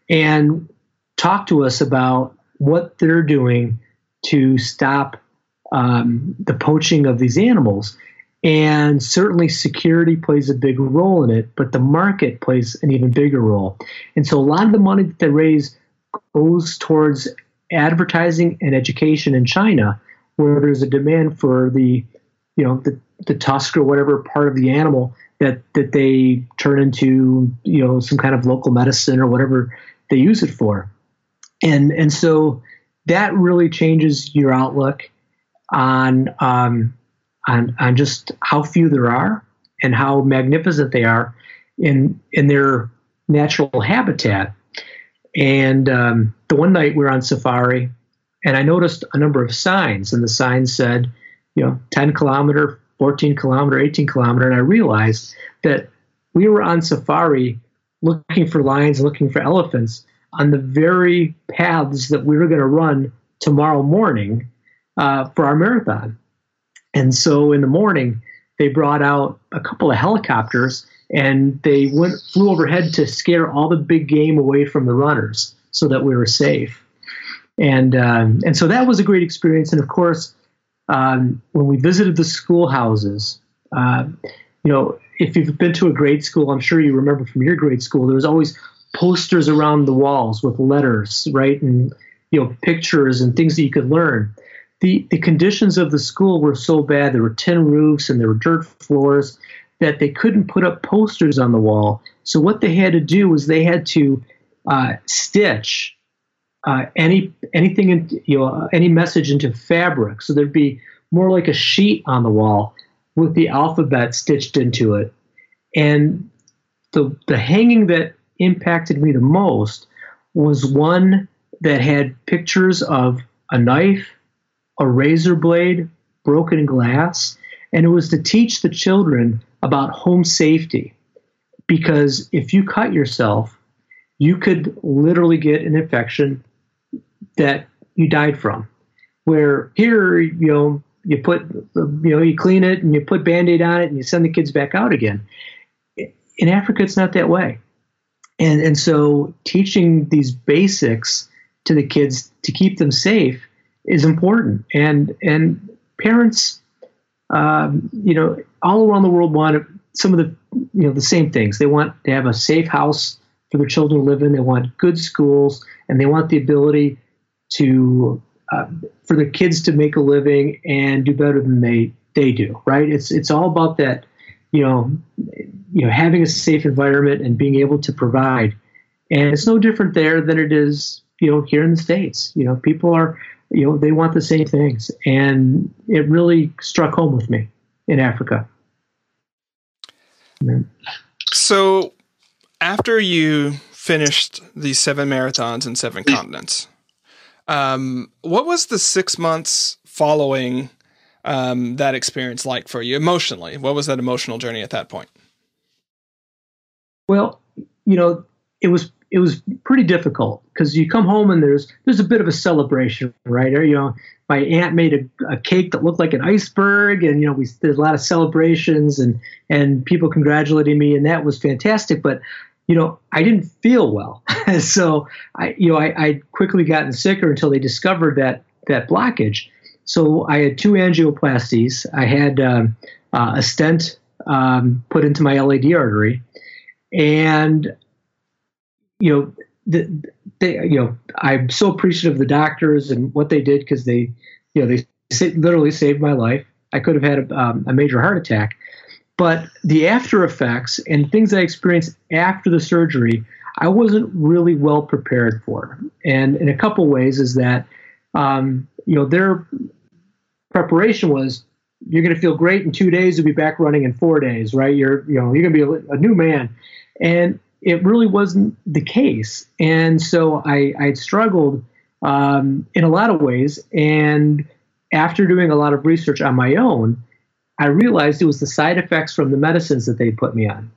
and 0.09 0.69
talked 1.17 1.49
to 1.49 1.65
us 1.65 1.81
about 1.81 2.35
what 2.59 2.99
they're 2.99 3.23
doing 3.23 3.79
to 4.27 4.59
stop 4.59 5.17
um, 5.73 6.35
the 6.39 6.55
poaching 6.55 7.07
of 7.07 7.19
these 7.19 7.39
animals. 7.39 7.97
And 8.43 9.03
certainly 9.03 9.49
security 9.49 10.17
plays 10.17 10.49
a 10.49 10.55
big 10.55 10.81
role 10.81 11.23
in 11.25 11.31
it, 11.31 11.55
but 11.57 11.73
the 11.73 11.79
market 11.79 12.41
plays 12.41 12.75
an 12.83 12.91
even 12.91 13.11
bigger 13.11 13.41
role. 13.41 13.79
And 14.17 14.27
so 14.27 14.39
a 14.39 14.41
lot 14.41 14.65
of 14.65 14.73
the 14.73 14.79
money 14.79 15.03
that 15.03 15.19
they 15.19 15.29
raise 15.29 15.77
goes 16.35 16.79
towards 16.79 17.29
advertising 17.71 18.57
and 18.63 18.75
education 18.75 19.35
in 19.35 19.45
China 19.45 20.01
where 20.37 20.61
there's 20.61 20.83
a 20.83 20.89
demand 20.89 21.39
for 21.39 21.71
the, 21.71 22.05
you 22.57 22.65
know, 22.65 22.79
the, 22.79 22.99
the 23.27 23.35
tusk 23.35 23.77
or 23.77 23.83
whatever 23.83 24.23
part 24.23 24.49
of 24.49 24.57
the 24.57 24.71
animal 24.71 25.15
that 25.39 25.63
that 25.75 25.93
they 25.93 26.45
turn 26.59 26.81
into, 26.81 27.55
you 27.65 27.85
know, 27.85 28.01
some 28.01 28.19
kind 28.19 28.35
of 28.35 28.47
local 28.47 28.73
medicine 28.73 29.21
or 29.21 29.27
whatever 29.27 29.77
they 30.09 30.17
use 30.17 30.43
it 30.43 30.51
for, 30.51 30.91
and 31.63 31.93
and 31.93 32.13
so 32.13 32.63
that 33.07 33.35
really 33.35 33.69
changes 33.69 34.35
your 34.35 34.53
outlook 34.53 35.11
on 35.73 36.35
um, 36.41 36.95
on 37.51 37.77
on 37.79 37.97
just 37.97 38.33
how 38.41 38.63
few 38.63 38.89
there 38.89 39.11
are 39.11 39.45
and 39.83 39.95
how 39.95 40.23
magnificent 40.23 40.93
they 40.93 41.05
are 41.05 41.35
in 41.79 42.21
in 42.33 42.47
their 42.47 42.91
natural 43.29 43.81
habitat. 43.81 44.55
And 45.37 45.89
um, 45.89 46.35
the 46.49 46.57
one 46.57 46.73
night 46.73 46.97
we 46.97 47.05
were 47.05 47.11
on 47.11 47.23
safari, 47.23 47.91
and 48.45 48.57
I 48.57 48.63
noticed 48.63 49.05
a 49.13 49.19
number 49.19 49.45
of 49.45 49.55
signs, 49.55 50.13
and 50.13 50.23
the 50.23 50.29
signs 50.29 50.75
said, 50.75 51.11
you 51.55 51.65
know, 51.65 51.79
10 51.91 52.15
kilometer, 52.15 52.81
14 52.99 53.37
kilometer, 53.37 53.79
18 53.79 54.07
kilometer. 54.09 54.47
And 54.47 54.57
I 54.57 54.59
realized 54.59 55.35
that 55.63 55.89
we 56.35 56.49
were 56.49 56.63
on 56.63 56.83
safari 56.83 57.61
looking 58.03 58.49
for 58.49 58.63
lions, 58.63 59.01
looking 59.01 59.31
for 59.31 59.41
elephants 59.41 60.05
on 60.33 60.51
the 60.51 60.59
very 60.59 61.35
paths 61.51 62.09
that 62.09 62.25
we 62.25 62.37
were 62.37 62.47
going 62.47 62.61
to 62.61 62.67
run 62.67 63.13
tomorrow 63.41 63.83
morning 63.83 64.49
uh, 64.97 65.29
for 65.31 65.45
our 65.45 65.57
marathon. 65.57 66.19
And 66.95 67.15
so 67.15 67.53
in 67.53 67.61
the 67.61 67.67
morning, 67.67 68.21
they 68.59 68.69
brought 68.69 69.03
out 69.03 69.39
a 69.53 69.61
couple 69.61 69.91
of 69.91 69.97
helicopters 69.97 70.87
and 71.13 71.61
they 71.63 71.91
went 71.93 72.15
flew 72.33 72.51
overhead 72.51 72.93
to 72.95 73.07
scare 73.07 73.51
all 73.51 73.69
the 73.69 73.77
big 73.77 74.09
game 74.09 74.39
away 74.39 74.65
from 74.65 74.87
the 74.87 74.95
runners 74.95 75.55
so 75.73 75.89
that 75.89 76.05
we 76.05 76.15
were 76.15 76.27
safe 76.27 76.83
and 77.61 77.95
um, 77.95 78.41
and 78.45 78.57
so 78.57 78.67
that 78.67 78.87
was 78.87 78.99
a 78.99 79.03
great 79.03 79.23
experience. 79.23 79.71
And 79.73 79.81
of 79.81 79.89
course, 79.89 80.35
um, 80.89 81.43
when 81.53 81.67
we 81.67 81.77
visited 81.77 82.17
the 82.17 82.25
schoolhouses, 82.25 83.39
uh, 83.77 84.05
you 84.65 84.73
know, 84.73 84.99
if 85.19 85.37
you've 85.37 85.59
been 85.59 85.75
to 85.75 85.87
a 85.87 85.93
grade 85.93 86.25
school, 86.25 86.51
I'm 86.51 86.61
sure 86.61 86.81
you 86.81 86.95
remember 86.95 87.27
from 87.27 87.43
your 87.43 87.57
grade 87.57 87.83
school, 87.83 88.07
there 88.07 88.15
was 88.15 88.25
always 88.25 88.59
posters 88.97 89.49
around 89.49 89.85
the 89.85 89.93
walls 89.93 90.43
with 90.43 90.59
letters, 90.59 91.29
right, 91.33 91.61
and 91.61 91.93
you 92.31 92.41
know, 92.41 92.57
pictures 92.63 93.21
and 93.21 93.37
things 93.37 93.57
that 93.57 93.63
you 93.63 93.71
could 93.71 93.91
learn. 93.91 94.35
The 94.81 95.07
the 95.11 95.19
conditions 95.19 95.79
of 95.79 95.91
the 95.91 95.99
school 95.99 96.41
were 96.41 96.55
so 96.55 96.83
bad. 96.83 97.13
There 97.13 97.23
were 97.23 97.35
tin 97.35 97.65
roofs 97.67 98.09
and 98.09 98.21
there 98.21 98.29
were 98.29 98.35
dirt 98.35 98.65
floors 98.65 99.39
that 99.81 99.99
they 99.99 100.11
couldn't 100.11 100.49
put 100.49 100.65
up 100.65 100.83
posters 100.83 101.39
on 101.39 101.53
the 101.53 101.59
wall. 101.59 102.03
So 102.23 102.41
what 102.41 102.61
they 102.61 102.75
had 102.75 102.93
to 102.93 103.01
do 103.01 103.29
was 103.29 103.47
they 103.47 103.65
had 103.65 103.87
to 103.87 104.23
uh, 104.71 104.95
stitch 105.07 105.97
uh, 106.67 106.87
any 106.97 107.33
anything 107.55 107.91
in, 107.91 108.23
you 108.27 108.39
know 108.39 108.69
any 108.73 108.89
message 108.89 109.31
into 109.31 109.53
fabric. 109.53 110.23
So 110.23 110.35
there'd 110.35 110.53
be 110.53 110.81
more 111.11 111.31
like 111.31 111.49
a 111.49 111.53
sheet 111.53 112.03
on 112.07 112.23
the 112.23 112.31
wall 112.31 112.75
with 113.17 113.35
the 113.35 113.49
alphabet 113.49 114.15
stitched 114.15 114.57
into 114.57 114.95
it. 114.95 115.13
And 115.75 116.29
the 116.93 117.17
the 117.27 117.39
hanging 117.39 117.87
that 117.87 118.15
impacted 118.39 119.01
me 119.01 119.13
the 119.13 119.21
most 119.21 119.87
was 120.35 120.65
one 120.65 121.29
that 121.61 121.81
had 121.81 122.15
pictures 122.27 122.83
of 122.83 123.21
a 123.51 123.59
knife, 123.59 124.09
a 124.81 124.89
razor 124.89 125.37
blade, 125.37 125.89
broken 126.25 126.67
glass, 126.67 127.39
and 127.73 127.85
it 127.85 127.91
was 127.91 128.09
to 128.09 128.21
teach 128.21 128.63
the 128.63 128.69
children 128.69 129.43
about 129.63 129.91
home 129.91 130.25
safety. 130.25 130.95
Because 131.69 132.29
if 132.33 132.53
you 132.53 132.65
cut 132.65 132.93
yourself, 132.93 133.57
you 134.19 134.37
could 134.39 134.77
literally 134.83 135.37
get 135.37 135.63
an 135.63 135.77
infection 135.77 136.43
that 137.37 137.69
you 137.95 138.09
died 138.09 138.41
from. 138.41 138.69
Where 139.25 139.71
here, 139.77 140.19
you 140.19 140.49
know, 140.49 140.83
you 141.05 141.19
put, 141.19 141.43
you 141.77 142.01
know, 142.03 142.23
you 142.23 142.37
clean 142.37 142.65
it 142.65 142.83
and 142.83 142.95
you 142.95 143.03
put 143.03 143.23
band 143.23 143.49
aid 143.49 143.63
on 143.63 143.83
it 143.83 143.89
and 143.89 143.97
you 143.97 144.03
send 144.03 144.25
the 144.25 144.33
kids 144.33 144.51
back 144.51 144.75
out 144.75 144.93
again. 144.93 145.27
In 145.97 146.49
Africa, 146.49 146.83
it's 146.83 146.97
not 146.97 147.13
that 147.13 147.29
way. 147.29 147.59
And, 148.39 148.61
and 148.63 148.79
so 148.79 149.35
teaching 149.45 150.09
these 150.09 150.33
basics 150.33 151.29
to 151.67 151.75
the 151.75 151.87
kids 151.87 152.33
to 152.43 152.53
keep 152.53 152.79
them 152.79 152.91
safe 152.91 153.47
is 153.85 154.05
important. 154.05 154.65
And, 154.75 155.17
and 155.23 155.69
parents, 156.01 156.61
um, 157.31 157.91
you 157.93 158.15
know, 158.15 158.37
all 158.63 158.89
around 158.89 159.03
the 159.03 159.11
world 159.11 159.33
want 159.33 159.67
some 159.95 160.13
of 160.13 160.19
the, 160.19 160.35
you 160.53 160.87
know, 160.87 160.93
the 160.93 161.01
same 161.01 161.31
things. 161.31 161.59
They 161.59 161.67
want 161.67 161.95
to 162.05 162.11
have 162.11 162.27
a 162.27 162.35
safe 162.35 162.69
house 162.69 163.19
for 163.51 163.59
their 163.59 163.67
children 163.67 164.01
to 164.01 164.11
live 164.11 164.23
in. 164.23 164.33
They 164.33 164.41
want 164.41 164.77
good 164.79 164.99
schools, 164.99 165.65
and 165.89 166.01
they 166.01 166.07
want 166.07 166.29
the 166.29 166.37
ability 166.37 166.99
to 167.55 168.23
uh, 168.53 168.67
for 169.05 169.17
their 169.17 169.31
kids 169.31 169.63
to 169.63 169.73
make 169.73 169.97
a 169.97 170.01
living 170.01 170.61
and 170.65 171.05
do 171.05 171.15
better 171.15 171.41
than 171.41 171.61
they 171.61 171.93
they 172.15 172.33
do. 172.33 172.61
Right? 172.67 172.89
It's 172.89 173.11
it's 173.11 173.31
all 173.31 173.49
about 173.49 173.77
that. 173.79 174.07
You 174.53 174.63
know, 174.63 174.91
you 175.73 175.87
know, 175.87 175.91
having 175.91 176.23
a 176.23 176.27
safe 176.27 176.65
environment 176.65 177.23
and 177.23 177.39
being 177.39 177.57
able 177.57 177.79
to 177.81 177.93
provide. 177.93 178.55
And 179.11 179.33
it's 179.33 179.47
no 179.47 179.59
different 179.59 179.95
there 179.95 180.21
than 180.21 180.39
it 180.39 180.53
is, 180.53 181.03
you 181.21 181.31
know, 181.31 181.43
here 181.43 181.65
in 181.65 181.71
the 181.73 181.77
states. 181.77 182.33
You 182.35 182.45
know, 182.45 182.57
people 182.57 182.93
are, 182.95 183.19
you 183.51 183.67
know, 183.67 183.77
they 183.77 183.93
want 183.93 184.15
the 184.15 184.21
same 184.21 184.47
things, 184.47 184.91
and 185.05 185.73
it 185.89 186.09
really 186.09 186.53
struck 186.61 186.95
home 186.95 187.17
with 187.17 187.29
me 187.29 187.49
in 187.89 187.99
Africa. 187.99 188.49
So, 191.33 191.93
after 192.61 192.99
you 192.99 193.53
finished 193.73 194.41
these 194.55 194.79
seven 194.79 195.09
marathons 195.09 195.67
in 195.67 195.75
seven 195.75 196.05
continents, 196.05 196.69
um, 197.49 198.11
what 198.23 198.47
was 198.47 198.67
the 198.67 198.79
six 198.79 199.19
months 199.19 199.79
following 199.85 200.71
um, 201.25 201.77
that 201.77 201.95
experience 201.95 202.47
like 202.47 202.69
for 202.69 202.81
you 202.81 202.97
emotionally? 202.97 203.57
What 203.57 203.75
was 203.75 203.87
that 203.87 203.99
emotional 203.99 204.39
journey 204.39 204.63
at 204.63 204.71
that 204.71 204.89
point? 204.89 205.09
Well, 207.09 207.41
you 207.85 207.97
know, 207.97 208.25
it 208.61 208.69
was 208.69 208.93
it 209.11 209.19
was 209.19 209.43
pretty 209.65 209.83
difficult 209.83 210.43
because 210.53 210.77
you 210.77 210.89
come 210.89 211.05
home 211.05 211.31
and 211.31 211.43
there's 211.43 211.73
there's 211.85 212.01
a 212.01 212.05
bit 212.05 212.21
of 212.21 212.29
a 212.29 212.33
celebration, 212.33 213.13
right? 213.25 213.53
Or, 213.53 213.65
you 213.65 213.75
know, 213.75 213.95
my 214.29 214.39
aunt 214.39 214.75
made 214.75 214.95
a, 214.95 215.33
a, 215.33 215.37
cake 215.37 215.73
that 215.73 215.83
looked 215.83 215.99
like 215.99 216.13
an 216.13 216.21
iceberg, 216.23 217.03
and 217.03 217.21
you 217.21 217.27
know, 217.27 217.33
we 217.33 217.49
there's 217.61 217.79
a 217.79 217.81
lot 217.81 217.95
of 217.95 218.01
celebrations 218.01 219.01
and 219.01 219.21
and 219.49 219.85
people 219.85 220.09
congratulating 220.09 220.79
me, 220.79 220.95
and 220.95 221.05
that 221.05 221.25
was 221.25 221.39
fantastic. 221.41 222.01
But 222.01 222.21
you 222.69 222.77
know, 222.77 223.01
I 223.11 223.25
didn't 223.25 223.51
feel 223.63 223.91
well, 223.91 224.23
so 224.61 225.09
I 225.35 225.57
you 225.59 225.73
know 225.73 225.79
I 225.79 225.87
I 225.97 226.21
quickly 226.31 226.63
gotten 226.63 226.93
sicker 226.93 227.29
until 227.29 227.51
they 227.51 227.59
discovered 227.59 228.17
that 228.17 228.45
that 228.69 228.89
blockage. 228.89 229.49
So 229.85 230.25
I 230.29 230.39
had 230.39 230.59
two 230.59 230.73
angioplasties. 230.73 231.85
I 231.93 232.05
had 232.05 232.39
um, 232.39 232.77
uh, 233.13 233.33
a 233.39 233.43
stent 233.43 233.99
um, 234.29 234.85
put 234.91 235.05
into 235.05 235.25
my 235.25 235.41
LAD 235.41 235.73
artery, 235.73 236.23
and 236.93 237.75
you 239.01 239.13
know, 239.13 239.33
the, 239.67 240.03
they, 240.39 240.55
you 240.65 240.79
know, 240.81 240.97
I'm 241.19 241.51
so 241.51 241.71
appreciative 241.73 242.15
of 242.15 242.19
the 242.19 242.27
doctors 242.27 242.91
and 242.91 243.13
what 243.15 243.29
they 243.29 243.41
did 243.41 243.61
because 243.61 243.85
they, 243.85 244.13
you 244.55 244.63
know, 244.63 244.67
they 244.67 244.87
literally 245.33 245.71
saved 245.71 246.01
my 246.01 246.13
life. 246.13 246.47
I 246.73 246.81
could 246.81 246.95
have 246.95 247.05
had 247.05 247.31
a, 247.31 247.37
um, 247.37 247.65
a 247.67 247.73
major 247.73 248.01
heart 248.01 248.17
attack, 248.17 248.57
but 249.17 249.49
the 249.65 249.89
after 249.89 250.25
effects 250.25 250.79
and 250.89 251.11
things 251.11 251.35
I 251.35 251.41
experienced 251.41 251.97
after 252.13 252.49
the 252.49 252.61
surgery, 252.61 253.25
I 253.59 253.69
wasn't 253.69 254.11
really 254.15 254.55
well 254.55 254.83
prepared 254.83 255.43
for. 255.45 255.79
And 256.05 256.37
in 256.37 256.49
a 256.49 256.57
couple 256.57 256.87
ways, 256.87 257.19
is 257.19 257.35
that, 257.35 257.67
um, 258.15 258.69
you 258.87 258.95
know, 258.95 259.05
their 259.05 259.47
preparation 260.53 261.11
was 261.11 261.45
you're 261.89 262.03
going 262.03 262.15
to 262.15 262.21
feel 262.21 262.37
great 262.37 262.63
in 262.63 262.73
two 262.73 262.91
days. 262.91 263.17
You'll 263.17 263.27
be 263.27 263.33
back 263.33 263.59
running 263.59 263.85
in 263.85 263.93
four 263.95 264.21
days, 264.21 264.55
right? 264.55 264.75
You're, 264.75 265.05
you 265.11 265.21
know, 265.21 265.33
you're 265.33 265.51
going 265.51 265.55
to 265.55 265.81
be 265.81 265.89
a, 265.89 265.93
a 265.93 265.97
new 265.97 266.15
man. 266.15 266.55
And 267.01 267.39
it 267.63 267.85
really 267.85 268.07
wasn't 268.07 268.57
the 268.67 268.81
case. 268.81 269.47
And 269.59 270.01
so 270.01 270.43
I, 270.45 270.75
I 270.79 270.93
struggled 270.95 271.63
um, 272.03 272.67
in 272.75 272.85
a 272.85 272.89
lot 272.89 273.11
of 273.11 273.21
ways. 273.21 273.59
And 273.73 274.47
after 274.93 275.27
doing 275.27 275.51
a 275.51 275.57
lot 275.57 275.73
of 275.73 275.85
research 275.85 276.21
on 276.21 276.35
my 276.35 276.55
own, 276.57 277.03
I 277.59 277.67
realized 277.67 278.23
it 278.23 278.27
was 278.27 278.41
the 278.41 278.47
side 278.47 278.79
effects 278.79 279.15
from 279.15 279.31
the 279.31 279.37
medicines 279.37 279.87
that 279.87 279.99
they 279.99 280.11
put 280.11 280.35
me 280.35 280.49
on. 280.49 280.71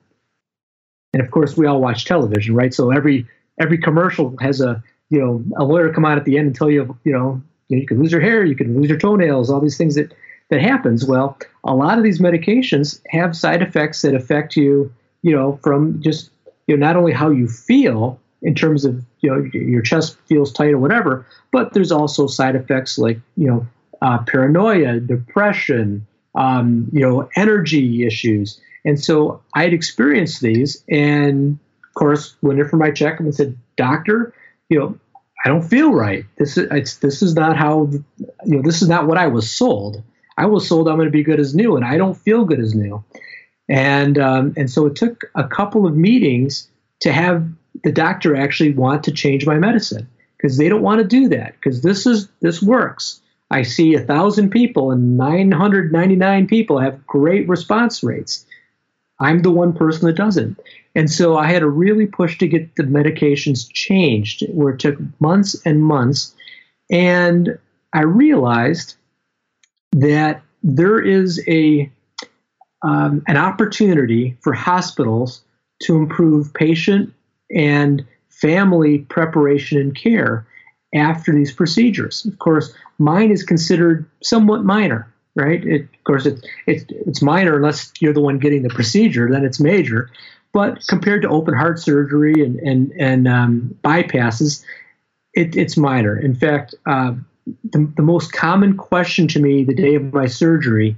And 1.13 1.21
of 1.21 1.31
course, 1.31 1.55
we 1.55 1.65
all 1.65 1.79
watch 1.79 2.05
television, 2.05 2.55
right? 2.55 2.73
So 2.73 2.91
every 2.91 3.25
every 3.59 3.77
commercial 3.77 4.35
has 4.41 4.59
a 4.61 4.83
you 5.09 5.19
know 5.19 5.43
a 5.57 5.63
lawyer 5.63 5.93
come 5.93 6.05
out 6.05 6.17
at 6.17 6.25
the 6.25 6.37
end 6.37 6.47
and 6.47 6.55
tell 6.55 6.69
you 6.69 6.97
you 7.03 7.13
know 7.13 7.41
you 7.69 7.85
can 7.85 7.99
lose 8.01 8.11
your 8.11 8.19
hair, 8.19 8.43
you 8.43 8.55
can 8.55 8.75
lose 8.75 8.89
your 8.89 8.97
toenails, 8.97 9.49
all 9.49 9.61
these 9.61 9.77
things 9.77 9.95
that 9.95 10.13
that 10.49 10.61
happens. 10.61 11.05
Well, 11.05 11.37
a 11.63 11.73
lot 11.73 11.97
of 11.97 12.03
these 12.03 12.19
medications 12.19 12.99
have 13.09 13.35
side 13.35 13.61
effects 13.61 14.01
that 14.01 14.13
affect 14.13 14.57
you, 14.57 14.91
you 15.21 15.33
know, 15.33 15.59
from 15.63 16.01
just 16.01 16.31
you 16.67 16.77
know 16.77 16.85
not 16.85 16.95
only 16.95 17.11
how 17.11 17.29
you 17.29 17.47
feel 17.47 18.19
in 18.41 18.55
terms 18.55 18.85
of 18.85 19.03
you 19.21 19.29
know 19.29 19.49
your 19.53 19.81
chest 19.81 20.17
feels 20.27 20.51
tight 20.51 20.73
or 20.73 20.77
whatever, 20.77 21.25
but 21.51 21.73
there's 21.73 21.91
also 21.91 22.27
side 22.27 22.55
effects 22.55 22.97
like 22.97 23.19
you 23.37 23.47
know 23.47 23.67
uh, 24.01 24.19
paranoia, 24.23 24.99
depression, 24.99 26.05
um, 26.35 26.89
you 26.91 26.99
know 26.99 27.29
energy 27.35 28.05
issues. 28.05 28.59
And 28.85 29.01
so 29.01 29.41
I 29.55 29.63
had 29.63 29.73
experienced 29.73 30.41
these, 30.41 30.83
and 30.89 31.57
of 31.87 31.93
course 31.93 32.35
went 32.41 32.59
in 32.59 32.67
for 32.67 32.77
my 32.77 32.91
checkup 32.91 33.21
and 33.21 33.33
said, 33.33 33.57
"Doctor, 33.77 34.33
you 34.69 34.79
know 34.79 34.99
I 35.45 35.49
don't 35.49 35.63
feel 35.63 35.93
right. 35.93 36.25
This 36.37 36.57
is 36.57 36.97
this 36.99 37.21
is 37.21 37.35
not 37.35 37.57
how 37.57 37.89
you 37.91 38.05
know 38.45 38.61
this 38.61 38.81
is 38.81 38.87
not 38.87 39.07
what 39.07 39.17
I 39.17 39.27
was 39.27 39.49
sold. 39.51 40.01
I 40.37 40.45
was 40.45 40.67
sold 40.67 40.87
I'm 40.87 40.95
going 40.95 41.07
to 41.07 41.11
be 41.11 41.23
good 41.23 41.39
as 41.39 41.53
new, 41.53 41.75
and 41.75 41.85
I 41.85 41.97
don't 41.97 42.15
feel 42.15 42.45
good 42.45 42.59
as 42.59 42.73
new. 42.73 43.03
And 43.69 44.17
um, 44.17 44.53
and 44.57 44.69
so 44.69 44.85
it 44.85 44.95
took 44.95 45.25
a 45.35 45.47
couple 45.47 45.85
of 45.85 45.95
meetings 45.95 46.67
to 47.01 47.11
have 47.11 47.47
the 47.83 47.91
doctor 47.91 48.35
actually 48.35 48.73
want 48.73 49.03
to 49.05 49.11
change 49.11 49.45
my 49.45 49.57
medicine 49.57 50.07
because 50.37 50.57
they 50.57 50.69
don't 50.69 50.81
want 50.81 51.01
to 51.01 51.07
do 51.07 51.29
that 51.29 51.53
because 51.53 51.81
this 51.81 52.05
is 52.05 52.27
this 52.41 52.61
works. 52.61 53.21
I 53.49 53.61
see 53.61 53.93
a 53.93 53.99
thousand 53.99 54.49
people 54.49 54.91
and 54.91 55.15
999 55.15 56.47
people 56.47 56.79
have 56.79 57.05
great 57.05 57.47
response 57.47 58.03
rates. 58.03 58.45
I'm 59.19 59.41
the 59.41 59.51
one 59.51 59.73
person 59.73 60.07
that 60.07 60.15
doesn't. 60.15 60.59
And 60.95 61.09
so 61.09 61.37
I 61.37 61.47
had 61.47 61.59
to 61.59 61.69
really 61.69 62.05
push 62.05 62.37
to 62.39 62.47
get 62.47 62.75
the 62.75 62.83
medications 62.83 63.71
changed, 63.71 64.43
where 64.49 64.73
it 64.73 64.79
took 64.79 64.97
months 65.19 65.55
and 65.65 65.81
months. 65.81 66.35
And 66.91 67.57
I 67.93 68.03
realized 68.03 68.95
that 69.93 70.41
there 70.61 70.99
is 70.99 71.41
a 71.47 71.91
um, 72.83 73.23
an 73.27 73.37
opportunity 73.37 74.37
for 74.41 74.53
hospitals 74.53 75.41
to 75.83 75.95
improve 75.95 76.53
patient 76.53 77.13
and 77.53 78.05
family 78.29 78.99
preparation 78.99 79.79
and 79.79 79.95
care 79.95 80.45
after 80.93 81.31
these 81.31 81.51
procedures. 81.51 82.25
Of 82.25 82.39
course, 82.39 82.73
mine 82.99 83.31
is 83.31 83.43
considered 83.43 84.05
somewhat 84.21 84.63
minor, 84.63 85.11
right? 85.35 85.65
It, 85.65 85.81
of 85.81 86.03
course, 86.03 86.25
it, 86.25 86.45
it, 86.67 86.85
it's 86.89 87.21
minor 87.21 87.55
unless 87.55 87.91
you're 87.99 88.13
the 88.13 88.21
one 88.21 88.39
getting 88.39 88.63
the 88.63 88.69
procedure, 88.69 89.29
then 89.29 89.45
it's 89.45 89.59
major. 89.59 90.09
But 90.51 90.85
compared 90.87 91.23
to 91.23 91.29
open 91.29 91.55
heart 91.55 91.79
surgery 91.79 92.33
and, 92.33 92.59
and, 92.59 92.93
and 92.99 93.27
um, 93.27 93.75
bypasses, 93.83 94.63
it, 95.33 95.55
it's 95.55 95.77
minor. 95.77 96.19
In 96.19 96.35
fact, 96.35 96.75
uh, 96.85 97.13
the, 97.71 97.91
the 97.95 98.03
most 98.03 98.31
common 98.33 98.77
question 98.77 99.27
to 99.29 99.39
me 99.39 99.63
the 99.63 99.73
day 99.73 99.95
of 99.95 100.13
my 100.13 100.27
surgery 100.27 100.95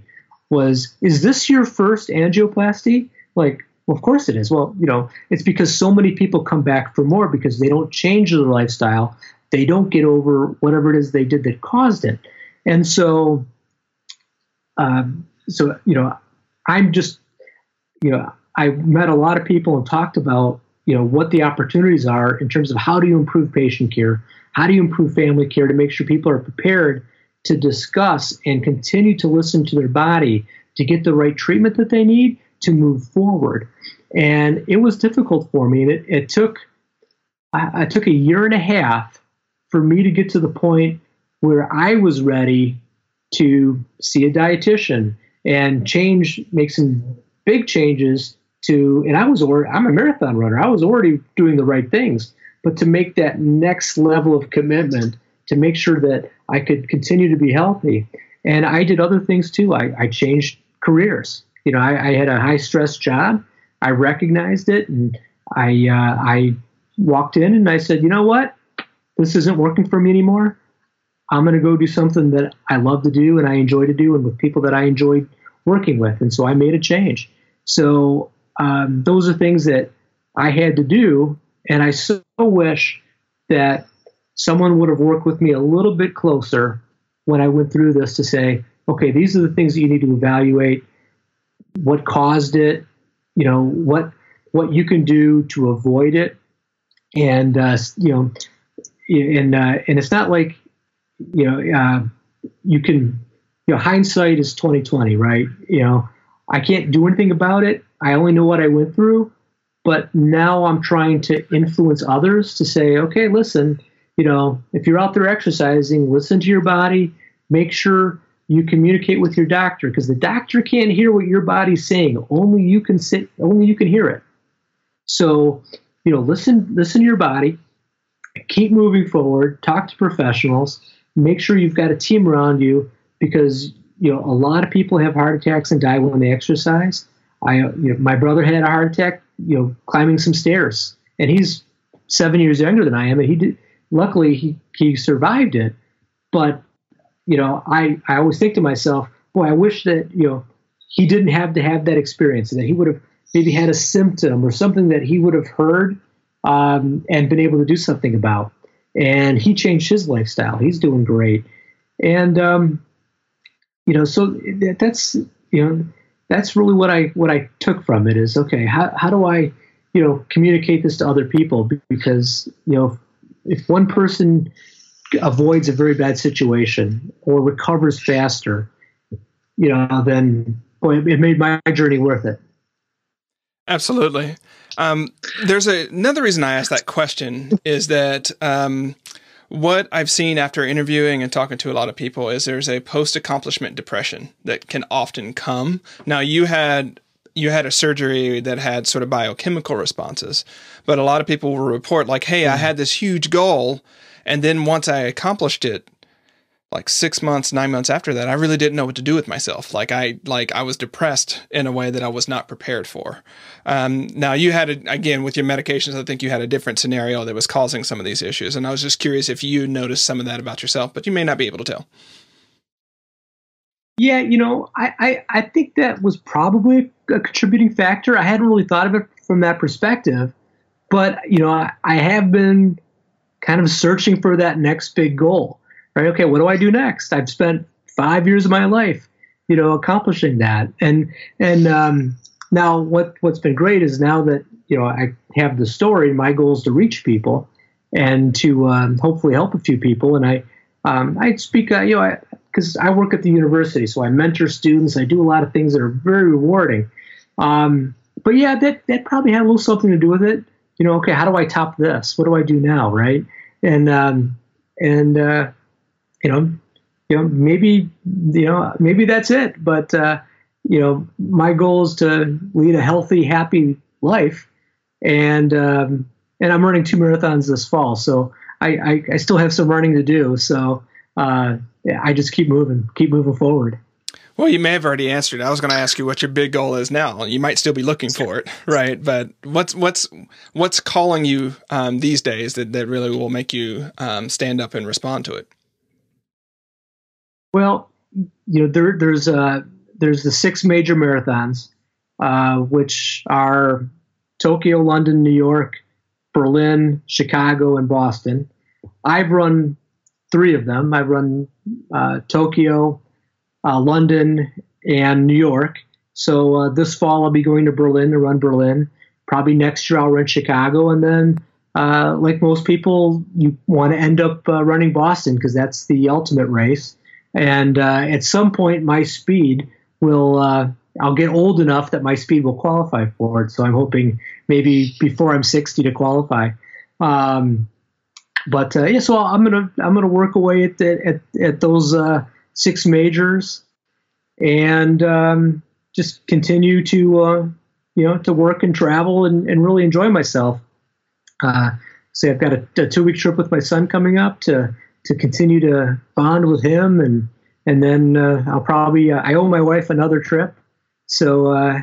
was, 0.49 0.95
Is 1.01 1.21
this 1.21 1.49
your 1.49 1.65
first 1.65 2.09
angioplasty? 2.09 3.09
Like, 3.35 3.63
well, 3.87 3.95
of 3.95 4.01
course 4.01 4.29
it 4.29 4.35
is. 4.35 4.49
Well, 4.49 4.75
you 4.79 4.85
know, 4.85 5.09
it's 5.29 5.43
because 5.43 5.75
so 5.75 5.93
many 5.93 6.11
people 6.11 6.43
come 6.43 6.61
back 6.61 6.95
for 6.95 7.03
more 7.03 7.27
because 7.27 7.59
they 7.59 7.67
don't 7.67 7.91
change 7.91 8.31
their 8.31 8.39
lifestyle. 8.41 9.15
They 9.51 9.65
don't 9.65 9.89
get 9.89 10.05
over 10.05 10.47
whatever 10.59 10.93
it 10.93 10.97
is 10.97 11.11
they 11.11 11.25
did 11.25 11.43
that 11.43 11.61
caused 11.61 12.03
it. 12.03 12.19
And 12.65 12.85
so, 12.85 13.45
um, 14.77 15.27
so, 15.47 15.79
you 15.85 15.93
know, 15.93 16.17
I'm 16.67 16.91
just, 16.91 17.19
you 18.03 18.09
know, 18.09 18.31
I 18.57 18.69
met 18.69 19.09
a 19.09 19.15
lot 19.15 19.39
of 19.39 19.45
people 19.45 19.77
and 19.77 19.85
talked 19.85 20.17
about, 20.17 20.61
you 20.85 20.95
know, 20.95 21.03
what 21.03 21.29
the 21.29 21.43
opportunities 21.43 22.05
are 22.05 22.35
in 22.37 22.49
terms 22.49 22.71
of 22.71 22.77
how 22.77 22.99
do 22.99 23.07
you 23.07 23.17
improve 23.17 23.51
patient 23.51 23.93
care? 23.93 24.23
How 24.53 24.65
do 24.65 24.73
you 24.73 24.81
improve 24.81 25.13
family 25.13 25.47
care 25.47 25.67
to 25.67 25.73
make 25.73 25.91
sure 25.91 26.07
people 26.07 26.31
are 26.31 26.39
prepared 26.39 27.05
to 27.45 27.57
discuss 27.57 28.37
and 28.45 28.63
continue 28.63 29.17
to 29.17 29.27
listen 29.27 29.65
to 29.65 29.75
their 29.75 29.87
body 29.87 30.45
to 30.75 30.83
get 30.83 31.03
the 31.03 31.13
right 31.13 31.35
treatment 31.35 31.77
that 31.77 31.89
they 31.89 32.03
need 32.03 32.37
to 32.61 32.71
move 32.71 33.03
forward. 33.07 33.67
And 34.15 34.63
it 34.67 34.77
was 34.77 34.97
difficult 34.97 35.49
for 35.51 35.69
me. 35.69 35.83
And 35.83 35.91
it, 35.91 36.05
it 36.07 36.29
took 36.29 36.59
I, 37.55 37.83
I 37.83 37.85
took 37.85 38.07
a 38.07 38.11
year 38.11 38.45
and 38.45 38.53
a 38.53 38.59
half 38.59 39.21
for 39.69 39.81
me 39.81 40.03
to 40.03 40.11
get 40.11 40.29
to 40.31 40.39
the 40.39 40.49
point 40.49 40.99
where 41.39 41.71
I 41.73 41.95
was 41.95 42.21
ready 42.21 42.77
to 43.35 43.83
see 44.01 44.25
a 44.25 44.31
dietitian 44.31 45.15
and 45.45 45.87
change, 45.87 46.41
make 46.51 46.71
some 46.71 47.17
big 47.45 47.67
changes 47.67 48.35
to. 48.63 49.03
And 49.07 49.17
I 49.17 49.27
was 49.27 49.41
already, 49.41 49.69
I'm 49.69 49.85
a 49.85 49.91
marathon 49.91 50.37
runner. 50.37 50.59
I 50.59 50.67
was 50.67 50.83
already 50.83 51.19
doing 51.35 51.55
the 51.55 51.65
right 51.65 51.89
things, 51.89 52.33
but 52.63 52.77
to 52.77 52.85
make 52.85 53.15
that 53.15 53.39
next 53.39 53.97
level 53.97 54.35
of 54.35 54.49
commitment 54.49 55.15
to 55.47 55.55
make 55.55 55.75
sure 55.75 55.99
that 56.01 56.31
I 56.49 56.59
could 56.59 56.89
continue 56.89 57.29
to 57.29 57.35
be 57.35 57.51
healthy. 57.51 58.07
And 58.43 58.65
I 58.65 58.83
did 58.83 58.99
other 58.99 59.19
things 59.19 59.49
too. 59.49 59.73
I, 59.73 59.91
I 59.97 60.07
changed 60.07 60.59
careers. 60.81 61.43
You 61.65 61.71
know, 61.71 61.79
I, 61.79 62.09
I, 62.09 62.13
had 62.13 62.29
a 62.29 62.39
high 62.39 62.57
stress 62.57 62.97
job. 62.97 63.43
I 63.81 63.89
recognized 63.89 64.69
it, 64.69 64.87
and 64.87 65.17
I 65.55 65.87
uh, 65.89 66.15
I 66.21 66.55
walked 66.97 67.37
in 67.37 67.53
and 67.53 67.69
I 67.69 67.77
said, 67.77 68.03
you 68.03 68.09
know 68.09 68.23
what, 68.23 68.55
this 69.17 69.35
isn't 69.35 69.57
working 69.57 69.87
for 69.87 69.99
me 69.99 70.11
anymore. 70.11 70.57
I'm 71.31 71.43
going 71.43 71.55
to 71.55 71.61
go 71.61 71.75
do 71.75 71.87
something 71.87 72.31
that 72.31 72.53
I 72.69 72.77
love 72.77 73.03
to 73.03 73.11
do 73.11 73.39
and 73.39 73.47
I 73.49 73.55
enjoy 73.55 73.87
to 73.87 73.93
do, 73.93 74.15
and 74.15 74.23
with 74.23 74.37
people 74.37 74.61
that 74.61 74.73
I 74.73 74.83
enjoy 74.83 75.25
working 75.65 75.97
with. 75.97 76.21
And 76.21 76.31
so 76.31 76.47
I 76.47 76.53
made 76.53 76.75
a 76.75 76.79
change. 76.79 77.31
So 77.65 78.31
um, 78.59 79.03
those 79.03 79.27
are 79.27 79.33
things 79.33 79.65
that 79.65 79.91
I 80.37 80.51
had 80.51 80.75
to 80.75 80.83
do, 80.83 81.39
and 81.67 81.81
I 81.81 81.91
so 81.91 82.21
wish 82.37 83.01
that 83.49 83.87
someone 84.35 84.79
would 84.79 84.89
have 84.89 84.99
worked 84.99 85.25
with 85.25 85.41
me 85.41 85.51
a 85.51 85.59
little 85.59 85.95
bit 85.95 86.13
closer 86.13 86.81
when 87.25 87.41
I 87.41 87.47
went 87.47 87.71
through 87.71 87.93
this 87.93 88.15
to 88.17 88.23
say, 88.23 88.63
okay, 88.87 89.11
these 89.11 89.35
are 89.35 89.41
the 89.41 89.53
things 89.53 89.73
that 89.73 89.81
you 89.81 89.89
need 89.89 90.01
to 90.01 90.13
evaluate. 90.13 90.83
What 91.77 92.05
caused 92.05 92.55
it? 92.55 92.85
You 93.35 93.45
know 93.45 93.63
what 93.63 94.11
what 94.51 94.71
you 94.71 94.85
can 94.85 95.03
do 95.03 95.43
to 95.43 95.71
avoid 95.71 96.15
it, 96.15 96.37
and 97.15 97.57
uh, 97.57 97.77
you 97.97 98.13
know, 98.13 98.31
and 99.09 99.55
uh, 99.55 99.79
and 99.87 99.99
it's 99.99 100.11
not 100.11 100.29
like 100.29 100.55
you 101.33 101.49
know 101.49 101.77
uh, 101.77 102.03
you 102.63 102.81
can 102.81 103.19
you 103.67 103.73
know 103.73 103.77
hindsight 103.77 104.39
is 104.39 104.55
twenty 104.55 104.81
twenty, 104.81 105.17
right? 105.17 105.47
You 105.67 105.83
know, 105.83 106.09
I 106.49 106.61
can't 106.61 106.91
do 106.91 107.07
anything 107.07 107.31
about 107.31 107.65
it. 107.65 107.83
I 108.01 108.13
only 108.13 108.31
know 108.31 108.45
what 108.45 108.61
I 108.61 108.67
went 108.67 108.95
through, 108.95 109.33
but 109.83 110.13
now 110.15 110.63
I'm 110.63 110.81
trying 110.81 111.19
to 111.21 111.45
influence 111.53 112.01
others 112.07 112.55
to 112.55 112.65
say, 112.65 112.97
okay, 112.97 113.27
listen, 113.27 113.81
you 114.17 114.23
know, 114.23 114.61
if 114.73 114.87
you're 114.87 114.99
out 114.99 115.13
there 115.13 115.27
exercising, 115.27 116.11
listen 116.11 116.39
to 116.39 116.47
your 116.47 116.61
body, 116.61 117.13
make 117.49 117.71
sure 117.71 118.19
you 118.47 118.63
communicate 118.63 119.19
with 119.19 119.35
your 119.35 119.45
doctor 119.45 119.89
because 119.89 120.07
the 120.07 120.15
doctor 120.15 120.61
can't 120.61 120.91
hear 120.91 121.11
what 121.11 121.25
your 121.25 121.41
body's 121.41 121.85
saying. 121.85 122.23
Only 122.29 122.63
you 122.63 122.79
can 122.79 122.99
sit, 122.99 123.29
only 123.39 123.65
you 123.65 123.75
can 123.75 123.87
hear 123.87 124.07
it. 124.07 124.23
So, 125.05 125.63
you 126.03 126.11
know, 126.11 126.19
listen, 126.19 126.67
listen 126.73 127.01
to 127.01 127.05
your 127.05 127.17
body, 127.17 127.57
keep 128.47 128.71
moving 128.71 129.07
forward, 129.07 129.61
talk 129.63 129.87
to 129.89 129.95
professionals, 129.95 130.79
make 131.15 131.39
sure 131.39 131.57
you've 131.57 131.75
got 131.75 131.91
a 131.91 131.95
team 131.95 132.27
around 132.27 132.61
you 132.61 132.89
because 133.19 133.73
you 133.99 134.13
know 134.13 134.19
a 134.19 134.33
lot 134.33 134.63
of 134.63 134.69
people 134.69 134.97
have 134.97 135.13
heart 135.13 135.41
attacks 135.41 135.71
and 135.71 135.81
die 135.81 135.99
when 135.99 136.19
they 136.19 136.31
exercise. 136.31 137.07
I, 137.45 137.57
you 137.57 137.75
know, 137.75 137.97
my 137.97 138.15
brother 138.15 138.43
had 138.43 138.55
a 138.55 138.65
heart 138.65 138.91
attack, 138.91 139.21
you 139.45 139.57
know, 139.57 139.75
climbing 139.85 140.17
some 140.17 140.33
stairs, 140.33 140.95
and 141.19 141.29
he's 141.29 141.63
seven 142.07 142.39
years 142.39 142.59
younger 142.59 142.83
than 142.83 142.93
I 142.93 143.07
am, 143.07 143.19
and 143.19 143.29
he 143.29 143.35
did 143.35 143.57
luckily 143.91 144.35
he, 144.35 144.57
he 144.75 144.95
survived 144.95 145.55
it. 145.55 145.75
But, 146.31 146.61
you 147.25 147.37
know, 147.37 147.63
I, 147.65 147.99
I 148.07 148.17
always 148.17 148.39
think 148.39 148.55
to 148.55 148.61
myself, 148.61 149.07
boy, 149.33 149.47
I 149.47 149.53
wish 149.53 149.83
that, 149.85 150.09
you 150.13 150.27
know, 150.27 150.45
he 150.89 151.07
didn't 151.07 151.29
have 151.29 151.53
to 151.53 151.61
have 151.61 151.85
that 151.85 151.97
experience 151.97 152.51
that 152.51 152.63
he 152.63 152.73
would 152.73 152.87
have 152.87 153.01
maybe 153.33 153.51
had 153.51 153.69
a 153.69 153.73
symptom 153.73 154.45
or 154.45 154.51
something 154.51 154.89
that 154.89 155.03
he 155.03 155.19
would 155.19 155.33
have 155.33 155.47
heard 155.47 155.99
um, 156.43 157.05
and 157.09 157.29
been 157.29 157.39
able 157.39 157.59
to 157.59 157.65
do 157.65 157.75
something 157.75 158.15
about. 158.15 158.51
And 158.95 159.37
he 159.37 159.53
changed 159.53 159.89
his 159.89 160.07
lifestyle. 160.07 160.57
He's 160.57 160.79
doing 160.79 161.03
great. 161.03 161.43
And, 162.01 162.39
um, 162.39 162.85
you 163.85 163.93
know, 163.93 164.05
so 164.05 164.39
that's, 164.79 165.15
you 165.51 165.65
know, 165.65 165.85
that's 166.29 166.55
really 166.55 166.73
what 166.73 166.89
I, 166.89 167.11
what 167.13 167.29
I 167.29 167.49
took 167.59 167.85
from 167.85 168.07
it 168.07 168.17
is, 168.17 168.37
okay, 168.37 168.65
how, 168.65 168.91
how 168.95 169.09
do 169.09 169.25
I, 169.25 169.51
you 169.93 170.03
know, 170.03 170.25
communicate 170.29 170.83
this 170.83 170.97
to 170.97 171.07
other 171.07 171.25
people? 171.25 171.69
Because, 171.89 172.47
you 172.65 172.73
know, 172.73 172.99
if 173.45 173.67
one 173.69 173.87
person 173.87 174.51
avoids 175.21 175.69
a 175.69 175.71
very 175.71 175.93
bad 175.93 176.17
situation 176.17 177.11
or 177.21 177.41
recovers 177.41 178.03
faster, 178.03 178.69
you 179.57 179.69
know, 179.69 180.03
then 180.05 180.61
boy, 180.81 180.97
it 180.97 181.19
made 181.19 181.37
my 181.39 181.59
journey 181.73 181.97
worth 181.97 182.25
it. 182.25 182.39
Absolutely. 183.67 184.35
Um, 184.77 185.09
there's 185.45 185.67
a, 185.67 185.87
another 185.87 186.21
reason 186.21 186.43
I 186.43 186.53
asked 186.53 186.69
that 186.69 186.85
question 186.85 187.57
is 187.63 187.87
that 187.87 188.29
um, 188.41 188.95
what 189.49 189.87
I've 189.91 190.11
seen 190.11 190.37
after 190.37 190.65
interviewing 190.65 191.23
and 191.23 191.31
talking 191.31 191.57
to 191.59 191.71
a 191.71 191.73
lot 191.73 191.89
of 191.89 191.95
people 191.95 192.29
is 192.29 192.45
there's 192.45 192.69
a 192.69 192.79
post 192.81 193.15
accomplishment 193.15 193.75
depression 193.75 194.29
that 194.43 194.67
can 194.67 194.83
often 194.91 195.33
come. 195.33 195.81
Now, 196.05 196.19
you 196.19 196.45
had 196.45 196.99
you 197.35 197.51
had 197.51 197.65
a 197.65 197.71
surgery 197.71 198.39
that 198.39 198.57
had 198.57 198.87
sort 198.87 199.03
of 199.03 199.09
biochemical 199.09 199.75
responses. 199.75 200.45
But 200.85 200.99
a 200.99 201.03
lot 201.03 201.21
of 201.21 201.27
people 201.27 201.51
will 201.51 201.59
report 201.59 202.07
like, 202.07 202.23
"Hey, 202.23 202.47
I 202.47 202.55
had 202.55 202.77
this 202.77 203.01
huge 203.01 203.29
goal, 203.29 203.81
and 204.25 204.43
then 204.43 204.65
once 204.65 204.87
I 204.87 204.99
accomplished 204.99 205.65
it, 205.65 205.89
like 206.71 206.89
six 206.89 207.21
months, 207.21 207.53
nine 207.53 207.71
months 207.71 207.89
after 207.89 208.13
that, 208.13 208.27
I 208.27 208.33
really 208.33 208.57
didn't 208.57 208.75
know 208.75 208.85
what 208.85 208.95
to 208.97 209.01
do 209.01 209.15
with 209.15 209.27
myself. 209.27 209.73
Like 209.73 209.91
I, 209.91 210.19
like 210.25 210.51
I 210.51 210.61
was 210.63 210.75
depressed 210.75 211.43
in 211.51 211.67
a 211.67 211.71
way 211.71 211.89
that 211.89 212.03
I 212.03 212.09
was 212.09 212.27
not 212.27 212.47
prepared 212.47 212.85
for. 212.85 213.23
Um, 213.65 214.07
now 214.07 214.33
you 214.33 214.51
had 214.51 214.69
a, 214.69 214.91
again 214.91 215.23
with 215.23 215.37
your 215.37 215.45
medications, 215.45 215.95
I 215.95 216.03
think 216.03 216.21
you 216.21 216.29
had 216.29 216.41
a 216.41 216.47
different 216.47 216.79
scenario 216.79 217.23
that 217.23 217.35
was 217.35 217.47
causing 217.47 217.83
some 217.83 217.99
of 217.99 218.05
these 218.05 218.21
issues, 218.21 218.55
and 218.55 218.67
I 218.67 218.71
was 218.71 218.81
just 218.81 218.99
curious 218.99 219.29
if 219.29 219.43
you 219.43 219.67
noticed 219.67 220.05
some 220.05 220.19
of 220.19 220.25
that 220.25 220.39
about 220.39 220.61
yourself, 220.61 220.93
but 220.93 221.05
you 221.05 221.11
may 221.11 221.23
not 221.23 221.37
be 221.37 221.47
able 221.47 221.59
to 221.59 221.63
tell. 221.63 221.87
Yeah, 223.97 224.19
you 224.19 224.37
know, 224.37 224.69
I, 224.75 224.93
I, 224.99 225.25
I 225.29 225.41
think 225.41 225.75
that 225.75 226.01
was 226.01 226.17
probably 226.17 226.91
a 227.09 227.19
contributing 227.19 227.73
factor. 227.73 228.17
I 228.17 228.23
hadn't 228.23 228.45
really 228.47 228.65
thought 228.65 228.87
of 228.87 228.95
it 228.95 229.07
from 229.25 229.39
that 229.39 229.57
perspective, 229.57 230.33
but 230.89 231.19
you 231.29 231.39
know, 231.39 231.49
I, 231.49 231.71
I 231.83 231.95
have 231.95 232.31
been 232.31 232.77
kind 233.39 233.61
of 233.61 233.69
searching 233.69 234.21
for 234.21 234.35
that 234.35 234.59
next 234.59 234.95
big 234.95 235.17
goal. 235.17 235.59
Right? 235.95 236.07
Okay, 236.07 236.25
what 236.25 236.39
do 236.39 236.47
I 236.47 236.57
do 236.57 236.71
next? 236.71 237.13
I've 237.13 237.29
spent 237.29 237.65
five 237.95 238.27
years 238.27 238.43
of 238.43 238.51
my 238.51 238.65
life, 238.65 239.07
you 239.47 239.55
know, 239.55 239.71
accomplishing 239.71 240.39
that, 240.39 240.67
and 240.81 241.09
and 241.39 241.65
um, 241.65 242.17
now 242.51 242.77
what 242.77 243.15
what's 243.21 243.39
been 243.39 243.55
great 243.55 243.81
is 243.81 243.97
now 243.97 244.21
that 244.23 244.43
you 244.67 244.77
know 244.77 244.85
I 244.85 245.13
have 245.37 245.57
the 245.57 245.65
story. 245.65 246.13
My 246.13 246.33
goal 246.33 246.51
is 246.51 246.63
to 246.63 246.71
reach 246.73 247.05
people 247.05 247.47
and 247.95 248.35
to 248.35 248.67
um, 248.67 248.97
hopefully 248.97 249.35
help 249.35 249.53
a 249.53 249.59
few 249.59 249.77
people. 249.77 250.17
And 250.17 250.25
I 250.25 250.43
um, 250.83 251.17
I 251.19 251.37
speak, 251.37 251.71
uh, 251.71 251.81
you 251.81 251.95
know, 251.95 252.17
because 252.55 252.77
I, 252.77 252.89
work 252.89 253.13
at 253.13 253.21
the 253.21 253.29
university, 253.29 253.85
so 253.85 254.03
I 254.03 254.09
mentor 254.09 254.47
students. 254.47 254.95
I 254.95 255.03
do 255.03 255.21
a 255.21 255.27
lot 255.27 255.43
of 255.43 255.51
things 255.51 255.73
that 255.73 255.81
are 255.81 255.89
very 255.89 256.29
rewarding. 256.31 256.89
Um, 257.37 257.95
but 258.23 258.31
yeah, 258.31 258.55
that 258.55 258.87
that 258.87 259.03
probably 259.03 259.33
had 259.33 259.41
a 259.41 259.43
little 259.43 259.57
something 259.57 259.91
to 259.91 259.97
do 259.97 260.07
with 260.07 260.23
it. 260.23 260.43
You 260.77 260.85
know, 260.85 260.93
okay, 260.95 261.11
how 261.11 261.29
do 261.29 261.35
I 261.35 261.45
top 261.45 261.77
this? 261.77 262.17
What 262.17 262.25
do 262.25 262.35
I 262.35 262.43
do 262.43 262.59
now, 262.59 262.91
right? 262.91 263.25
And 263.61 263.89
um, 263.89 264.37
and 264.79 265.17
uh, 265.17 265.51
you 266.23 266.31
know, 266.31 266.51
you 267.09 267.17
know, 267.17 267.23
maybe 267.27 267.89
you 268.05 268.45
know, 268.45 268.73
maybe 268.79 269.05
that's 269.05 269.31
it. 269.31 269.61
But 269.61 269.93
uh, 269.93 270.21
you 270.63 270.79
know, 270.79 271.07
my 271.19 271.51
goal 271.51 271.83
is 271.83 271.95
to 271.95 272.39
lead 272.53 272.75
a 272.75 272.81
healthy, 272.81 273.25
happy 273.25 273.77
life, 274.01 274.47
and 275.01 275.53
um, 275.53 276.09
and 276.39 276.53
I'm 276.53 276.63
running 276.63 276.85
two 276.85 276.97
marathons 276.97 277.49
this 277.49 277.67
fall, 277.67 277.97
so 277.97 278.33
I, 278.61 278.77
I, 278.77 279.03
I 279.13 279.17
still 279.17 279.37
have 279.37 279.53
some 279.53 279.67
running 279.67 279.95
to 279.95 280.03
do. 280.03 280.37
So 280.37 280.83
uh, 281.17 281.57
I 282.03 282.13
just 282.13 282.31
keep 282.31 282.49
moving, 282.49 282.89
keep 282.95 283.09
moving 283.09 283.35
forward. 283.35 283.79
Well, 284.37 284.49
you 284.49 284.59
may 284.59 284.73
have 284.73 284.83
already 284.83 285.09
answered. 285.09 285.39
I 285.39 285.49
was 285.49 285.61
going 285.61 285.71
to 285.71 285.77
ask 285.77 285.97
you 285.97 286.05
what 286.05 286.21
your 286.21 286.29
big 286.29 286.51
goal 286.51 286.75
is 286.75 286.91
now. 286.91 287.23
You 287.23 287.39
might 287.39 287.57
still 287.57 287.71
be 287.71 287.83
looking 287.83 288.09
for 288.09 288.39
it, 288.39 288.49
right? 288.65 289.01
But 289.01 289.29
what's 289.43 289.73
what's 289.73 290.09
what's 290.51 290.81
calling 290.81 291.23
you 291.23 291.55
um, 291.69 291.99
these 291.99 292.21
days 292.21 292.55
that, 292.55 292.73
that 292.73 292.87
really 292.87 293.09
will 293.09 293.29
make 293.29 293.53
you 293.53 293.91
um, 293.97 294.27
stand 294.27 294.59
up 294.59 294.73
and 294.73 294.85
respond 294.85 295.23
to 295.25 295.35
it? 295.35 295.47
Well, 297.53 297.89
you 298.47 298.63
know, 298.63 298.67
there, 298.67 298.97
there's 298.97 299.29
uh, 299.29 299.61
there's 299.97 300.23
the 300.23 300.31
six 300.31 300.65
major 300.65 300.95
marathons, 300.95 301.69
uh, 302.19 302.57
which 302.57 303.23
are 303.27 303.87
Tokyo, 304.39 304.81
London, 304.81 305.23
New 305.23 305.31
York, 305.31 305.77
Berlin, 306.33 307.01
Chicago, 307.05 307.77
and 307.77 307.87
Boston. 307.87 308.49
I've 309.05 309.31
run 309.31 309.77
three 310.31 310.55
of 310.55 310.65
them. 310.65 310.93
I've 310.93 311.07
run 311.07 311.47
uh, 311.93 312.21
Tokyo, 312.27 313.01
uh, 313.63 313.79
London, 313.79 314.51
and 314.87 315.25
New 315.25 315.37
York. 315.37 315.79
So 316.13 316.55
uh, 316.55 316.69
this 316.69 316.95
fall 316.95 317.23
I'll 317.23 317.31
be 317.31 317.43
going 317.43 317.65
to 317.65 317.71
Berlin 317.71 318.11
to 318.11 318.17
run 318.17 318.39
Berlin. 318.39 318.89
Probably 319.27 319.53
next 319.53 319.89
year 319.89 319.99
I'll 319.99 320.09
run 320.09 320.27
Chicago, 320.27 320.89
and 320.89 321.03
then 321.03 321.37
uh, 321.75 322.15
like 322.17 322.41
most 322.41 322.65
people, 322.65 323.23
you 323.35 323.57
want 323.67 323.91
to 323.91 323.99
end 323.99 324.21
up 324.21 324.47
uh, 324.47 324.63
running 324.63 324.93
Boston 324.93 325.35
because 325.35 325.53
that's 325.53 325.87
the 325.87 326.09
ultimate 326.09 326.47
race. 326.47 326.95
And 327.33 327.77
uh, 327.77 328.05
at 328.07 328.23
some 328.23 328.51
point, 328.51 328.83
my 328.83 329.03
speed 329.03 329.67
will 329.99 330.73
I'll 331.01 331.13
get 331.13 331.29
old 331.29 331.59
enough 331.59 331.91
that 331.91 332.03
my 332.03 332.15
speed 332.15 332.43
will 332.43 332.55
qualify 332.55 333.07
for 333.17 333.43
it. 333.43 333.51
So 333.51 333.65
I'm 333.65 333.73
hoping 333.73 334.19
maybe 334.47 334.95
before 334.99 335.33
I'm 335.33 335.43
60 335.43 335.83
to 335.83 335.91
qualify. 335.91 336.51
Um, 336.99 337.67
but 338.47 338.75
uh, 338.75 338.85
yeah, 338.85 338.99
so 338.99 339.17
I'm 339.17 339.43
gonna 339.43 339.71
I'm 339.79 339.93
gonna 339.93 340.07
work 340.07 340.35
away 340.35 340.63
at 340.63 340.81
at 340.81 341.21
at 341.41 341.61
those 341.61 341.93
uh, 341.93 342.23
six 342.53 342.85
majors, 342.85 343.63
and 344.39 345.01
um, 345.01 345.63
just 345.95 346.25
continue 346.27 346.83
to 346.85 347.21
uh, 347.21 347.47
you 347.95 348.07
know 348.07 348.17
to 348.19 348.33
work 348.33 348.63
and 348.63 348.75
travel 348.75 349.25
and, 349.25 349.49
and 349.49 349.63
really 349.63 349.83
enjoy 349.83 350.09
myself. 350.09 350.59
Uh, 351.43 351.71
say 352.13 352.29
I've 352.29 352.39
got 352.39 352.53
a, 352.53 352.67
a 352.77 352.87
two 352.87 353.03
week 353.03 353.17
trip 353.17 353.37
with 353.37 353.51
my 353.51 353.59
son 353.59 353.87
coming 353.87 354.17
up 354.17 354.41
to 354.41 354.75
to 355.05 355.15
continue 355.15 355.59
to 355.59 355.99
bond 356.15 356.47
with 356.47 356.63
him 356.63 356.99
and 356.99 357.27
and 357.65 357.81
then 357.81 358.15
uh, 358.15 358.43
I'll 358.47 358.61
probably 358.61 359.11
uh, 359.11 359.21
I 359.23 359.33
owe 359.33 359.47
my 359.47 359.61
wife 359.61 359.89
another 359.89 360.19
trip, 360.19 360.55
so 361.07 361.47
uh, 361.47 361.79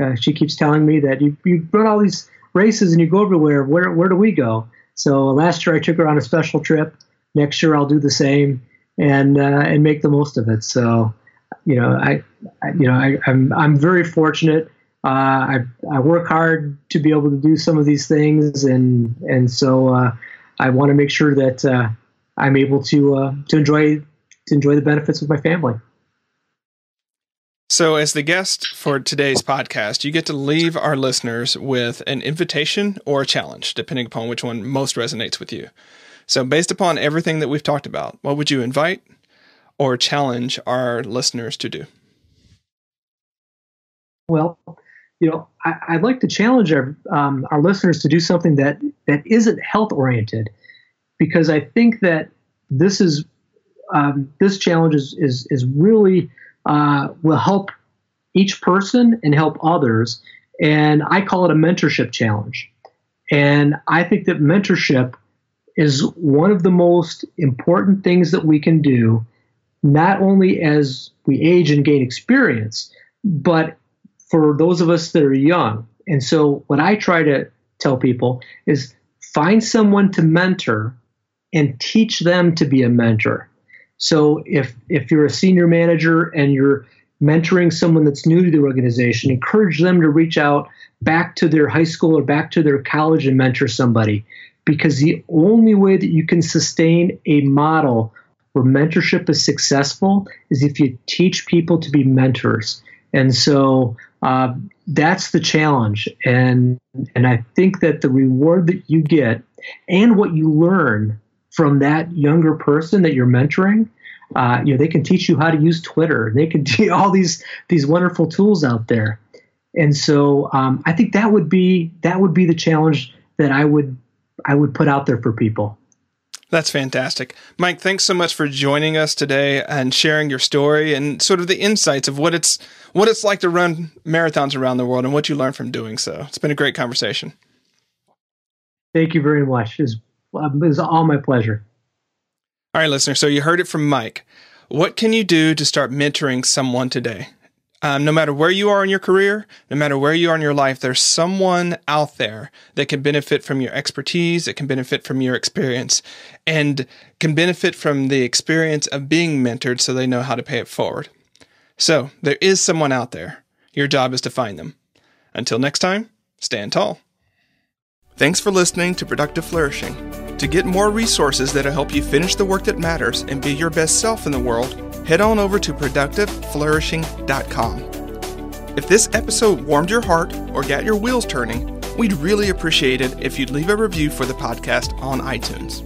uh, 0.00 0.14
she 0.14 0.32
keeps 0.32 0.54
telling 0.54 0.86
me 0.86 1.00
that 1.00 1.20
you 1.20 1.36
you 1.44 1.66
run 1.72 1.86
all 1.86 1.98
these 1.98 2.30
races 2.52 2.92
and 2.92 3.00
you 3.00 3.08
go 3.08 3.24
everywhere. 3.24 3.64
Where 3.64 3.90
where 3.90 4.08
do 4.08 4.16
we 4.16 4.30
go? 4.30 4.68
So 4.94 5.26
last 5.26 5.66
year 5.66 5.76
I 5.76 5.80
took 5.80 5.96
her 5.96 6.08
on 6.08 6.18
a 6.18 6.20
special 6.20 6.60
trip. 6.60 6.96
Next 7.34 7.62
year 7.62 7.74
I'll 7.74 7.86
do 7.86 8.00
the 8.00 8.10
same 8.10 8.62
and 8.98 9.38
uh, 9.38 9.62
and 9.66 9.82
make 9.82 10.02
the 10.02 10.08
most 10.08 10.38
of 10.38 10.48
it. 10.48 10.62
So 10.64 11.14
you 11.64 11.76
know 11.76 11.90
I, 11.90 12.22
I 12.62 12.68
you 12.78 12.86
know 12.86 12.94
I, 12.94 13.18
I'm, 13.26 13.52
I'm 13.52 13.76
very 13.76 14.04
fortunate. 14.04 14.70
Uh, 15.04 15.08
I 15.08 15.58
I 15.92 16.00
work 16.00 16.26
hard 16.28 16.78
to 16.90 16.98
be 16.98 17.10
able 17.10 17.30
to 17.30 17.36
do 17.36 17.56
some 17.56 17.76
of 17.76 17.84
these 17.84 18.08
things 18.08 18.64
and 18.64 19.16
and 19.28 19.50
so 19.50 20.12
I 20.58 20.70
want 20.70 20.90
to 20.90 20.94
make 20.94 21.10
sure 21.10 21.34
that 21.34 21.94
I'm 22.36 22.56
able 22.56 22.82
to 22.84 23.44
to 23.48 23.56
enjoy 23.56 23.98
to 24.46 24.54
enjoy 24.54 24.74
the 24.74 24.82
benefits 24.82 25.20
with 25.20 25.30
my 25.30 25.38
family. 25.38 25.74
So, 27.74 27.96
as 27.96 28.12
the 28.12 28.22
guest 28.22 28.68
for 28.68 29.00
today's 29.00 29.42
podcast, 29.42 30.04
you 30.04 30.12
get 30.12 30.26
to 30.26 30.32
leave 30.32 30.76
our 30.76 30.94
listeners 30.94 31.58
with 31.58 32.04
an 32.06 32.22
invitation 32.22 32.98
or 33.04 33.22
a 33.22 33.26
challenge, 33.26 33.74
depending 33.74 34.06
upon 34.06 34.28
which 34.28 34.44
one 34.44 34.64
most 34.64 34.94
resonates 34.94 35.40
with 35.40 35.52
you. 35.52 35.70
So, 36.28 36.44
based 36.44 36.70
upon 36.70 36.98
everything 36.98 37.40
that 37.40 37.48
we've 37.48 37.64
talked 37.64 37.84
about, 37.84 38.16
what 38.22 38.36
would 38.36 38.48
you 38.48 38.62
invite 38.62 39.02
or 39.76 39.96
challenge 39.96 40.60
our 40.68 41.02
listeners 41.02 41.56
to 41.56 41.68
do? 41.68 41.86
Well, 44.28 44.56
you 45.18 45.30
know, 45.30 45.48
I, 45.64 45.96
would 45.96 46.04
like 46.04 46.20
to 46.20 46.28
challenge 46.28 46.72
our 46.72 46.96
um, 47.10 47.44
our 47.50 47.60
listeners 47.60 48.00
to 48.02 48.08
do 48.08 48.20
something 48.20 48.54
that 48.54 48.78
that 49.08 49.26
isn't 49.26 49.58
health 49.58 49.90
oriented, 49.90 50.48
because 51.18 51.50
I 51.50 51.58
think 51.58 51.98
that 52.02 52.30
this 52.70 53.00
is 53.00 53.24
um, 53.92 54.32
this 54.38 54.58
challenge 54.58 54.94
is 54.94 55.16
is, 55.18 55.48
is 55.50 55.66
really 55.66 56.30
uh, 56.66 57.08
will 57.22 57.36
help 57.36 57.70
each 58.34 58.60
person 58.60 59.20
and 59.22 59.34
help 59.34 59.58
others. 59.62 60.20
And 60.60 61.02
I 61.08 61.20
call 61.22 61.44
it 61.44 61.50
a 61.50 61.54
mentorship 61.54 62.12
challenge. 62.12 62.70
And 63.30 63.76
I 63.88 64.04
think 64.04 64.26
that 64.26 64.40
mentorship 64.40 65.14
is 65.76 66.02
one 66.14 66.50
of 66.50 66.62
the 66.62 66.70
most 66.70 67.24
important 67.38 68.04
things 68.04 68.30
that 68.30 68.44
we 68.44 68.60
can 68.60 68.80
do, 68.80 69.24
not 69.82 70.20
only 70.20 70.60
as 70.60 71.10
we 71.26 71.40
age 71.40 71.70
and 71.70 71.84
gain 71.84 72.02
experience, 72.02 72.92
but 73.24 73.76
for 74.30 74.56
those 74.56 74.80
of 74.80 74.90
us 74.90 75.12
that 75.12 75.22
are 75.22 75.34
young. 75.34 75.86
And 76.06 76.22
so, 76.22 76.64
what 76.66 76.80
I 76.80 76.96
try 76.96 77.22
to 77.22 77.50
tell 77.78 77.96
people 77.96 78.42
is 78.66 78.94
find 79.32 79.64
someone 79.64 80.12
to 80.12 80.22
mentor 80.22 80.94
and 81.52 81.78
teach 81.80 82.20
them 82.20 82.54
to 82.56 82.64
be 82.64 82.82
a 82.82 82.88
mentor. 82.88 83.48
So 83.98 84.42
if 84.46 84.74
if 84.88 85.10
you're 85.10 85.24
a 85.24 85.30
senior 85.30 85.66
manager 85.66 86.24
and 86.24 86.52
you're 86.52 86.86
mentoring 87.22 87.72
someone 87.72 88.04
that's 88.04 88.26
new 88.26 88.44
to 88.44 88.50
the 88.50 88.58
organization, 88.58 89.30
encourage 89.30 89.80
them 89.80 90.00
to 90.00 90.08
reach 90.08 90.36
out 90.36 90.68
back 91.02 91.36
to 91.36 91.48
their 91.48 91.68
high 91.68 91.84
school 91.84 92.18
or 92.18 92.22
back 92.22 92.50
to 92.52 92.62
their 92.62 92.82
college 92.82 93.26
and 93.26 93.36
mentor 93.36 93.68
somebody. 93.68 94.24
Because 94.64 94.98
the 94.98 95.22
only 95.28 95.74
way 95.74 95.96
that 95.96 96.08
you 96.08 96.26
can 96.26 96.42
sustain 96.42 97.18
a 97.26 97.42
model 97.42 98.12
where 98.52 98.64
mentorship 98.64 99.28
is 99.28 99.44
successful 99.44 100.26
is 100.50 100.62
if 100.62 100.80
you 100.80 100.96
teach 101.06 101.46
people 101.46 101.78
to 101.78 101.90
be 101.90 102.04
mentors. 102.04 102.82
And 103.12 103.34
so 103.34 103.96
uh, 104.22 104.54
that's 104.86 105.32
the 105.32 105.40
challenge. 105.40 106.08
And 106.24 106.78
and 107.14 107.26
I 107.26 107.44
think 107.54 107.80
that 107.80 108.00
the 108.00 108.10
reward 108.10 108.66
that 108.68 108.82
you 108.86 109.02
get 109.02 109.42
and 109.88 110.16
what 110.16 110.34
you 110.34 110.50
learn 110.50 111.20
from 111.54 111.78
that 111.78 112.10
younger 112.12 112.54
person 112.54 113.02
that 113.02 113.14
you're 113.14 113.26
mentoring. 113.26 113.88
Uh, 114.34 114.60
you 114.64 114.74
know, 114.74 114.78
they 114.78 114.88
can 114.88 115.04
teach 115.04 115.28
you 115.28 115.38
how 115.38 115.50
to 115.50 115.58
use 115.58 115.80
Twitter. 115.80 116.32
They 116.34 116.46
can 116.46 116.64
teach 116.64 116.90
all 116.90 117.10
these 117.10 117.42
these 117.68 117.86
wonderful 117.86 118.26
tools 118.26 118.64
out 118.64 118.88
there. 118.88 119.20
And 119.76 119.96
so 119.96 120.50
um, 120.52 120.82
I 120.86 120.92
think 120.92 121.12
that 121.14 121.32
would 121.32 121.48
be 121.48 121.92
that 122.02 122.20
would 122.20 122.34
be 122.34 122.44
the 122.44 122.54
challenge 122.54 123.14
that 123.38 123.52
I 123.52 123.64
would 123.64 123.96
I 124.44 124.54
would 124.54 124.74
put 124.74 124.88
out 124.88 125.06
there 125.06 125.20
for 125.20 125.32
people. 125.32 125.78
That's 126.50 126.70
fantastic. 126.70 127.34
Mike, 127.58 127.80
thanks 127.80 128.04
so 128.04 128.14
much 128.14 128.34
for 128.34 128.46
joining 128.46 128.96
us 128.96 129.14
today 129.14 129.64
and 129.64 129.92
sharing 129.92 130.30
your 130.30 130.38
story 130.38 130.94
and 130.94 131.20
sort 131.20 131.40
of 131.40 131.48
the 131.48 131.58
insights 131.58 132.06
of 132.06 132.18
what 132.18 132.34
it's 132.34 132.58
what 132.92 133.08
it's 133.08 133.24
like 133.24 133.40
to 133.40 133.48
run 133.48 133.90
marathons 134.04 134.56
around 134.56 134.76
the 134.76 134.86
world 134.86 135.04
and 135.04 135.12
what 135.12 135.28
you 135.28 135.34
learned 135.34 135.56
from 135.56 135.70
doing 135.70 135.98
so. 135.98 136.24
It's 136.28 136.38
been 136.38 136.52
a 136.52 136.56
great 136.56 136.74
conversation. 136.74 137.32
Thank 138.92 139.14
you 139.14 139.22
very 139.22 139.44
much. 139.44 139.80
It's 139.80 139.96
it 140.36 140.54
was 140.54 140.78
all 140.78 141.04
my 141.04 141.16
pleasure. 141.16 141.64
All 142.74 142.80
right, 142.80 142.90
listener. 142.90 143.14
So 143.14 143.26
you 143.26 143.42
heard 143.42 143.60
it 143.60 143.68
from 143.68 143.88
Mike. 143.88 144.26
What 144.68 144.96
can 144.96 145.12
you 145.12 145.24
do 145.24 145.54
to 145.54 145.64
start 145.64 145.90
mentoring 145.90 146.44
someone 146.44 146.90
today? 146.90 147.28
Um, 147.82 148.04
no 148.04 148.12
matter 148.12 148.32
where 148.32 148.50
you 148.50 148.70
are 148.70 148.82
in 148.82 148.88
your 148.88 148.98
career, 148.98 149.46
no 149.70 149.76
matter 149.76 149.98
where 149.98 150.14
you 150.14 150.30
are 150.30 150.34
in 150.34 150.40
your 150.40 150.54
life, 150.54 150.80
there's 150.80 151.02
someone 151.02 151.76
out 151.86 152.16
there 152.16 152.50
that 152.76 152.88
can 152.88 153.02
benefit 153.02 153.44
from 153.44 153.60
your 153.60 153.74
expertise, 153.74 154.46
that 154.46 154.56
can 154.56 154.66
benefit 154.66 155.04
from 155.04 155.20
your 155.20 155.34
experience, 155.34 156.00
and 156.46 156.86
can 157.20 157.34
benefit 157.34 157.74
from 157.74 158.08
the 158.08 158.22
experience 158.22 158.86
of 158.86 159.08
being 159.08 159.44
mentored 159.44 159.82
so 159.82 159.92
they 159.92 160.06
know 160.06 160.22
how 160.22 160.34
to 160.34 160.42
pay 160.42 160.58
it 160.58 160.68
forward. 160.68 161.10
So 161.76 162.10
there 162.22 162.38
is 162.40 162.58
someone 162.58 162.90
out 162.90 163.10
there. 163.10 163.44
Your 163.74 163.86
job 163.86 164.14
is 164.14 164.22
to 164.22 164.30
find 164.30 164.58
them. 164.58 164.76
Until 165.34 165.58
next 165.58 165.80
time, 165.80 166.08
stand 166.40 166.72
tall. 166.72 167.00
Thanks 168.16 168.38
for 168.38 168.52
listening 168.52 168.94
to 168.96 169.04
Productive 169.04 169.44
Flourishing. 169.44 170.36
To 170.38 170.46
get 170.46 170.66
more 170.66 170.88
resources 170.90 171.52
that'll 171.52 171.72
help 171.72 171.92
you 171.92 172.00
finish 172.00 172.36
the 172.36 172.44
work 172.44 172.62
that 172.64 172.78
matters 172.78 173.22
and 173.22 173.42
be 173.42 173.52
your 173.52 173.70
best 173.70 173.98
self 173.98 174.24
in 174.24 174.30
the 174.30 174.38
world, 174.38 174.72
head 175.04 175.20
on 175.20 175.40
over 175.40 175.58
to 175.58 175.72
productiveflourishing.com. 175.72 177.80
If 178.76 178.86
this 178.86 179.08
episode 179.14 179.62
warmed 179.62 179.90
your 179.90 180.00
heart 180.00 180.32
or 180.52 180.62
got 180.62 180.84
your 180.84 180.94
wheels 180.94 181.26
turning, 181.26 181.80
we'd 181.96 182.12
really 182.12 182.50
appreciate 182.50 183.00
it 183.00 183.20
if 183.20 183.36
you'd 183.36 183.50
leave 183.50 183.68
a 183.68 183.76
review 183.76 184.10
for 184.10 184.26
the 184.26 184.34
podcast 184.34 184.96
on 185.02 185.20
iTunes. 185.20 185.82